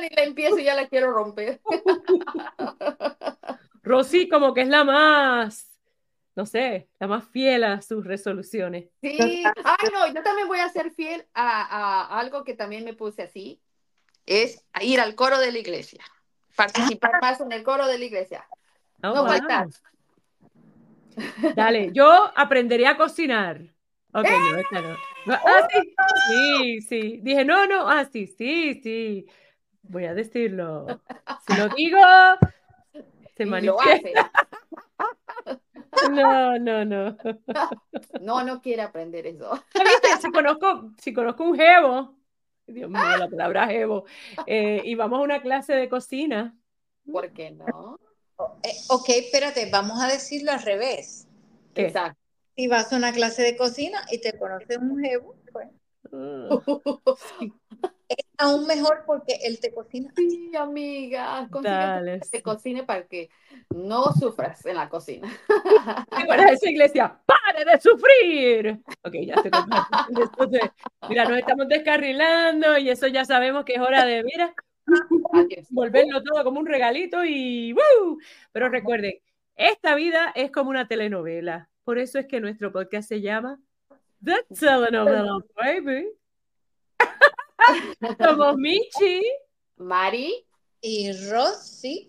Ni 0.00 0.08
la 0.16 0.22
empiezo 0.22 0.58
y 0.58 0.64
ya 0.64 0.74
la 0.74 0.88
quiero 0.88 1.12
romper. 1.12 1.60
Rosy 3.90 4.28
como 4.28 4.54
que 4.54 4.62
es 4.62 4.68
la 4.68 4.84
más, 4.84 5.68
no 6.36 6.46
sé, 6.46 6.88
la 7.00 7.08
más 7.08 7.28
fiel 7.28 7.64
a 7.64 7.82
sus 7.82 8.04
resoluciones. 8.04 8.88
Sí, 9.02 9.18
ay 9.64 9.88
no, 9.92 10.06
yo 10.06 10.22
también 10.22 10.46
voy 10.46 10.60
a 10.60 10.68
ser 10.68 10.92
fiel 10.92 11.26
a, 11.34 12.18
algo 12.18 12.44
que 12.44 12.54
también 12.54 12.84
me 12.84 12.94
puse 12.94 13.22
así, 13.22 13.60
es 14.26 14.64
ir 14.80 15.00
al 15.00 15.16
coro 15.16 15.40
de 15.40 15.50
la 15.50 15.58
iglesia, 15.58 16.04
participar 16.54 17.16
ah. 17.16 17.18
más 17.20 17.40
en 17.40 17.50
el 17.50 17.64
coro 17.64 17.88
de 17.88 17.98
la 17.98 18.04
iglesia. 18.04 18.46
Oh, 19.02 19.14
no 19.14 19.26
faltar. 19.26 19.66
Dale, 21.56 21.90
yo 21.92 22.30
aprendería 22.36 22.90
a 22.90 22.96
cocinar. 22.96 23.60
Ok, 24.12 24.28
no, 24.28 24.56
esta 24.56 24.80
no. 24.82 24.96
Ah, 25.26 25.68
sí, 25.70 25.94
sí, 26.28 26.80
sí. 26.82 27.20
Dije, 27.22 27.44
no, 27.44 27.66
no, 27.66 27.88
ah, 27.88 28.04
sí, 28.10 28.26
sí, 28.26 28.80
sí. 28.82 29.26
Voy 29.82 30.04
a 30.04 30.14
decirlo. 30.14 30.86
Si 31.46 31.56
lo 31.56 31.68
digo, 31.70 32.00
No, 36.10 36.58
no, 36.58 36.84
no. 36.84 37.16
No, 38.20 38.44
no 38.44 38.60
quiere 38.60 38.82
aprender 38.82 39.26
eso. 39.26 39.62
Si 40.20 40.30
conozco, 40.30 40.92
si 40.98 41.12
conozco 41.12 41.44
un 41.44 41.56
jevo, 41.56 42.16
Dios 42.66 42.88
mío, 42.88 43.16
la 43.18 43.28
palabra 43.28 43.66
jevo, 43.66 44.04
eh, 44.46 44.80
y 44.84 44.94
vamos 44.94 45.18
a 45.18 45.22
una 45.22 45.42
clase 45.42 45.74
de 45.74 45.88
cocina. 45.88 46.56
¿Por 47.10 47.32
qué 47.32 47.50
no? 47.50 47.98
Eh, 48.62 48.74
ok, 48.88 49.08
espérate, 49.08 49.68
vamos 49.70 50.00
a 50.00 50.08
decirlo 50.08 50.52
al 50.52 50.62
revés. 50.62 51.26
Exacto. 51.74 52.18
Si 52.56 52.68
vas 52.68 52.92
a 52.92 52.96
una 52.96 53.12
clase 53.12 53.42
de 53.42 53.56
cocina 53.56 54.04
y 54.10 54.20
te 54.20 54.38
conoces 54.38 54.78
un 54.78 55.02
jevo, 55.02 55.34
es 58.08 58.26
aún 58.38 58.66
mejor 58.66 59.04
porque 59.06 59.38
él 59.42 59.60
te 59.60 59.72
cocina. 59.72 60.12
Sí, 60.16 60.50
amiga, 60.56 61.48
Dale, 61.62 62.20
que 62.20 62.28
te 62.28 62.42
cocine 62.42 62.82
para 62.84 63.06
que 63.06 63.30
no 63.70 64.12
sufras 64.12 64.64
en 64.66 64.76
la 64.76 64.88
cocina. 64.88 65.30
Recuerda 66.10 66.50
esa 66.50 66.68
iglesia, 66.68 67.20
¡pare 67.24 67.64
de 67.64 67.80
sufrir! 67.80 68.80
Ok, 69.02 69.14
ya 69.26 69.34
estoy 69.34 69.50
Entonces, 70.08 70.62
mira, 71.08 71.24
nos 71.24 71.38
estamos 71.38 71.68
descarrilando 71.68 72.78
y 72.78 72.90
eso 72.90 73.06
ya 73.06 73.24
sabemos 73.24 73.64
que 73.64 73.74
es 73.74 73.80
hora 73.80 74.04
de, 74.04 74.24
mira, 74.24 74.54
volverlo 75.70 76.22
todo 76.22 76.42
como 76.42 76.60
un 76.60 76.66
regalito 76.66 77.24
y 77.24 77.72
¡woo! 77.72 78.18
Pero 78.52 78.68
recuerden, 78.68 79.14
esta 79.54 79.94
vida 79.94 80.32
es 80.34 80.50
como 80.50 80.70
una 80.70 80.88
telenovela. 80.88 81.68
Por 81.84 81.98
eso 81.98 82.18
es 82.18 82.26
que 82.26 82.40
nuestro 82.40 82.72
podcast 82.72 83.08
se 83.08 83.20
llama 83.20 83.60
The 84.22 84.44
Telenovela 84.54 85.40
Baby. 85.56 86.08
Somos 88.18 88.56
Michi, 88.56 89.22
Mari 89.78 90.44
y 90.80 91.12
Rosy. 91.30 92.06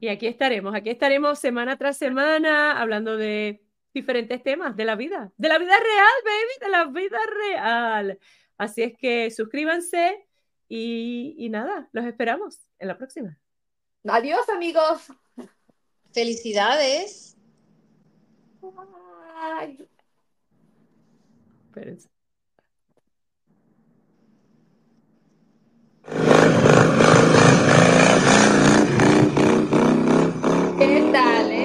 Y 0.00 0.08
aquí 0.08 0.26
estaremos, 0.26 0.74
aquí 0.74 0.90
estaremos 0.90 1.38
semana 1.38 1.76
tras 1.76 1.96
semana 1.96 2.80
hablando 2.80 3.16
de 3.16 3.62
diferentes 3.94 4.42
temas 4.42 4.76
de 4.76 4.84
la 4.84 4.94
vida, 4.96 5.32
de 5.36 5.48
la 5.48 5.58
vida 5.58 5.74
real, 5.78 6.14
baby, 6.24 6.60
de 6.60 6.68
la 6.68 6.84
vida 6.84 7.18
real. 7.38 8.18
Así 8.58 8.82
es 8.82 8.96
que 8.98 9.30
suscríbanse 9.30 10.26
Y, 10.68 11.48
nada, 11.50 11.88
los 11.92 12.04
esperamos 12.04 12.58
en 12.78 12.88
la 12.88 12.98
próxima. 12.98 13.38
Adiós, 14.04 14.48
amigos. 14.48 15.06
Felicidades. 16.12 17.36
Pérez. 21.76 22.08
¿Qué 30.78 31.10
tal? 31.12 31.55